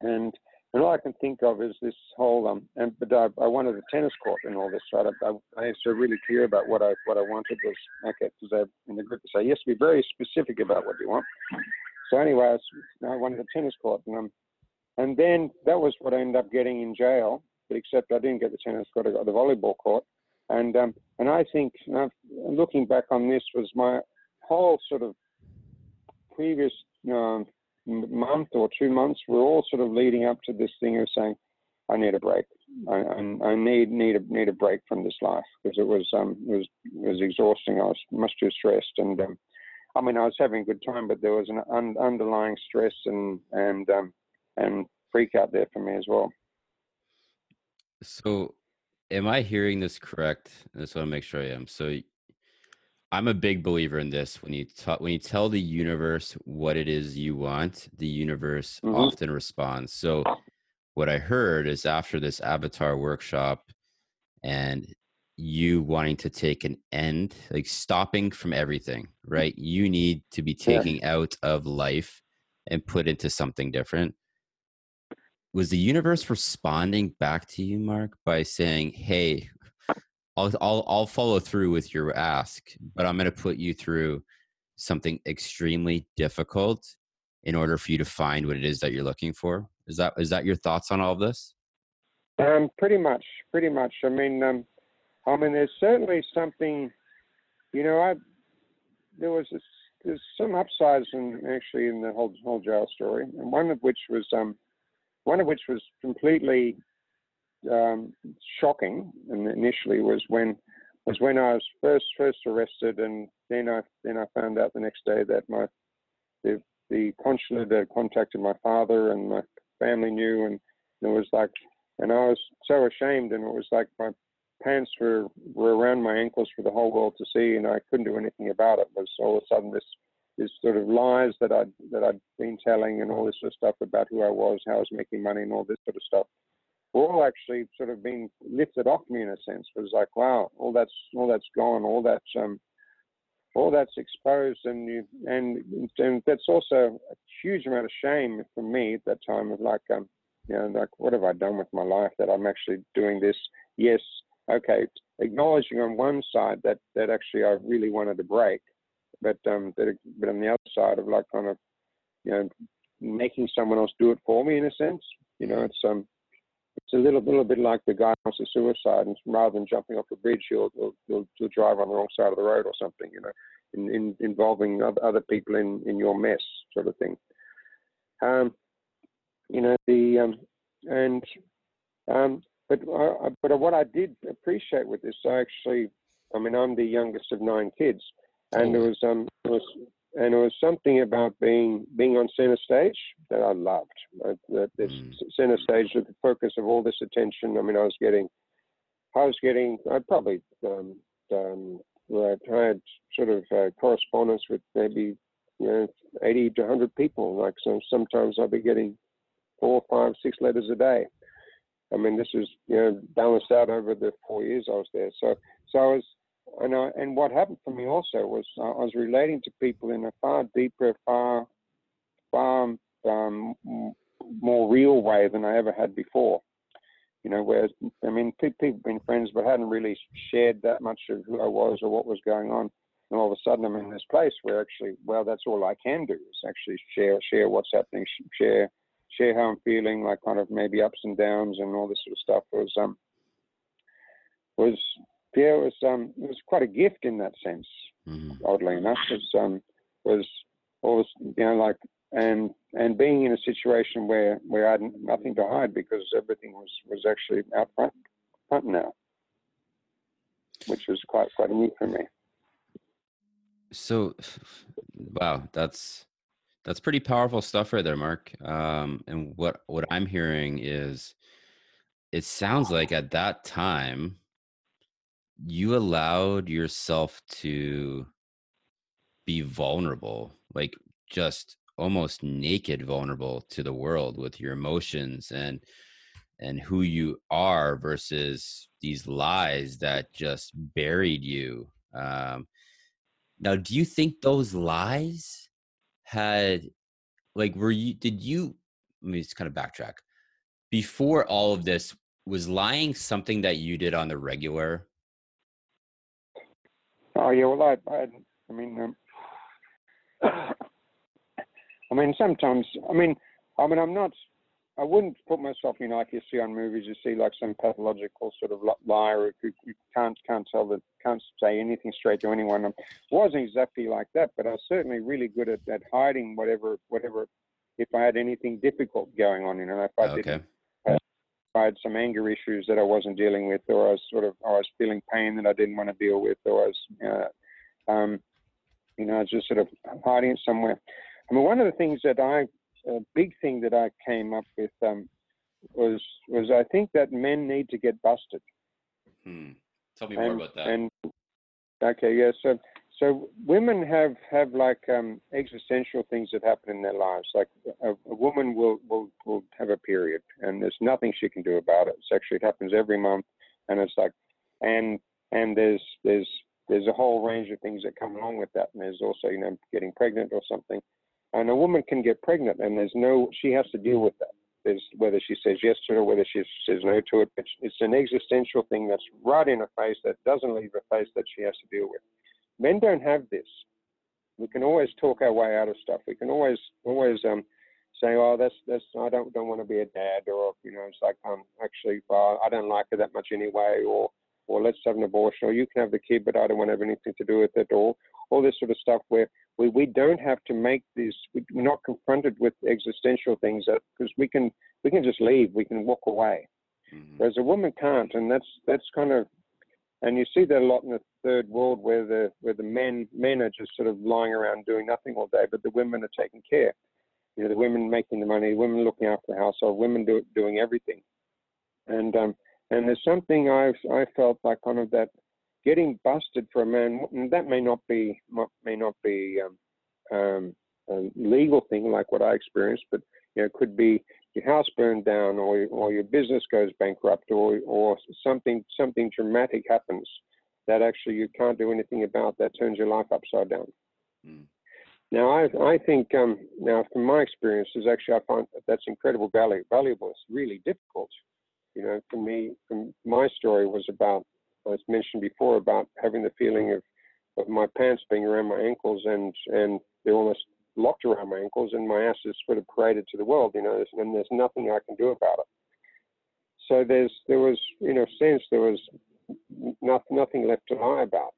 [0.00, 0.32] and
[0.74, 2.62] and all I can think of is this whole um.
[2.76, 4.82] And but I, I wanted a tennis court and all this.
[4.92, 5.06] Right?
[5.06, 5.30] I, I,
[5.62, 7.74] I was so really clear about what I what I wanted was
[8.06, 8.30] okay.
[8.40, 11.24] Because I in the group say yes, be very specific about what you want.
[12.10, 12.56] So anyway,
[13.02, 14.30] I, I wanted a tennis court, and um,
[14.98, 17.42] and then that was what I ended up getting in jail.
[17.70, 20.04] Except I didn't get the tennis court, I got the volleyball court.
[20.48, 24.00] And um, and I think uh, looking back on this was my
[24.40, 25.14] whole sort of
[26.34, 26.72] previous
[27.12, 27.46] um,
[27.86, 31.34] month or two months were all sort of leading up to this thing of saying,
[31.90, 32.44] I need a break.
[32.88, 36.06] I, I, I need need a need a break from this life because it was
[36.14, 37.80] um it was it was exhausting.
[37.80, 39.38] I was much too stressed, and um,
[39.96, 42.92] I mean I was having a good time, but there was an un- underlying stress
[43.06, 44.12] and and um,
[44.58, 46.30] and freak out there for me as well.
[48.02, 48.54] So,
[49.10, 50.50] am I hearing this correct?
[50.76, 51.66] I just want to make sure I am.
[51.66, 51.98] So,
[53.10, 54.42] I'm a big believer in this.
[54.42, 58.80] When you talk, when you tell the universe what it is you want, the universe
[58.84, 58.94] mm-hmm.
[58.94, 59.92] often responds.
[59.94, 60.24] So,
[60.94, 63.70] what I heard is after this avatar workshop,
[64.44, 64.86] and
[65.36, 69.56] you wanting to take an end, like stopping from everything, right?
[69.56, 71.14] You need to be taking yeah.
[71.14, 72.22] out of life
[72.70, 74.14] and put into something different.
[75.54, 79.48] Was the universe responding back to you, Mark, by saying, "Hey,
[80.36, 82.62] I'll I'll I'll follow through with your ask,
[82.94, 84.22] but I'm going to put you through
[84.76, 86.86] something extremely difficult
[87.44, 89.66] in order for you to find what it is that you're looking for.
[89.86, 91.54] Is that is that your thoughts on all of this?
[92.38, 93.92] Um, pretty much, pretty much.
[94.04, 94.64] I mean, um,
[95.26, 96.90] I mean, there's certainly something.
[97.72, 98.14] You know, I
[99.18, 99.62] there was this,
[100.04, 103.98] there's some upsides in actually in the whole whole jail story, and one of which
[104.08, 104.56] was um,
[105.28, 106.78] one of which was completely
[107.70, 108.14] um,
[108.60, 110.56] shocking and initially was when
[111.04, 114.80] was when I was first first arrested, and then I then I found out the
[114.80, 115.66] next day that my
[116.44, 119.42] the the consulate had contacted my father and my
[119.78, 120.58] family knew, and
[121.02, 121.50] it was like,
[121.98, 124.10] and I was so ashamed, and it was like my
[124.62, 128.06] pants were were around my ankles for the whole world to see, and I couldn't
[128.06, 128.88] do anything about it.
[128.96, 129.84] it was all of a sudden this
[130.38, 133.56] this sort of lies that I'd that I'd been telling, and all this sort of
[133.56, 136.02] stuff about who I was, how I was making money, and all this sort of
[136.06, 136.26] stuff
[136.92, 139.66] were all actually sort of been lifted off me in a sense.
[139.76, 142.58] It was like, wow, all that's all that's gone, all that's um,
[143.54, 145.64] all that's exposed, and you, and
[145.98, 149.82] and that's also a huge amount of shame for me at that time of like,
[149.92, 150.08] um,
[150.48, 153.36] you know, like what have I done with my life that I'm actually doing this?
[153.76, 154.00] Yes,
[154.50, 154.86] okay,
[155.18, 158.60] acknowledging on one side that that actually I really wanted to break,
[159.22, 161.56] but um, that, but on the other side of like kind of,
[162.24, 162.48] you know,
[163.00, 165.02] making someone else do it for me in a sense.
[165.38, 166.06] You know, it's um
[166.76, 169.96] it's a little, little bit like the guy wants to suicide, and rather than jumping
[169.96, 172.66] off a bridge, he'll, he'll, he'll, he'll drive on the wrong side of the road
[172.66, 173.32] or something, you know,
[173.74, 176.38] in, in, involving other people in, in your mess,
[176.72, 177.16] sort of thing.
[178.22, 178.54] Um,
[179.48, 180.34] you know, the um,
[180.84, 181.22] and
[182.12, 185.90] um, but uh, but what I did appreciate with this, I actually,
[186.34, 188.02] I mean, I'm the youngest of nine kids,
[188.52, 189.62] and there was um, there was
[190.14, 192.98] and it was something about being being on center stage
[193.30, 193.92] that I loved.
[194.48, 195.14] That this mm.
[195.36, 197.56] center stage, with the focus of all this attention.
[197.58, 198.28] I mean, I was getting,
[199.14, 200.96] I was getting, I probably um,
[201.32, 201.80] um,
[202.14, 202.80] I had
[203.14, 205.16] sort of uh, correspondence with maybe
[205.60, 205.86] you know
[206.22, 207.36] 80 to 100 people.
[207.36, 208.96] Like so, sometimes I'd be getting
[209.60, 211.04] four, five, six letters a day.
[211.92, 215.10] I mean, this was you know balanced out over the four years I was there.
[215.20, 215.36] So,
[215.70, 216.04] so I was
[216.60, 220.04] and I, and what happened for me also was I was relating to people in
[220.04, 221.46] a far deeper, far
[222.30, 222.74] far
[223.04, 223.54] um,
[224.40, 226.42] more real way than I ever had before.
[227.24, 227.70] You know, whereas
[228.06, 229.98] I mean, people have been friends, but hadn't really
[230.30, 232.70] shared that much of who I was or what was going on.
[233.10, 235.74] And all of a sudden, I'm in this place where actually, well, that's all I
[235.84, 238.04] can do is actually share share what's happening,
[238.40, 238.70] share
[239.16, 242.12] share how I'm feeling, like kind of maybe ups and downs and all this sort
[242.12, 242.96] of stuff was um
[244.56, 244.78] was
[245.36, 247.66] yeah, it was um it was quite a gift in that sense.
[248.08, 248.44] Mm-hmm.
[248.44, 249.62] Oddly enough, was um
[250.04, 250.26] was
[250.82, 251.76] always you know like
[252.12, 256.52] and and being in a situation where where I had nothing to hide because everything
[256.52, 257.92] was was actually out front
[258.48, 258.94] front now,
[260.66, 262.00] which was quite quite neat for me.
[263.70, 264.14] So,
[264.94, 266.06] wow, that's
[266.64, 268.32] that's pretty powerful stuff right there, Mark.
[268.42, 271.14] Um, and what what I'm hearing is,
[272.12, 274.16] it sounds like at that time,
[275.46, 278.06] you allowed yourself to
[279.26, 280.74] be vulnerable, like
[281.10, 285.60] just almost naked vulnerable to the world with your emotions and
[286.40, 292.46] and who you are versus these lies that just buried you um
[293.40, 295.48] now do you think those lies
[296.02, 296.62] had
[297.36, 298.56] like were you did you
[299.02, 299.94] let me just kind of backtrack.
[300.70, 301.94] Before all of this
[302.26, 304.87] was lying something that you did on the regular
[307.18, 308.06] oh yeah well i i,
[308.50, 308.96] I mean um,
[311.90, 313.16] I mean, sometimes, I mean,
[313.58, 314.12] I mean, I'm not,
[314.78, 316.84] I wouldn't put myself in like you see on movies.
[316.86, 321.22] You see like some pathological sort of liar who, who can't can't tell that can't
[321.42, 322.64] say anything straight to anyone.
[322.64, 322.70] I
[323.10, 327.26] wasn't exactly like that, but I was certainly really good at, at hiding whatever whatever
[327.78, 329.58] if I had anything difficult going on.
[329.58, 330.22] You know, if I okay.
[330.22, 330.42] did if
[331.54, 334.34] I had some anger issues that I wasn't dealing with, or I was sort of
[334.46, 337.30] I was feeling pain that I didn't want to deal with, or I was,
[337.88, 338.20] uh, um,
[338.96, 339.68] you know, just sort of
[340.04, 340.78] hiding it somewhere.
[341.30, 342.46] I mean, one of the things that I,
[342.90, 345.08] a big thing that I came up with um,
[345.74, 348.42] was was I think that men need to get busted.
[349.24, 349.50] Hmm.
[349.98, 350.66] Tell me and, more about that.
[350.68, 350.90] And
[351.82, 352.30] okay, yeah.
[352.42, 352.58] So
[352.98, 357.28] so women have have like um, existential things that happen in their lives.
[357.34, 357.48] Like
[357.82, 361.56] a, a, woman will, will will have a period, and there's nothing she can do
[361.56, 361.94] about it.
[361.98, 363.24] It's actually it happens every month,
[363.68, 364.12] and it's like,
[364.62, 364.98] and
[365.32, 366.28] and there's there's
[366.68, 368.68] there's a whole range of things that come along with that.
[368.74, 370.80] And there's also you know getting pregnant or something.
[371.32, 374.32] And a woman can get pregnant, and there's no, she has to deal with that.
[374.64, 377.30] There's whether she says yes to it or whether she says no to it.
[377.36, 381.08] It's, it's an existential thing that's right in her face that doesn't leave her face
[381.16, 382.00] that she has to deal with.
[382.58, 383.46] Men don't have this.
[384.36, 386.00] We can always talk our way out of stuff.
[386.06, 387.44] We can always, always um,
[388.00, 390.84] say, "Oh, that's that's I don't don't want to be a dad," or you know,
[390.88, 394.10] it's like um actually, well, I don't like her that much anyway, or
[394.46, 396.68] or let's have an abortion, or you can have the kid, but I don't want
[396.68, 397.94] to have anything to do with it, or
[398.30, 399.28] all this sort of stuff where
[399.58, 404.28] we, we don't have to make these, we're not confronted with existential things because we
[404.28, 404.50] can,
[404.84, 406.48] we can just leave, we can walk away.
[406.94, 407.16] Mm-hmm.
[407.18, 409.26] Whereas a woman can't, and that's, that's kind of,
[410.02, 413.08] and you see that a lot in the third world where the, where the men,
[413.12, 416.10] men are just sort of lying around doing nothing all day, but the women are
[416.18, 416.72] taking care.
[417.36, 420.58] You know, the women making the money, women looking after the household, women do, doing
[420.58, 421.00] everything.
[421.86, 422.34] And, um,
[422.70, 425.08] and there's something I've I felt like kind of that
[425.64, 428.20] getting busted for a man that may not be
[428.64, 430.54] may not be um, um,
[430.90, 433.00] a legal thing like what I experienced, but
[433.34, 434.02] you know could be
[434.38, 439.64] your house burned down or or your business goes bankrupt or or something something dramatic
[439.68, 440.08] happens
[440.66, 443.66] that actually you can't do anything about that turns your life upside down.
[444.26, 444.44] Mm.
[445.10, 449.30] Now, I, I think um, now from my experiences, actually, I find that that's incredible
[449.30, 450.10] value, valuable.
[450.10, 451.08] It's really difficult
[451.78, 454.24] you know, for me, from my story was about,
[454.70, 456.82] as mentioned before, about having the feeling of,
[457.38, 460.40] of my pants being around my ankles and and they're almost
[460.78, 463.62] locked around my ankles and my ass is sort of paraded to the world, you
[463.62, 465.46] know, and there's nothing I can do about it.
[466.68, 468.80] So there's there was, you know, sense there was
[469.82, 471.34] not, nothing left to lie about.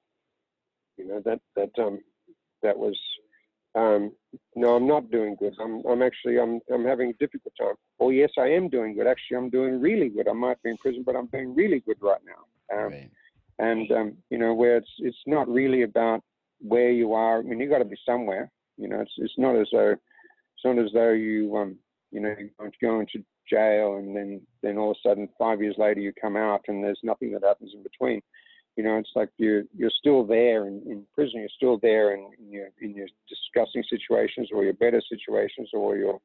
[0.96, 2.00] You know that that um
[2.62, 2.98] that was
[3.74, 4.12] um,
[4.56, 5.54] no, I'm not doing good.
[5.62, 7.74] I'm, I'm actually, I'm, I'm having a difficult time.
[8.00, 9.06] Oh, yes, I am doing good.
[9.06, 10.28] Actually, I'm doing really good.
[10.28, 12.76] I might be in prison, but I'm doing really good right now.
[12.76, 13.10] Um, right.
[13.58, 16.22] And um, you know, where it's, it's not really about
[16.60, 17.38] where you are.
[17.38, 18.50] I mean, you got to be somewhere.
[18.80, 21.76] You know, it's, it's not as though, it's not as though you, um,
[22.10, 25.28] you know, you're going to go into jail and then, then all of a sudden,
[25.38, 28.20] five years later, you come out and there's nothing that happens in between.
[28.76, 31.40] You know, it's like you're you're still there in, in prison.
[31.40, 35.96] You're still there in, in your in your disgusting situations or your better situations or
[35.96, 36.20] your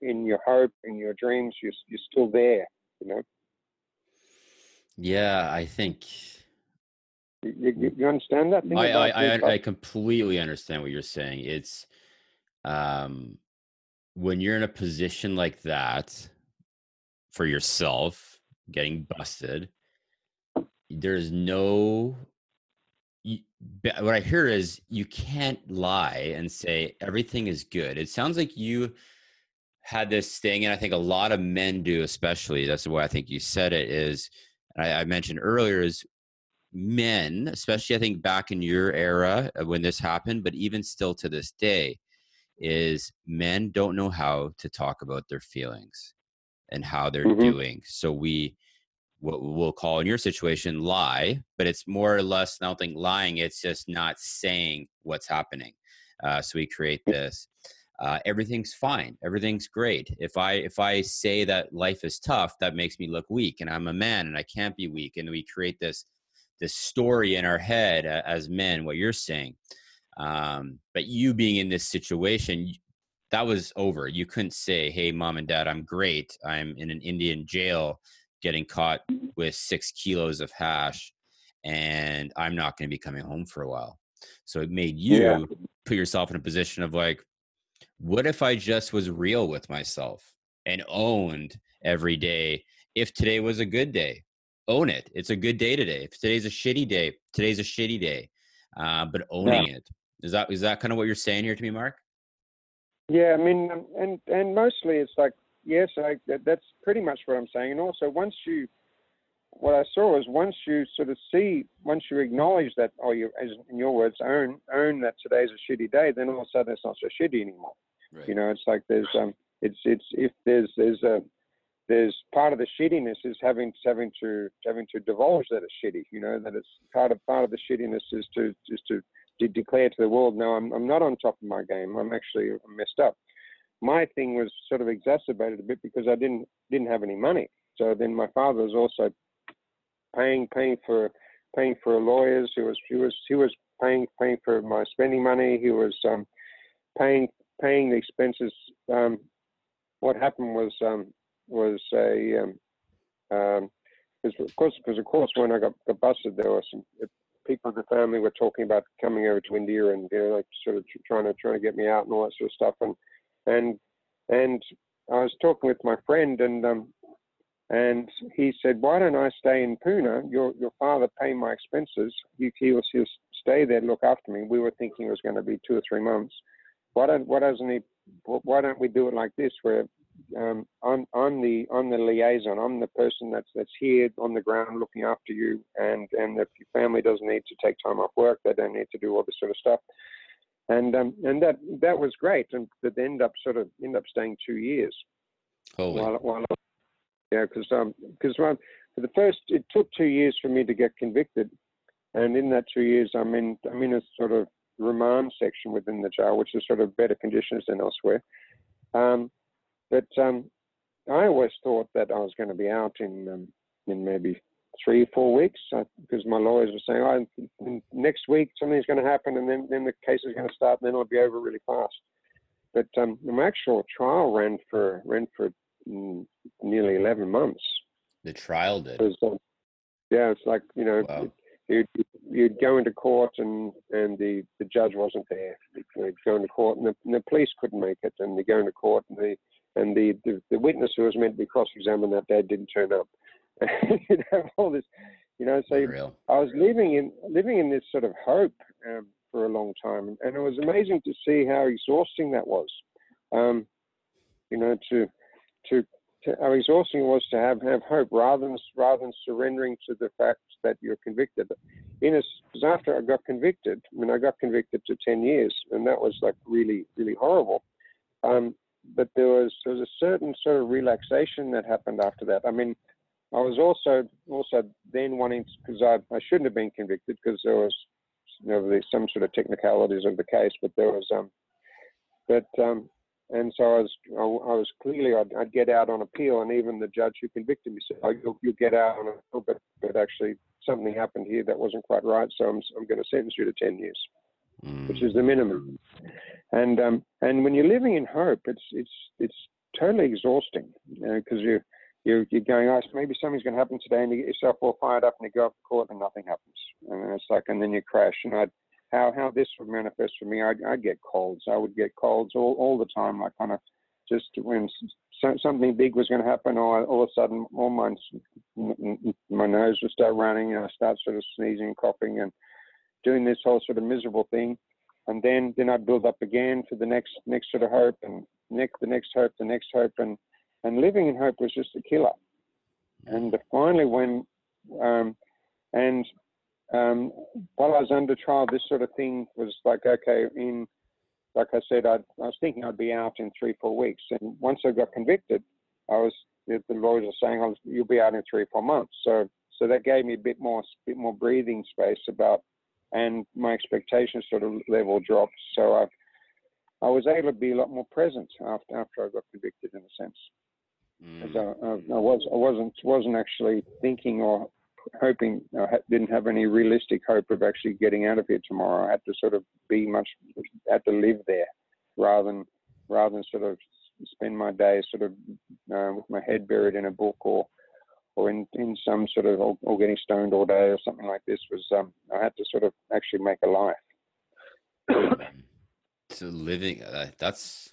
[0.00, 1.54] in your hope in your dreams.
[1.62, 2.66] You're you're still there.
[3.00, 3.22] You know.
[4.96, 6.04] Yeah, I think
[7.42, 8.64] You, you, understand that?
[8.76, 11.40] I, I, I, I, completely understand what you're saying.
[11.40, 11.86] It's
[12.64, 13.38] um,
[14.14, 16.28] when you're in a position like that
[17.32, 18.38] for yourself,
[18.70, 19.68] getting busted,
[20.90, 22.16] there's no.
[23.22, 23.40] You,
[24.00, 27.98] what I hear is you can't lie and say everything is good.
[27.98, 28.94] It sounds like you
[29.82, 32.66] had this thing, and I think a lot of men do, especially.
[32.66, 33.90] That's the way I think you said it.
[33.90, 34.30] Is
[34.76, 36.04] I, I mentioned earlier is
[36.72, 41.28] men, especially I think back in your era when this happened, but even still to
[41.28, 41.98] this day,
[42.60, 46.14] is men don't know how to talk about their feelings
[46.70, 47.40] and how they're mm-hmm.
[47.40, 47.80] doing.
[47.84, 48.54] So we
[49.20, 53.36] what we'll call in your situation lie, but it's more or less nothing lying.
[53.36, 55.72] It's just not saying what's happening.
[56.24, 57.48] Uh, so we create this.
[58.00, 59.18] Uh, everything's fine.
[59.22, 60.08] Everything's great.
[60.18, 63.68] If I if I say that life is tough, that makes me look weak, and
[63.68, 65.14] I'm a man, and I can't be weak.
[65.16, 66.06] And we create this
[66.60, 69.54] this story in our head as men what you're saying
[70.20, 72.72] um, but you being in this situation
[73.30, 77.00] that was over you couldn't say hey mom and dad i'm great i'm in an
[77.00, 78.00] indian jail
[78.42, 79.00] getting caught
[79.36, 81.12] with six kilos of hash
[81.64, 83.98] and i'm not going to be coming home for a while
[84.44, 85.38] so it made you yeah.
[85.86, 87.22] put yourself in a position of like
[87.98, 90.24] what if i just was real with myself
[90.66, 92.62] and owned every day
[92.94, 94.22] if today was a good day
[94.68, 95.10] own it.
[95.14, 96.04] It's a good day today.
[96.04, 98.30] If today's a shitty day, today's a shitty day.
[98.76, 99.76] Uh, but owning yeah.
[99.76, 99.88] it
[100.22, 101.96] is that is that kind of what you're saying here to me, Mark?
[103.08, 105.32] Yeah, I mean, um, and and mostly it's like
[105.64, 107.72] yes, I, that's pretty much what I'm saying.
[107.72, 108.68] And also, once you,
[109.50, 113.30] what I saw is once you sort of see, once you acknowledge that, or you,
[113.42, 116.50] as in your words, own own that today's a shitty day, then all of a
[116.52, 117.72] sudden it's not so shitty anymore.
[118.12, 118.28] Right.
[118.28, 121.22] You know, it's like there's um, it's it's if there's there's a
[121.88, 126.04] there's part of the shittiness is having having to having to divulge that it's shitty.
[126.10, 129.02] You know that it's part of part of the shittiness is to is to,
[129.40, 131.96] to declare to the world, no, I'm I'm not on top of my game.
[131.96, 133.16] I'm actually messed up.
[133.82, 137.48] My thing was sort of exacerbated a bit because I didn't didn't have any money.
[137.76, 139.10] So then my father was also
[140.16, 141.10] paying paying for
[141.56, 142.50] paying for lawyers.
[142.54, 145.58] He was he was he was paying paying for my spending money.
[145.60, 146.26] He was um,
[146.98, 147.28] paying
[147.60, 148.52] paying the expenses.
[148.92, 149.18] Um,
[150.00, 151.06] what happened was um,
[151.48, 152.54] was a um,
[153.30, 153.70] um,
[154.24, 156.82] of course because of course when I got, got busted there were some
[157.50, 160.46] people in the family were talking about coming over to India and you know like
[160.64, 162.74] sort of trying to trying to get me out and all that sort of stuff.
[162.80, 162.94] And
[163.46, 163.78] and
[164.28, 164.62] and
[165.10, 166.88] I was talking with my friend and um
[167.70, 170.30] and he said why don't I stay in Pune?
[170.30, 172.14] Your your father pay my expenses.
[172.38, 173.04] He he'll, he'll
[173.40, 174.42] stay there look after me.
[174.48, 176.34] We were thinking it was going to be two or three months.
[176.92, 177.80] Why don't why doesn't he
[178.24, 179.86] why don't we do it like this where
[180.36, 182.58] um, I'm, I'm the I'm the liaison.
[182.58, 185.64] I'm the person that's that's here on the ground looking after you.
[185.76, 188.88] And and if your family doesn't need to take time off work, they don't need
[188.92, 189.80] to do all this sort of stuff.
[190.68, 192.46] And um, and that that was great.
[192.52, 194.94] And but they end up sort of end up staying two years.
[195.76, 196.00] Holy.
[196.00, 196.44] While, while
[197.32, 198.56] yeah, because um because for
[198.96, 201.50] the first it took two years for me to get convicted,
[202.14, 204.48] and in that two years I'm in I'm in a sort of
[204.78, 208.22] remand section within the jail, which is sort of better conditions than elsewhere.
[208.94, 209.30] Um,
[209.90, 210.44] but um,
[211.08, 213.48] I always thought that I was going to be out in um,
[213.86, 214.40] in maybe
[214.84, 217.26] three or four weeks because uh, my lawyers were saying,
[217.60, 220.54] "Oh, next week something's going to happen, and then then the case is going to
[220.54, 221.94] start, and then it'll be over really fast."
[222.72, 225.50] But um, my actual trial ran for ran for
[225.88, 226.24] mm,
[226.62, 227.62] nearly eleven months.
[228.24, 229.00] The trial did.
[229.00, 229.38] Was, um,
[230.10, 231.30] yeah, it's like you know, wow.
[231.68, 231.88] you'd,
[232.30, 235.56] you'd go into court and and the the judge wasn't there.
[235.96, 238.58] You'd go into court and the, and the police couldn't make it, and you go
[238.58, 239.36] into court and the
[239.76, 242.92] and the, the, the witness who was meant to be cross-examined that day didn't turn
[242.92, 243.08] up.
[244.08, 244.84] you have all this,
[245.38, 245.62] you know.
[245.68, 246.14] So Real.
[246.28, 248.54] I was living in living in this sort of hope
[248.88, 252.68] um, for a long time, and it was amazing to see how exhausting that was.
[253.32, 253.66] Um,
[254.50, 255.06] you know, to,
[255.68, 255.84] to
[256.24, 259.94] to how exhausting it was to have have hope rather than rather than surrendering to
[260.00, 261.48] the fact that you're convicted.
[262.02, 265.54] In a, because after I got convicted, I mean, I got convicted to ten years,
[265.70, 267.62] and that was like really really horrible.
[268.22, 268.54] Um,
[268.96, 272.42] but there was there was a certain sort of relaxation that happened after that.
[272.46, 272.74] I mean,
[273.32, 277.56] I was also also then wanting because I, I shouldn't have been convicted because there
[277.56, 277.74] was
[278.40, 281.30] you know some sort of technicalities of the case, but there was um,
[282.28, 282.88] but um,
[283.30, 286.52] and so I was I, I was clearly I'd, I'd, get out on appeal, and
[286.52, 289.58] even the judge who convicted me said, "Oh, you'll, you'll get out on appeal," but
[289.80, 293.34] but actually something happened here that wasn't quite right, so I'm I'm going to sentence
[293.38, 293.98] you to ten years
[294.64, 294.88] mm.
[294.88, 295.78] which is the minimum.
[296.52, 299.34] And um, and when you're living in hope, it's it's it's
[299.78, 301.60] totally exhausting because you, know, you
[302.04, 304.78] you're, you're going, oh, maybe something's going to happen today, and you get yourself all
[304.80, 306.56] fired up, and you go up to court, and nothing happens,
[306.88, 308.14] and it's like, and then you crash.
[308.24, 308.46] And I,
[308.90, 311.42] how how this would manifest for me, I'd, I'd get colds.
[311.48, 313.22] I would get colds all all the time.
[313.22, 313.60] I kind of
[314.08, 314.68] just when
[315.42, 317.94] something big was going to happen, or all of a sudden, all my
[319.30, 322.32] my nose would start running, and I start sort of sneezing, and coughing, and
[323.04, 324.58] doing this whole sort of miserable thing.
[325.06, 328.24] And then then I'd build up again for the next next sort of hope, and
[328.50, 330.16] next the next hope, the next hope, and
[330.64, 332.10] and living in hope was just a killer.
[333.06, 334.24] And finally, when
[334.82, 335.16] um,
[335.72, 336.06] and
[336.72, 337.12] um,
[337.56, 340.66] while I was under trial, this sort of thing was like okay in
[341.34, 344.02] like I said, I'd, i was thinking I'd be out in three, four weeks.
[344.10, 345.42] And once I got convicted,
[345.88, 346.12] I was
[346.46, 349.28] the, lawyers were saying, oh, "You'll be out in three, four months." So,
[349.58, 352.42] so that gave me a bit more, bit more breathing space about,
[352.92, 355.34] and my expectations sort of level dropped.
[355.56, 355.86] So I,
[356.86, 359.80] I was able to be a lot more present after after I got convicted, in
[359.80, 360.16] a sense.
[361.04, 361.36] Mm.
[361.36, 364.48] I, I, I was, I wasn't, wasn't actually thinking or
[365.00, 368.86] hoping, I didn't have any realistic hope of actually getting out of here tomorrow.
[368.86, 370.08] I had to sort of be much,
[370.70, 371.46] had to live there
[371.96, 372.44] rather than,
[372.88, 373.58] rather than sort of
[374.06, 375.12] spend my days sort of
[375.74, 377.46] uh, with my head buried in a book or,
[378.20, 381.22] or in, in some sort of, or, or getting stoned all day or something like
[381.26, 383.76] this was, um, I had to sort of actually make a life.
[386.10, 387.72] so living, uh, that's,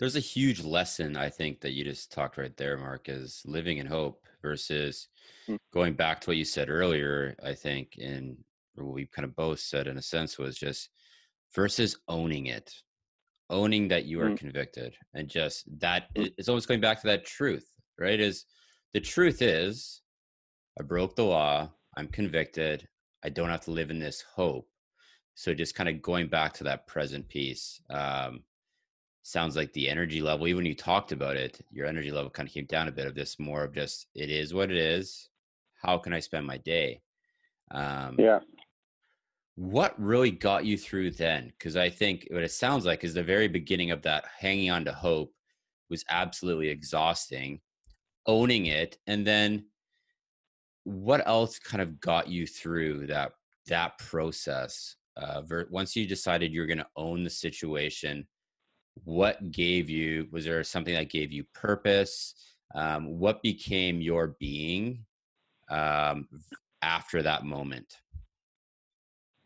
[0.00, 3.78] there's a huge lesson I think that you just talked right there, Mark, is living
[3.78, 5.08] in hope versus
[5.48, 5.58] mm.
[5.72, 7.36] going back to what you said earlier.
[7.44, 8.38] I think, and
[8.74, 10.88] what we kind of both said in a sense was just
[11.54, 12.72] versus owning it,
[13.50, 14.38] owning that you are mm.
[14.38, 16.32] convicted, and just that mm.
[16.38, 18.20] it's always going back to that truth, right?
[18.20, 18.46] Is
[18.94, 20.02] the truth is,
[20.78, 22.86] I broke the law, I'm convicted,
[23.24, 24.68] I don't have to live in this hope.
[25.34, 27.80] So just kind of going back to that present piece.
[27.90, 28.42] Um,
[29.22, 32.48] sounds like the energy level even when you talked about it your energy level kind
[32.48, 35.28] of came down a bit of this more of just it is what it is
[35.82, 37.00] how can i spend my day
[37.70, 38.38] um yeah
[39.56, 43.22] what really got you through then because i think what it sounds like is the
[43.22, 45.32] very beginning of that hanging on to hope
[45.90, 47.60] was absolutely exhausting
[48.26, 49.64] owning it and then
[50.84, 53.32] what else kind of got you through that
[53.66, 58.26] that process uh, once you decided you're going to own the situation
[59.04, 62.34] what gave you was there something that gave you purpose?
[62.74, 65.04] Um, what became your being
[65.70, 66.28] um,
[66.82, 67.96] after that moment?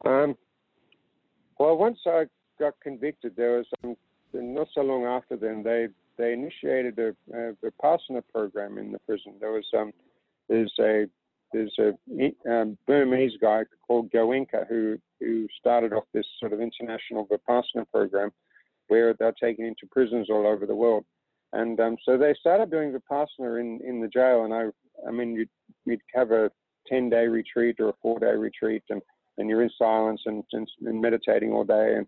[0.04, 0.36] Um,
[1.58, 2.26] well once i
[2.60, 3.96] got convicted there was um,
[4.34, 5.88] not so long after then they
[6.18, 9.92] they initiated a, a vipassana program in the prison there was um
[10.48, 11.06] there's a
[11.52, 17.26] there's a um, Burmese guy called Goenka who who started off this sort of international
[17.26, 18.30] Vipassana program,
[18.88, 21.04] where they're taken into prisons all over the world.
[21.52, 24.44] And um, so they started doing Vipassana in, in the jail.
[24.44, 24.64] And I,
[25.06, 25.48] I mean, you'd,
[25.84, 26.50] you'd have a
[26.88, 29.00] 10 day retreat or a four day retreat, and,
[29.38, 31.94] and you're in silence and, and, and, meditating all day.
[31.96, 32.06] And,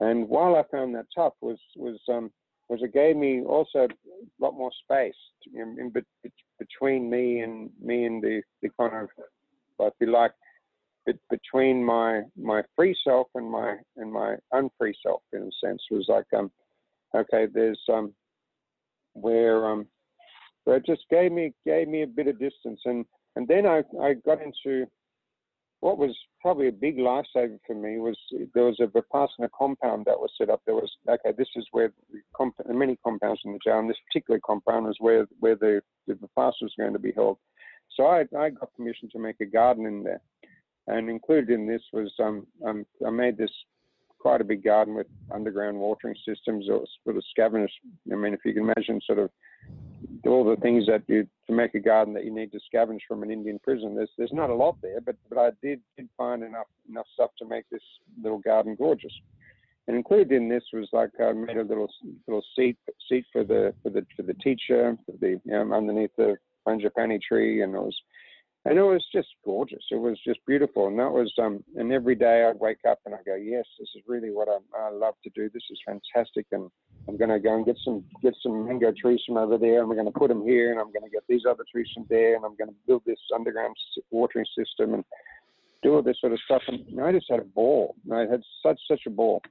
[0.00, 2.30] and while I found that tough, was, was, um,
[2.72, 3.88] was it gave me also a
[4.40, 5.14] lot more space
[5.54, 5.92] in, in,
[6.58, 9.08] between me and me and the, the kind of,
[9.80, 10.32] if you like,
[11.28, 16.06] between my my free self and my and my unfree self in a sense was
[16.08, 16.48] like um
[17.12, 18.14] okay there's um
[19.14, 19.84] where um
[20.64, 22.80] where it just gave me gave me a bit of distance.
[22.84, 23.04] And
[23.36, 24.86] and then I I got into
[25.82, 28.16] what was probably a big lifesaver for me was
[28.54, 30.62] there was a Vipassana compound that was set up.
[30.64, 33.96] There was okay, this is where the comp- many compounds in the jail, and this
[34.06, 37.38] particular compound was where where the the Vipassana was going to be held.
[37.96, 40.20] So I I got permission to make a garden in there,
[40.86, 43.50] and included in this was um, um, I made this
[44.20, 47.72] quite a big garden with underground watering systems or sort of scavengers.
[48.10, 49.30] I mean, if you can imagine sort of
[50.24, 53.30] all the things that you make a garden that you need to scavenge from an
[53.30, 53.94] Indian prison.
[53.94, 57.30] There's there's not a lot there, but but I did did find enough enough stuff
[57.38, 57.82] to make this
[58.22, 59.12] little garden gorgeous.
[59.88, 61.88] And included in this was like I made a little
[62.26, 62.76] little seat
[63.08, 66.36] seat for the for the for the teacher for the you know, underneath the
[66.66, 67.96] frangipani tree, and it was
[68.64, 69.82] and it was just gorgeous.
[69.90, 71.64] It was just beautiful, and that was um.
[71.76, 74.86] And every day I'd wake up and I go, yes, this is really what I,
[74.86, 75.50] I love to do.
[75.52, 76.70] This is fantastic, and
[77.08, 79.88] I'm going to go and get some get some mango trees from over there, and
[79.88, 82.06] we're going to put them here, and I'm going to get these other trees from
[82.08, 83.74] there, and I'm going to build this underground
[84.10, 85.04] watering system and
[85.82, 86.62] do all this sort of stuff.
[86.68, 87.96] And I just had a ball.
[88.12, 89.42] I had such such a ball.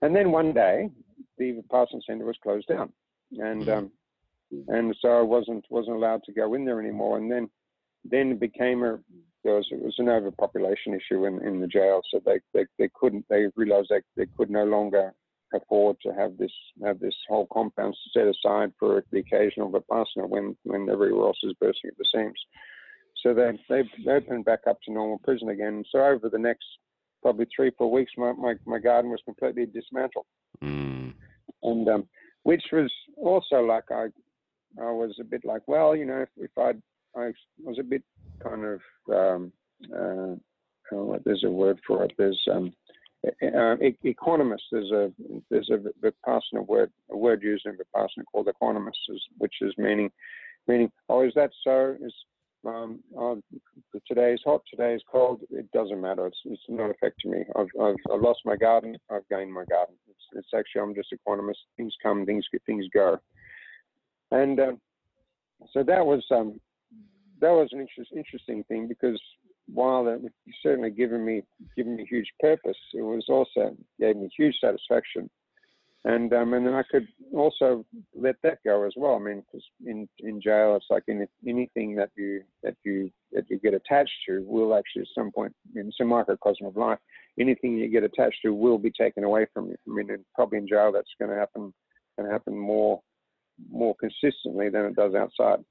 [0.00, 0.88] And then one day,
[1.36, 2.90] the Vipassana Center was closed down,
[3.32, 3.70] and mm-hmm.
[3.70, 3.90] um,
[4.68, 7.18] and so I wasn't wasn't allowed to go in there anymore.
[7.18, 7.50] And then
[8.10, 8.98] then it became a
[9.46, 12.90] there was it was an overpopulation issue in, in the jail, so they, they, they
[12.94, 15.12] couldn't they realized they, they could no longer
[15.54, 16.52] afford to have this
[16.84, 21.54] have this whole compound set aside for the occasional vipassana when when everywhere else is
[21.60, 22.40] bursting at the seams.
[23.22, 25.84] So they they opened back up to normal prison again.
[25.90, 26.64] So over the next
[27.22, 30.26] probably three four weeks, my my, my garden was completely dismantled,
[30.62, 31.14] mm.
[31.62, 32.08] and um,
[32.42, 34.06] which was also like I
[34.80, 36.72] I was a bit like well you know if, if I
[37.16, 38.02] I was a bit
[38.42, 38.80] kind of
[39.12, 39.52] um,
[39.92, 40.34] uh,
[40.92, 42.72] oh, there's a word for it there's um,
[43.26, 44.60] uh, equanimous.
[44.70, 45.12] There's a
[45.50, 48.92] there's a Vipassana word a word used in Vipassana called equanimous,
[49.38, 50.10] which is meaning
[50.68, 51.96] meaning oh is that so?
[52.00, 52.14] Is
[52.66, 53.40] um, oh,
[54.08, 55.40] today is hot, today is cold.
[55.50, 56.26] It doesn't matter.
[56.26, 57.44] It's, it's not affecting me.
[57.54, 58.96] I've, I've, I've lost my garden.
[59.08, 59.94] I've gained my garden.
[60.08, 61.54] It's, it's actually I'm just equanimous.
[61.76, 63.18] Things come, things things go,
[64.32, 64.72] and uh,
[65.72, 66.60] so that was um,
[67.40, 69.20] that was an interest, interesting thing because
[69.72, 70.20] while it
[70.62, 71.42] certainly given me
[71.76, 75.28] given me huge purpose, it was also gave me huge satisfaction,
[76.04, 77.84] and um, and then I could also
[78.14, 79.16] let that go as well.
[79.16, 83.44] I mean, because in in jail, it's like in, anything that you that you that
[83.48, 86.98] you get attached to will actually at some point, in a microcosm of life.
[87.38, 89.76] Anything you get attached to will be taken away from you.
[89.86, 91.74] I mean, and probably in jail, that's going to happen
[92.16, 93.00] going to happen more
[93.70, 95.64] more consistently than it does outside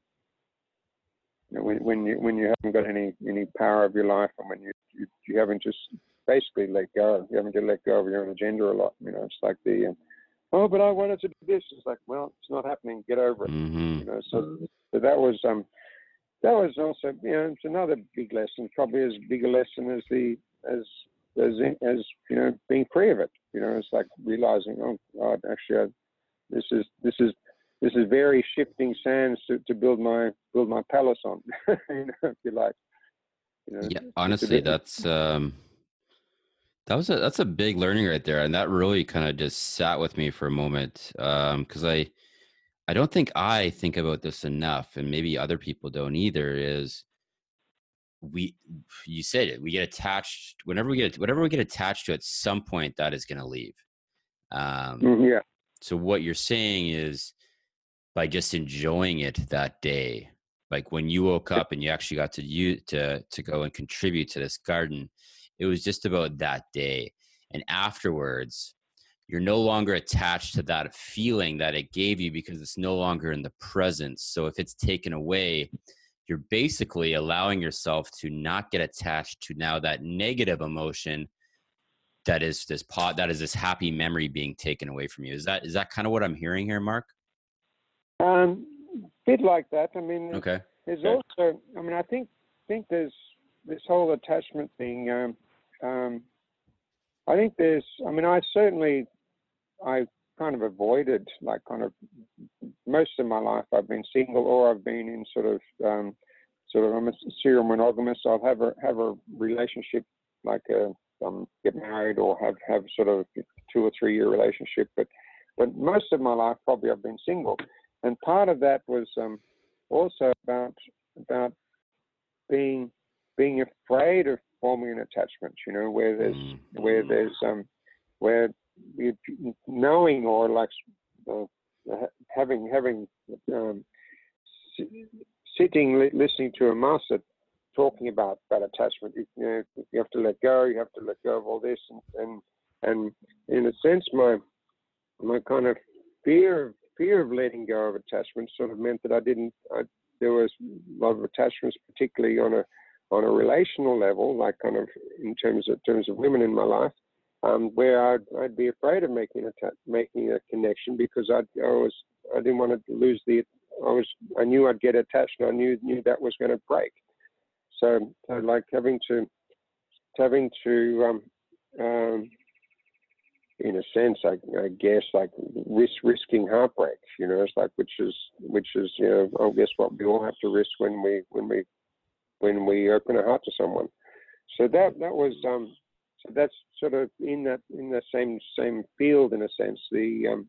[1.64, 4.62] when when you when you haven't got any any power of your life and when
[4.62, 5.78] you you, you haven't just
[6.28, 9.12] basically let go you haven't to let go of your own agenda a lot you
[9.12, 9.96] know it's like the
[10.54, 11.64] oh but i wanted to do this.
[11.72, 13.04] It's like well it's not happening.
[13.08, 13.52] Get over it.
[13.52, 14.00] Mm-hmm.
[14.00, 14.58] you know so,
[14.92, 15.66] so that was um
[16.42, 20.04] that was also you know it's another big lesson probably as big a lesson as
[20.10, 20.38] the
[20.70, 20.84] as
[21.38, 21.54] as
[21.88, 21.98] as
[22.30, 23.32] you know being free of it.
[23.54, 25.86] You know it's like realizing oh god actually I,
[26.50, 27.32] this is this is
[27.82, 32.14] this is very shifting sands to, to build my build my palace on, you know,
[32.24, 32.76] if you like.
[33.68, 35.54] You know, yeah, honestly, that's um,
[36.88, 39.74] that was a that's a big learning right there, and that really kind of just
[39.74, 42.08] sat with me for a moment because um, I
[42.88, 46.56] I don't think I think about this enough, and maybe other people don't either.
[46.56, 47.04] Is
[48.22, 48.56] we
[49.06, 52.24] you said it we get attached whenever we get whatever we get attached to at
[52.24, 53.74] some point that is going to leave
[54.52, 55.40] um mm, yeah
[55.82, 57.34] so what you're saying is
[58.16, 60.30] by just enjoying it that day.
[60.72, 63.74] Like when you woke up and you actually got to you to to go and
[63.74, 65.10] contribute to this garden
[65.58, 67.14] it was just about that day.
[67.54, 68.74] And afterwards
[69.28, 73.32] you're no longer attached to that feeling that it gave you because it's no longer
[73.32, 74.20] in the present.
[74.20, 75.70] So if it's taken away
[76.28, 81.28] you're basically allowing yourself to not get attached to now that negative emotion
[82.26, 85.34] that is this pot that is this happy memory being taken away from you.
[85.36, 87.06] Is that is that kind of what i'm hearing here mark
[88.20, 88.66] um,
[89.26, 89.92] bit like that.
[89.96, 90.60] I mean, okay.
[90.86, 91.22] There's okay.
[91.38, 92.28] also, I mean, I think
[92.68, 93.14] think there's
[93.66, 95.10] this whole attachment thing.
[95.10, 95.36] Um,
[95.88, 96.22] um,
[97.28, 99.08] I think there's, I mean, I certainly,
[99.86, 100.06] I
[100.38, 101.92] kind of avoided like kind of
[102.86, 103.66] most of my life.
[103.74, 106.16] I've been single or I've been in sort of, um,
[106.70, 108.20] sort of, I'm a serial monogamous.
[108.26, 110.04] I'll have a have a relationship
[110.44, 110.92] like a,
[111.26, 113.26] um, get married or have have sort of
[113.74, 115.08] two or three year relationship, but
[115.58, 117.58] but most of my life probably I've been single
[118.06, 119.40] and part of that was um,
[119.90, 120.76] also about
[121.18, 121.54] about
[122.50, 122.92] being
[123.36, 125.56] being afraid of forming an attachment.
[125.66, 126.60] You know, where there's mm.
[126.74, 127.66] where there's um,
[128.20, 128.50] where
[128.96, 129.18] you,
[129.68, 130.70] knowing or like
[131.32, 131.46] uh,
[132.30, 133.08] having having
[133.52, 133.84] um,
[135.58, 137.20] sitting listening to a master
[137.76, 139.16] talking about that attachment.
[139.16, 140.66] You, know, you have to let go.
[140.66, 142.42] You have to let go of all this, and and,
[142.84, 143.12] and
[143.48, 144.38] in a sense, my
[145.24, 145.78] my kind of
[146.24, 149.54] fear of fear of letting go of attachments sort of meant that I didn't.
[149.72, 149.82] I,
[150.20, 152.64] there was a lot of attachments, particularly on a
[153.12, 154.88] on a relational level, like kind of
[155.24, 156.92] in terms of terms of women in my life,
[157.44, 161.68] um, where I'd, I'd be afraid of making a making a connection because I'd, I
[161.68, 161.94] was
[162.36, 163.44] I didn't want to lose the
[163.86, 164.08] I was
[164.40, 166.92] I knew I'd get attached and I knew knew that was going to break.
[167.80, 169.28] So, so like having to
[170.18, 171.22] having to um,
[171.86, 172.30] um,
[173.60, 175.30] in a sense, I, I guess, like
[175.66, 176.98] risk risking heartbreak.
[177.20, 180.24] You know, it's like which is which is you know, I guess what we all
[180.24, 181.64] have to risk when we when we
[182.40, 183.88] when we open our heart to someone.
[184.58, 185.74] So that that was um,
[186.20, 189.80] so that's sort of in that in the same same field in a sense.
[189.92, 190.48] The um,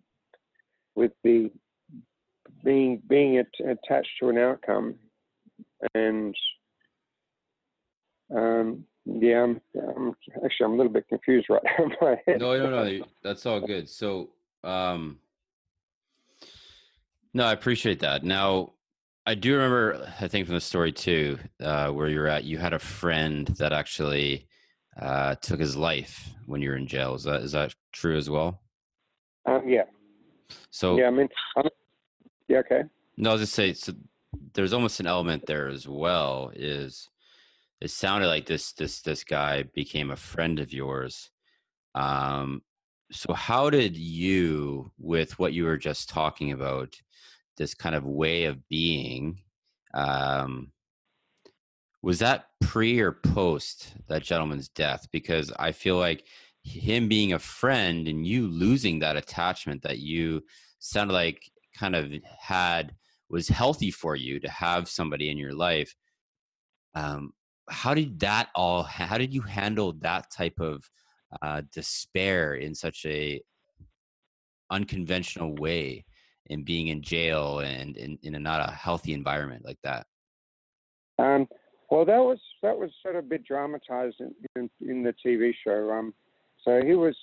[0.95, 1.51] with the
[2.65, 4.97] being being attached to an outcome
[5.95, 6.35] and
[8.35, 9.61] um, yeah, I'm,
[9.97, 12.41] I'm, actually I'm a little bit confused right now in my head.
[12.41, 13.89] No, no, no, that's all good.
[13.89, 14.31] So,
[14.65, 15.19] um,
[17.33, 18.25] no, I appreciate that.
[18.25, 18.73] Now,
[19.25, 22.73] I do remember, I think from the story too, uh, where you're at, you had
[22.73, 24.47] a friend that actually
[25.01, 27.15] uh, took his life when you were in jail.
[27.15, 28.61] Is that is that true as well?
[29.45, 29.85] Um, yeah.
[30.71, 31.69] So yeah, I mean, I'm,
[32.49, 32.83] yeah, okay.
[33.17, 33.93] No, I was just say so.
[34.55, 36.51] There's almost an element there as well.
[36.55, 37.09] Is
[37.81, 41.31] it sounded like this this this guy became a friend of yours.
[41.95, 42.63] Um,
[43.13, 46.97] so how did you, with what you were just talking about,
[47.57, 49.41] this kind of way of being,
[49.95, 50.73] um,
[52.03, 55.07] was that pre or post that gentleman's death?
[55.13, 56.25] Because I feel like
[56.65, 60.43] him being a friend and you losing that attachment that you
[60.81, 62.95] sounded like kind of had
[63.29, 65.95] was healthy for you to have somebody in your life
[66.95, 67.33] um,
[67.69, 70.83] how did that all how did you handle that type of
[71.43, 73.41] uh, despair in such a
[74.71, 76.05] unconventional way
[76.47, 80.07] in being in jail and in, in a not a healthy environment like that
[81.19, 81.47] um,
[81.91, 85.53] well that was that was sort of a bit dramatized in, in, in the tv
[85.65, 86.15] show um,
[86.63, 87.17] so he was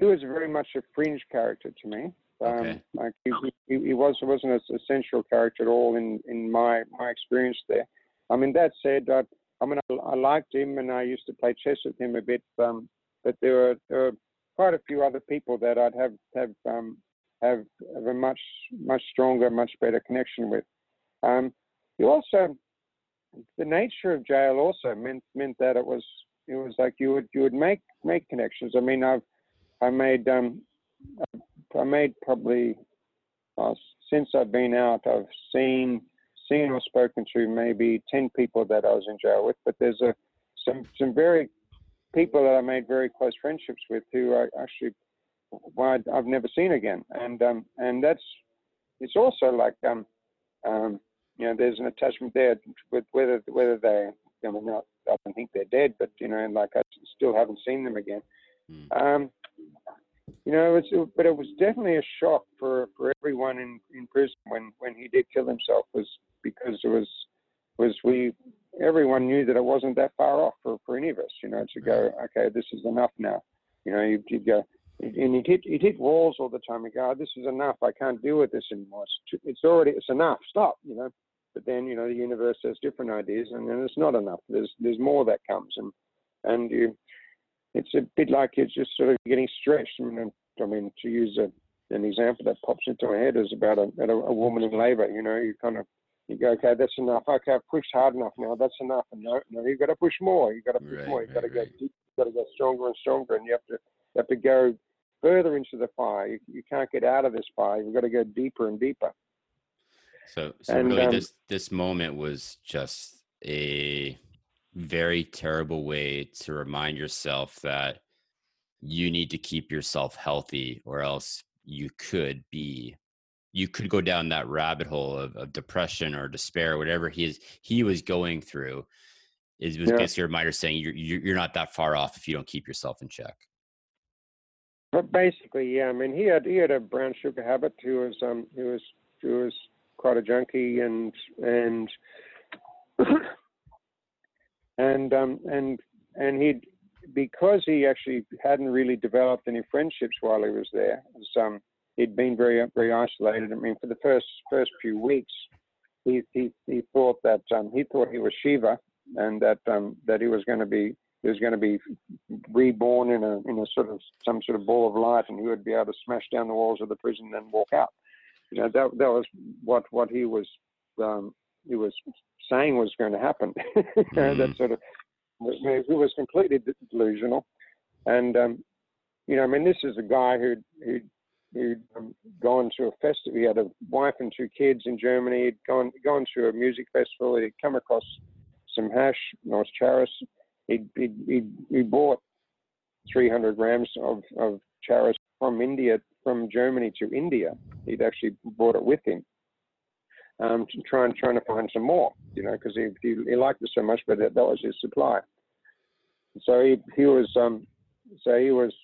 [0.00, 2.12] he was very much a fringe character to me
[2.44, 2.82] um, okay.
[2.94, 3.32] like he,
[3.68, 7.86] he, he was wasn't a central character at all in in my my experience there
[8.30, 9.22] i mean that said uh,
[9.64, 12.22] I mean, I, I, liked him, and I used to play chess with him a
[12.22, 12.42] bit.
[12.58, 12.88] Um,
[13.24, 14.12] but there were, there were
[14.56, 16.98] quite a few other people that I'd have have um,
[17.40, 17.64] have,
[17.94, 18.40] have a much
[18.78, 20.64] much stronger, much better connection with.
[21.22, 21.52] Um,
[21.98, 22.56] you also,
[23.56, 26.04] the nature of jail also meant meant that it was
[26.46, 28.74] it was like you would you would make make connections.
[28.76, 29.22] I mean, I've
[29.80, 30.60] I made um,
[31.78, 32.76] I made probably
[33.56, 33.72] uh,
[34.12, 36.02] since I've been out, I've seen
[36.50, 40.00] seen or spoken to maybe 10 people that I was in jail with, but there's
[40.00, 40.14] a
[40.66, 41.48] some some very
[42.14, 44.92] people that I made very close friendships with who I actually
[45.74, 48.22] well, I've never seen again, and um, and that's
[49.00, 50.06] it's also like um,
[50.66, 51.00] um,
[51.36, 52.56] you know there's an attachment there
[52.90, 54.08] with whether whether they
[54.46, 56.82] I mean not I don't think they're dead, but you know and like I
[57.14, 58.22] still haven't seen them again.
[58.70, 59.02] Mm.
[59.02, 59.30] Um,
[60.44, 64.36] you know, it's, but it was definitely a shock for, for everyone in, in prison
[64.46, 66.06] when, when he did kill himself was
[66.44, 67.08] because it was
[67.78, 68.32] was we
[68.80, 71.64] everyone knew that it wasn't that far off for, for any of us, you know,
[71.72, 72.24] to go, mm-hmm.
[72.24, 73.42] okay, this is enough now.
[73.84, 74.62] You know, you'd, you'd go,
[75.00, 76.84] and he'd hit, he'd hit walls all the time.
[76.84, 77.76] He'd go, oh, this is enough.
[77.82, 79.04] I can't deal with this anymore.
[79.32, 80.38] It's, it's already, it's enough.
[80.48, 81.10] Stop, you know.
[81.52, 84.40] But then, you know, the universe has different ideas, and then it's not enough.
[84.48, 85.92] There's there's more that comes, and
[86.42, 86.96] and you,
[87.74, 90.00] it's a bit like you're just sort of getting stretched.
[90.00, 91.52] I mean, I mean to use a,
[91.94, 95.08] an example that pops into my head is about a, a, a woman in labour.
[95.08, 95.86] You know, you kind of
[96.28, 97.22] you go, okay, that's enough.
[97.28, 98.54] Okay, I've pushed hard enough now.
[98.54, 99.04] That's enough.
[99.12, 100.52] And no, no, you've got to push more.
[100.52, 101.20] You've got to push right, more.
[101.20, 101.92] You've right, got to go deep.
[101.92, 103.36] You've got to go stronger and stronger.
[103.36, 104.74] And you have to you have to go
[105.20, 106.28] further into the fire.
[106.28, 107.82] You, you can't get out of this fire.
[107.82, 109.12] You've got to go deeper and deeper.
[110.32, 114.18] So, so and, really, um, this this moment was just a
[114.74, 118.00] very terrible way to remind yourself that
[118.80, 122.96] you need to keep yourself healthy, or else you could be
[123.54, 127.38] you could go down that rabbit hole of, of depression or despair, whatever he is
[127.62, 128.84] he was going through.
[129.60, 129.96] Is was yeah.
[129.96, 133.00] basically a reminder saying you're you're not that far off if you don't keep yourself
[133.00, 133.36] in check.
[134.90, 135.86] But basically, yeah.
[135.86, 137.72] I mean, he had he had a brown sugar habit.
[137.80, 138.82] He was um he was
[139.22, 139.54] he was
[139.98, 141.88] quite a junkie and and
[144.78, 145.78] and um and
[146.16, 146.60] and he
[147.14, 151.04] because he actually hadn't really developed any friendships while he was there.
[151.14, 151.60] Was, um,
[151.96, 153.52] he'd been very very isolated.
[153.52, 155.32] I mean, for the first first few weeks,
[156.04, 158.78] he he, he thought that um, he thought he was Shiva,
[159.16, 161.78] and that um, that he was going to be he was going to be
[162.52, 165.46] reborn in a in a sort of some sort of ball of light, and he
[165.46, 167.92] would be able to smash down the walls of the prison and walk out.
[168.50, 169.24] You know, that that was
[169.64, 170.48] what what he was
[171.02, 171.34] um,
[171.66, 171.94] he was
[172.50, 173.54] saying was going to happen.
[173.76, 174.36] mm.
[174.36, 174.80] that sort of
[175.40, 176.60] he was completely
[176.90, 177.46] delusional,
[178.06, 178.64] and um,
[179.26, 181.00] you know, I mean, this is a guy who who
[181.54, 183.38] he'd um, gone to a festival.
[183.38, 185.44] He had a wife and two kids in Germany.
[185.44, 187.36] He'd gone gone to a music festival.
[187.36, 188.04] He'd come across
[188.74, 190.08] some hash, nice charas.
[190.68, 192.20] He'd, he'd, he'd, he bought
[193.12, 197.54] 300 grams of, of charas from India, from Germany to India.
[197.86, 199.24] He'd actually brought it with him.
[200.40, 203.70] Um, trying trying to find some more, you know, because he, he, he liked it
[203.72, 205.20] so much, but that, that was his supply.
[206.42, 207.64] So he he was um,
[208.22, 208.74] so he was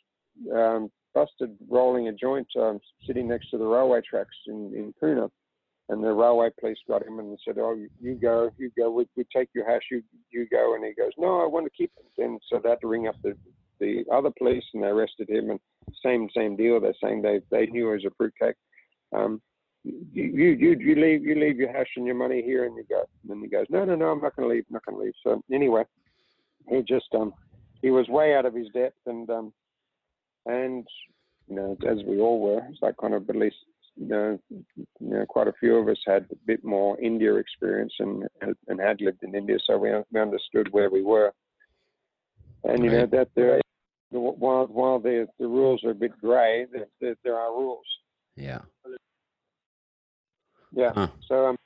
[0.54, 5.30] um, busted rolling a joint um, sitting next to the railway tracks in, in Pune.
[5.88, 8.92] And the railway police got him and said, "Oh, you, go, you go.
[8.92, 9.82] We, we take your hash.
[9.90, 12.70] You you go." And he goes, "No, I want to keep it." And so they
[12.70, 13.36] had to ring up the
[13.80, 15.50] the other police and they arrested him.
[15.50, 15.58] And
[16.00, 16.78] same same deal.
[16.78, 18.54] They're saying they they knew he was a fruitcake.
[19.12, 19.42] Um,
[19.82, 23.02] you you you leave you leave your hash and your money here and you go.
[23.28, 24.66] And he goes, "No, no, no, I'm not going to leave.
[24.68, 25.82] I'm not going to leave." So anyway,
[26.68, 27.34] he just um
[27.82, 29.52] he was way out of his depth and um
[30.46, 30.86] and
[31.48, 32.62] you know, as we all were.
[32.70, 33.56] It's like kind of at least
[33.96, 37.92] you know, you know, quite a few of us had a bit more India experience
[37.98, 38.24] and
[38.68, 41.32] and had lived in India, so we, we understood where we were.
[42.64, 43.60] And you know that there,
[44.10, 47.86] while while the the rules are a bit grey, there, there, there are rules.
[48.36, 48.60] Yeah.
[50.72, 50.92] Yeah.
[50.94, 51.08] Huh.
[51.26, 51.56] So um.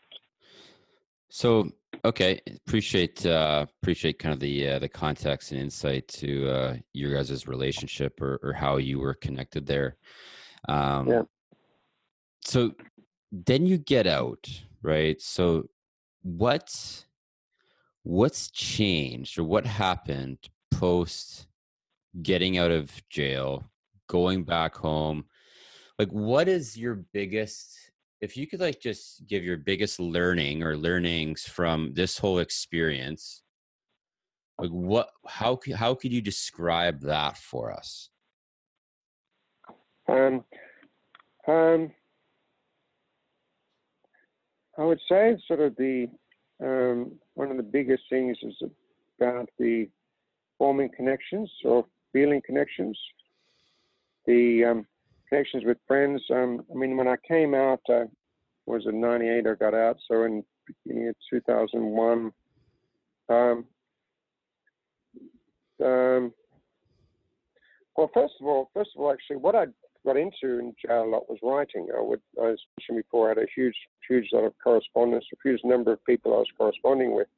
[1.28, 1.70] So
[2.04, 7.14] okay, appreciate uh, appreciate kind of the uh, the context and insight to uh, your
[7.14, 9.96] guys' relationship or, or how you were connected there.
[10.68, 11.22] Um, yeah.
[12.44, 12.72] So
[13.32, 14.48] then you get out,
[14.82, 15.20] right?
[15.20, 15.68] So
[16.22, 16.70] what
[18.02, 20.38] what's changed or what happened
[20.70, 21.46] post
[22.22, 23.64] getting out of jail,
[24.08, 25.24] going back home?
[25.98, 27.83] Like, what is your biggest
[28.24, 33.42] if you could like just give your biggest learning or learnings from this whole experience
[34.58, 38.08] like what how how could you describe that for us?
[40.08, 40.44] Um
[41.46, 41.92] um
[44.78, 46.08] i would say sort of the
[46.62, 48.56] um one of the biggest things is
[49.20, 49.88] about the
[50.56, 52.98] forming connections or feeling connections.
[54.26, 54.86] The um
[55.34, 56.22] connections with friends.
[56.30, 58.04] Um, I mean, when I came out, uh,
[58.66, 59.96] was in '98 I got out.
[60.08, 60.44] So in
[60.84, 62.32] beginning of 2001,
[63.28, 63.64] um,
[65.84, 66.32] um,
[67.96, 69.66] well, first of all, first of all, actually, what I
[70.06, 71.88] got into in jail a lot was writing.
[71.96, 73.76] I would, I mentioned before, I had a huge,
[74.08, 77.28] huge lot of correspondence, a huge number of people I was corresponding with,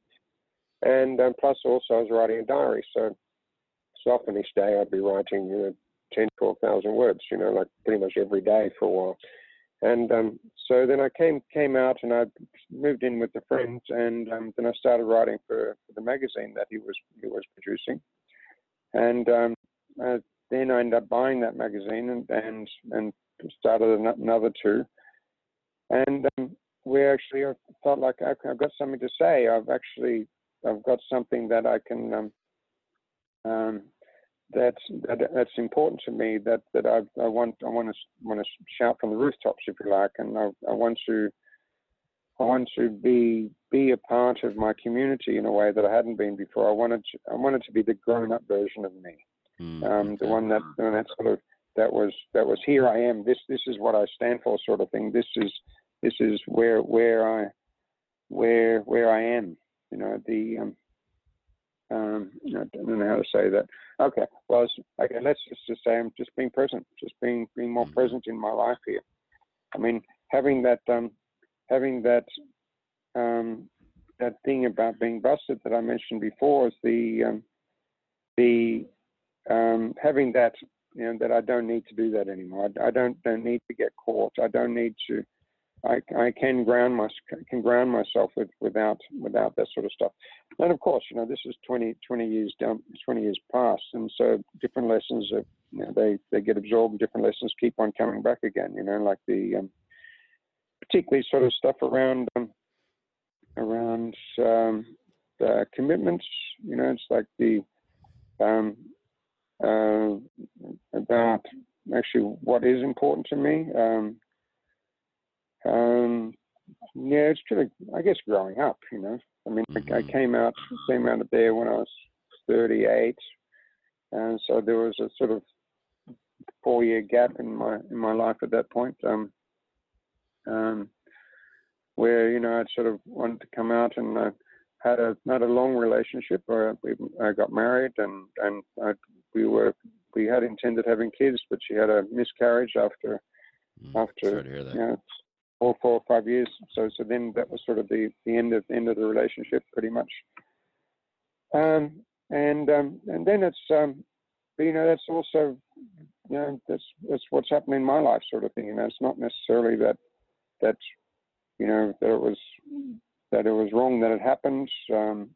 [0.83, 2.85] and um, plus also I was writing a diary.
[2.95, 3.17] So,
[4.05, 5.75] so often each day I'd be writing, you know,
[6.13, 9.17] 10, 12,000 words, you know, like pretty much every day for a while.
[9.83, 12.25] And um, so then I came came out and I
[12.71, 16.55] moved in with a friend, and um, then I started writing for, for, the magazine
[16.57, 18.01] that he was he was producing.
[18.95, 19.55] And um,
[20.03, 20.19] uh,
[20.51, 23.13] then I ended up buying that magazine and and, and
[23.59, 24.85] started another two.
[25.91, 26.57] And um,
[26.87, 27.45] we actually
[27.85, 29.47] felt like okay, I've got something to say.
[29.47, 30.27] I've actually
[30.67, 32.33] I've got something that I can um,
[33.45, 33.83] um,
[34.53, 36.39] that's that, that's important to me.
[36.39, 38.47] That that I, I want I want to want to
[38.79, 41.31] shout from the rooftops, if you like, and I, I want to
[42.39, 45.93] I want to be be a part of my community in a way that I
[45.93, 46.69] hadn't been before.
[46.69, 49.17] I wanted to, I wanted to be the grown up version of me,
[49.61, 51.41] mm, um, the one that that sort of
[51.77, 53.25] that was that was here I am.
[53.25, 55.11] This this is what I stand for, sort of thing.
[55.13, 55.53] This is
[56.03, 57.47] this is where where I
[58.29, 59.57] where where I am.
[59.91, 60.77] You know the um,
[61.91, 63.67] um, I don't know how to say that.
[64.01, 64.67] Okay, well,
[65.01, 67.95] okay, let's just, just say I'm just being present, just being being more mm-hmm.
[67.95, 69.03] present in my life here.
[69.75, 71.13] I mean, having that um,
[71.69, 72.25] having that
[73.15, 73.69] um,
[74.19, 77.43] that thing about being busted that I mentioned before is the um,
[78.37, 78.87] the
[79.49, 80.55] um, having that
[80.95, 82.69] you know that I don't need to do that anymore.
[82.81, 84.33] I, I don't don't need to get caught.
[84.43, 85.25] I don't need to
[85.85, 87.09] I, I can ground my
[87.49, 90.13] can ground myself with, without without that sort of stuff.
[90.59, 94.11] And of course, you know, this is 20, 20 years down, 20 years past, and
[94.17, 96.99] so different lessons are, you know, they they get absorbed.
[96.99, 98.75] Different lessons keep on coming back again.
[98.75, 99.71] You know, like the um,
[100.81, 102.51] particularly sort of stuff around um,
[103.57, 104.87] around um,
[105.39, 106.25] the commitments.
[106.65, 107.63] You know, it's like the
[108.41, 108.77] um,
[109.63, 110.17] uh,
[110.97, 111.45] about
[111.95, 113.67] actually what is important to me.
[113.77, 114.17] Um,
[115.69, 116.33] um,
[116.95, 118.79] yeah, it's kind of, I guess, growing up.
[118.91, 119.93] You know, I mean, mm-hmm.
[119.93, 120.11] I, I, mm-hmm.
[120.11, 120.55] came out
[120.89, 121.89] came out of there when I was
[122.49, 123.15] 38,
[124.13, 125.43] and so there was a sort of
[126.63, 128.97] four year gap in my in my life at that point.
[129.05, 129.33] Um,
[130.47, 130.89] um,
[131.97, 134.31] where you know I sort of wanted to come out and uh,
[134.79, 136.43] had a had a long relationship.
[136.47, 138.93] Where we, I got married and and I,
[139.35, 139.75] we were
[140.15, 143.21] we had intended having kids, but she had a miscarriage after
[143.83, 145.03] mm, after you know,
[145.59, 146.49] four, four or five years.
[146.73, 149.63] So, so then that was sort of the, the end of end of the relationship,
[149.73, 150.11] pretty much.
[151.55, 152.01] Um,
[152.31, 154.05] and um, and then it's um,
[154.57, 155.57] but, you know that's also
[156.29, 158.67] you know that's that's what's happening in my life, sort of thing.
[158.67, 159.97] You know, it's not necessarily that
[160.61, 160.77] that
[161.59, 162.39] you know that it was
[163.33, 164.69] that it was wrong that it happened.
[164.93, 165.31] Um,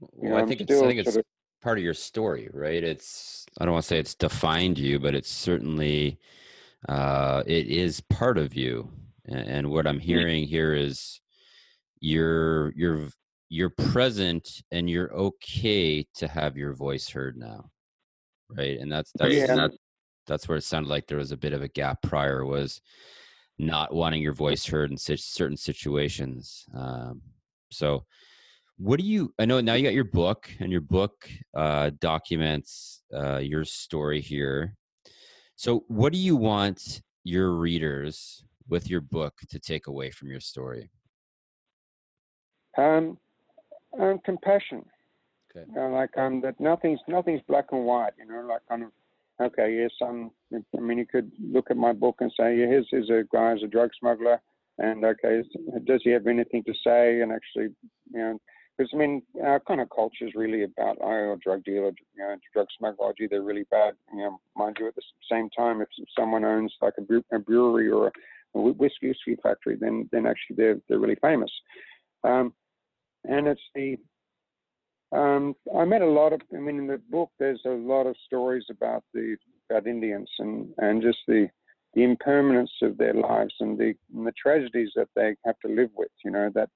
[0.00, 1.24] well, know, I think it's, I think it's of,
[1.62, 2.82] part of your story, right?
[2.82, 6.18] It's I don't want to say it's defined you, but it's certainly
[6.88, 8.88] uh, it is part of you
[9.30, 11.20] and what i'm hearing here is
[12.00, 13.08] you're you're
[13.48, 17.70] you're present and you're okay to have your voice heard now
[18.56, 18.78] right?
[18.78, 19.54] And that's that's yeah.
[19.54, 19.76] that's,
[20.26, 22.80] that's where it sounded like there was a bit of a gap prior was
[23.58, 27.20] not wanting your voice heard in certain situations um,
[27.70, 28.04] so
[28.78, 33.00] what do you i know now you got your book and your book uh, documents
[33.14, 34.74] uh, your story here.
[35.56, 40.40] So, what do you want your readers with your book to take away from your
[40.40, 40.90] story?
[42.78, 43.18] Um,
[43.98, 44.84] um compassion.
[45.50, 45.66] Okay.
[45.68, 48.12] You know, like um, that nothing's nothing's black and white.
[48.18, 48.90] You know, like kind of
[49.40, 52.86] okay, yes, um, I mean, you could look at my book and say, yeah, here's,
[52.90, 54.40] here's a guy who's a drug smuggler,
[54.78, 55.42] and okay,
[55.84, 57.20] does he have anything to say?
[57.20, 57.74] And actually,
[58.12, 58.38] you know,
[58.76, 62.36] because I mean, our kind of culture is really about, oh, drug dealer, you know,
[62.52, 63.94] drug smuggler, they're really bad.
[64.12, 65.88] You know, mind you, at the same time, if
[66.18, 68.12] someone owns like a, brewery or a
[68.54, 71.50] whiskey, factory, then then actually they're they're really famous.
[72.24, 72.52] Um,
[73.24, 73.96] and it's the
[75.12, 76.40] um, I met a lot of.
[76.54, 79.36] I mean, in the book, there's a lot of stories about the
[79.68, 81.48] about Indians and and just the
[81.94, 85.90] the impermanence of their lives and the and the tragedies that they have to live
[85.96, 86.10] with.
[86.24, 86.68] You know that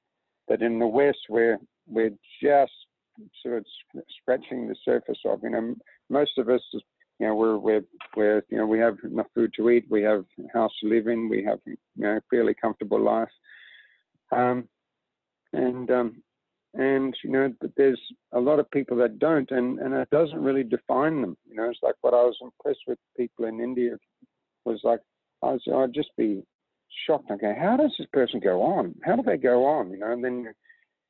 [0.48, 2.72] that in the West we're we're just
[3.42, 3.64] sort of
[4.20, 5.40] scratching the surface of.
[5.42, 5.74] You know,
[6.10, 6.62] most of us,
[7.18, 7.84] you know, we're we're
[8.16, 11.06] we're you know we have enough food to eat, we have a house to live
[11.06, 13.28] in, we have you know fairly comfortable life.
[14.32, 14.68] Um,
[15.52, 16.22] and um,
[16.74, 18.00] and you know there's
[18.32, 21.70] a lot of people that don't and and it doesn't really define them you know
[21.70, 23.96] it's like what i was impressed with people in india
[24.64, 25.00] was like
[25.42, 26.42] i was i'd just be
[27.06, 30.10] shocked okay how does this person go on how do they go on you know
[30.10, 30.52] and then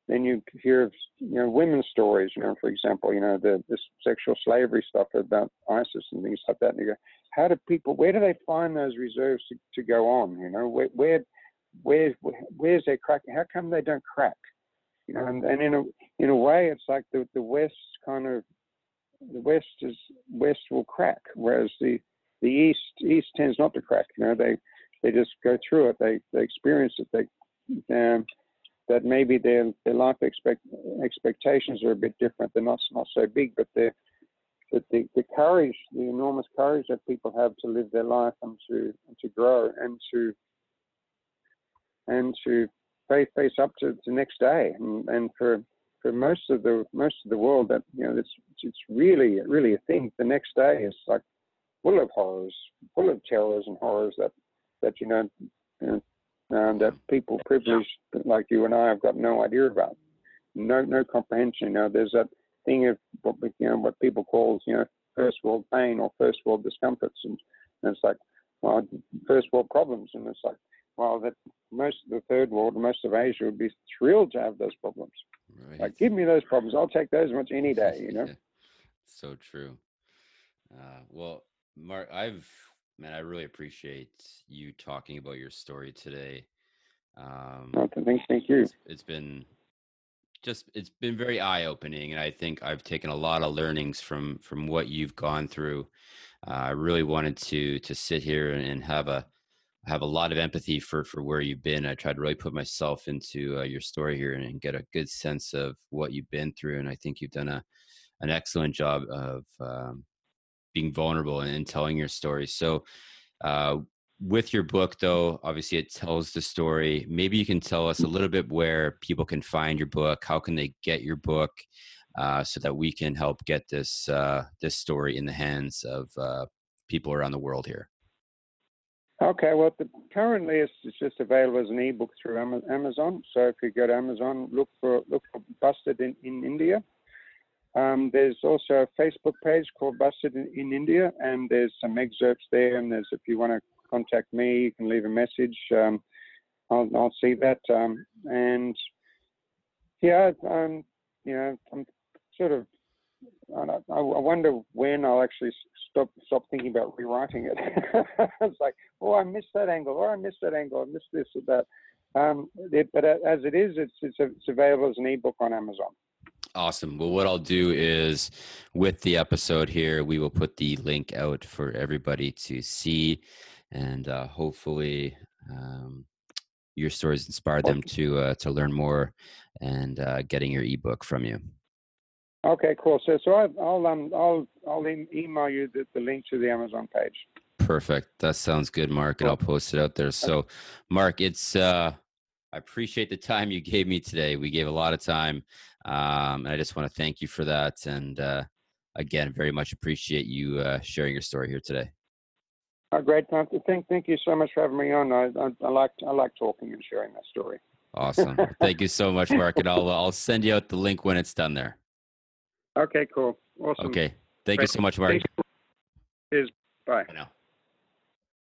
[0.07, 3.79] then you hear you know women's stories you know for example you know the this
[4.03, 6.95] sexual slavery stuff about isis and things like that and you go
[7.33, 10.67] how do people where do they find those reserves to, to go on you know
[10.67, 11.23] where where
[11.83, 12.13] where
[12.57, 14.37] where's their crack how come they don't crack
[15.07, 15.83] you know, and, and in a
[16.19, 17.75] in a way, it's like the the West
[18.05, 18.43] kind of
[19.31, 19.95] the West is
[20.31, 21.99] West will crack, whereas the
[22.41, 24.05] the East East tends not to crack.
[24.17, 24.57] You know, they
[25.03, 25.97] they just go through it.
[25.99, 27.07] They they experience it.
[27.13, 28.25] They um,
[28.87, 30.61] that maybe their their life expect,
[31.03, 32.51] expectations are a bit different.
[32.53, 33.67] They're not not so big, but
[34.71, 38.57] but the, the courage, the enormous courage that people have to live their life and
[38.69, 40.33] to and to grow and to
[42.07, 42.67] and to
[43.07, 44.73] face face up to the next day.
[44.77, 45.63] And, and for
[46.01, 48.29] for most of the most of the world, that you know, it's
[48.63, 50.11] it's really really a thing.
[50.17, 51.21] The next day is like
[51.83, 52.55] full of horrors,
[52.93, 54.31] full of terrors and horrors that
[54.81, 55.29] that you know,
[55.81, 56.01] you know
[56.49, 57.89] that people privileged
[58.23, 59.97] like you and I have got no idea about,
[60.53, 61.67] no no comprehension.
[61.67, 62.29] You know, there's that
[62.65, 64.85] thing of what you know what people call you know
[65.15, 67.37] first world pain or first world discomforts, and,
[67.83, 68.17] and it's like
[68.61, 68.87] well
[69.27, 70.57] first world problems, and it's like
[70.97, 71.33] well, that
[71.71, 75.11] most of the third world, most of Asia would be thrilled to have those problems.
[75.69, 75.79] Right.
[75.79, 76.75] Like, give me those problems.
[76.75, 78.27] I'll take those much any day, you know?
[79.05, 79.77] so true.
[80.73, 81.43] Uh, well,
[81.77, 82.47] Mark, I've,
[82.97, 84.09] man, I really appreciate
[84.47, 86.45] you talking about your story today.
[87.17, 87.71] Um,
[88.05, 88.61] thank, thank you.
[88.61, 89.45] It's, it's been
[90.43, 92.11] just, it's been very eye opening.
[92.11, 95.87] And I think I've taken a lot of learnings from, from what you've gone through.
[96.47, 99.25] Uh, I really wanted to, to sit here and have a,
[99.87, 101.85] have a lot of empathy for for where you've been.
[101.85, 104.85] I tried to really put myself into uh, your story here and, and, get a
[104.93, 106.79] good sense of what you've been through.
[106.79, 107.63] And I think you've done a
[108.21, 110.03] an excellent job of um,
[110.75, 112.45] being vulnerable and, telling your story.
[112.45, 112.83] So,
[113.43, 113.77] uh,
[114.21, 117.05] with your book, though, obviously it tells the story.
[117.09, 120.23] Maybe you can tell us a little bit where people can find your book.
[120.23, 121.51] How can they get your book?
[122.17, 126.09] Uh, so that we can help get this uh, this story in the hands of
[126.17, 126.45] uh,
[126.87, 127.89] people around the world here.
[129.21, 132.37] Okay, well, the, currently it's, it's, just available as an ebook through
[132.69, 133.21] Amazon.
[133.33, 136.81] So if you go to Amazon, look for look for Busted in, in India.
[137.75, 142.45] Um, there's also a Facebook page called Busted in, in, India, and there's some excerpts
[142.51, 142.77] there.
[142.77, 145.57] And there's if you want to contact me, you can leave a message.
[145.73, 146.01] Um,
[146.71, 147.59] I'll, I'll, see that.
[147.69, 148.75] Um, and
[150.01, 150.83] yeah, um,
[151.25, 151.85] you know, I'm
[152.37, 152.65] sort of
[153.55, 155.51] I, I wonder when I'll actually
[155.89, 157.57] stop stop thinking about rewriting it.
[158.41, 161.27] it's like, oh, I missed that angle, or I missed that angle, I missed this
[161.35, 161.65] or that.
[162.19, 165.91] Um, it, but as it is, it's, it's it's available as an ebook on Amazon.
[166.55, 166.97] Awesome.
[166.97, 168.31] Well, what I'll do is
[168.73, 173.21] with the episode here, we will put the link out for everybody to see,
[173.71, 175.17] and uh, hopefully,
[175.51, 176.05] um,
[176.75, 179.13] your stories inspire them to uh, to learn more
[179.61, 181.39] and uh, getting your ebook from you.
[182.45, 183.01] Okay, cool.
[183.05, 186.87] So, so I, will um, I'll, I'll email you the, the link to the Amazon
[186.93, 187.15] page.
[187.57, 188.09] Perfect.
[188.19, 190.11] That sounds good, Mark, and I'll post it out there.
[190.11, 190.45] So,
[190.89, 191.93] Mark, it's uh,
[192.55, 194.37] I appreciate the time you gave me today.
[194.37, 195.43] We gave a lot of time,
[195.83, 197.85] um, and I just want to thank you for that.
[197.85, 198.45] And uh,
[198.95, 201.91] again, very much appreciate you uh, sharing your story here today.
[202.93, 203.25] Oh, great.
[203.29, 203.49] Thank,
[203.89, 205.11] thank you so much for having me on.
[205.11, 207.59] I, I, I like, I like talking and sharing that story.
[207.93, 208.37] Awesome.
[208.61, 211.33] thank you so much, Mark, and I'll, I'll send you out the link when it's
[211.33, 211.77] done there.
[212.77, 213.37] Okay, cool.
[213.59, 213.87] Awesome.
[213.87, 214.13] Okay.
[214.45, 214.61] Thank Great.
[214.61, 215.21] you so much, Mark.
[216.31, 216.49] Cheers.
[216.87, 217.03] Bye.
[217.03, 217.29] Bye now.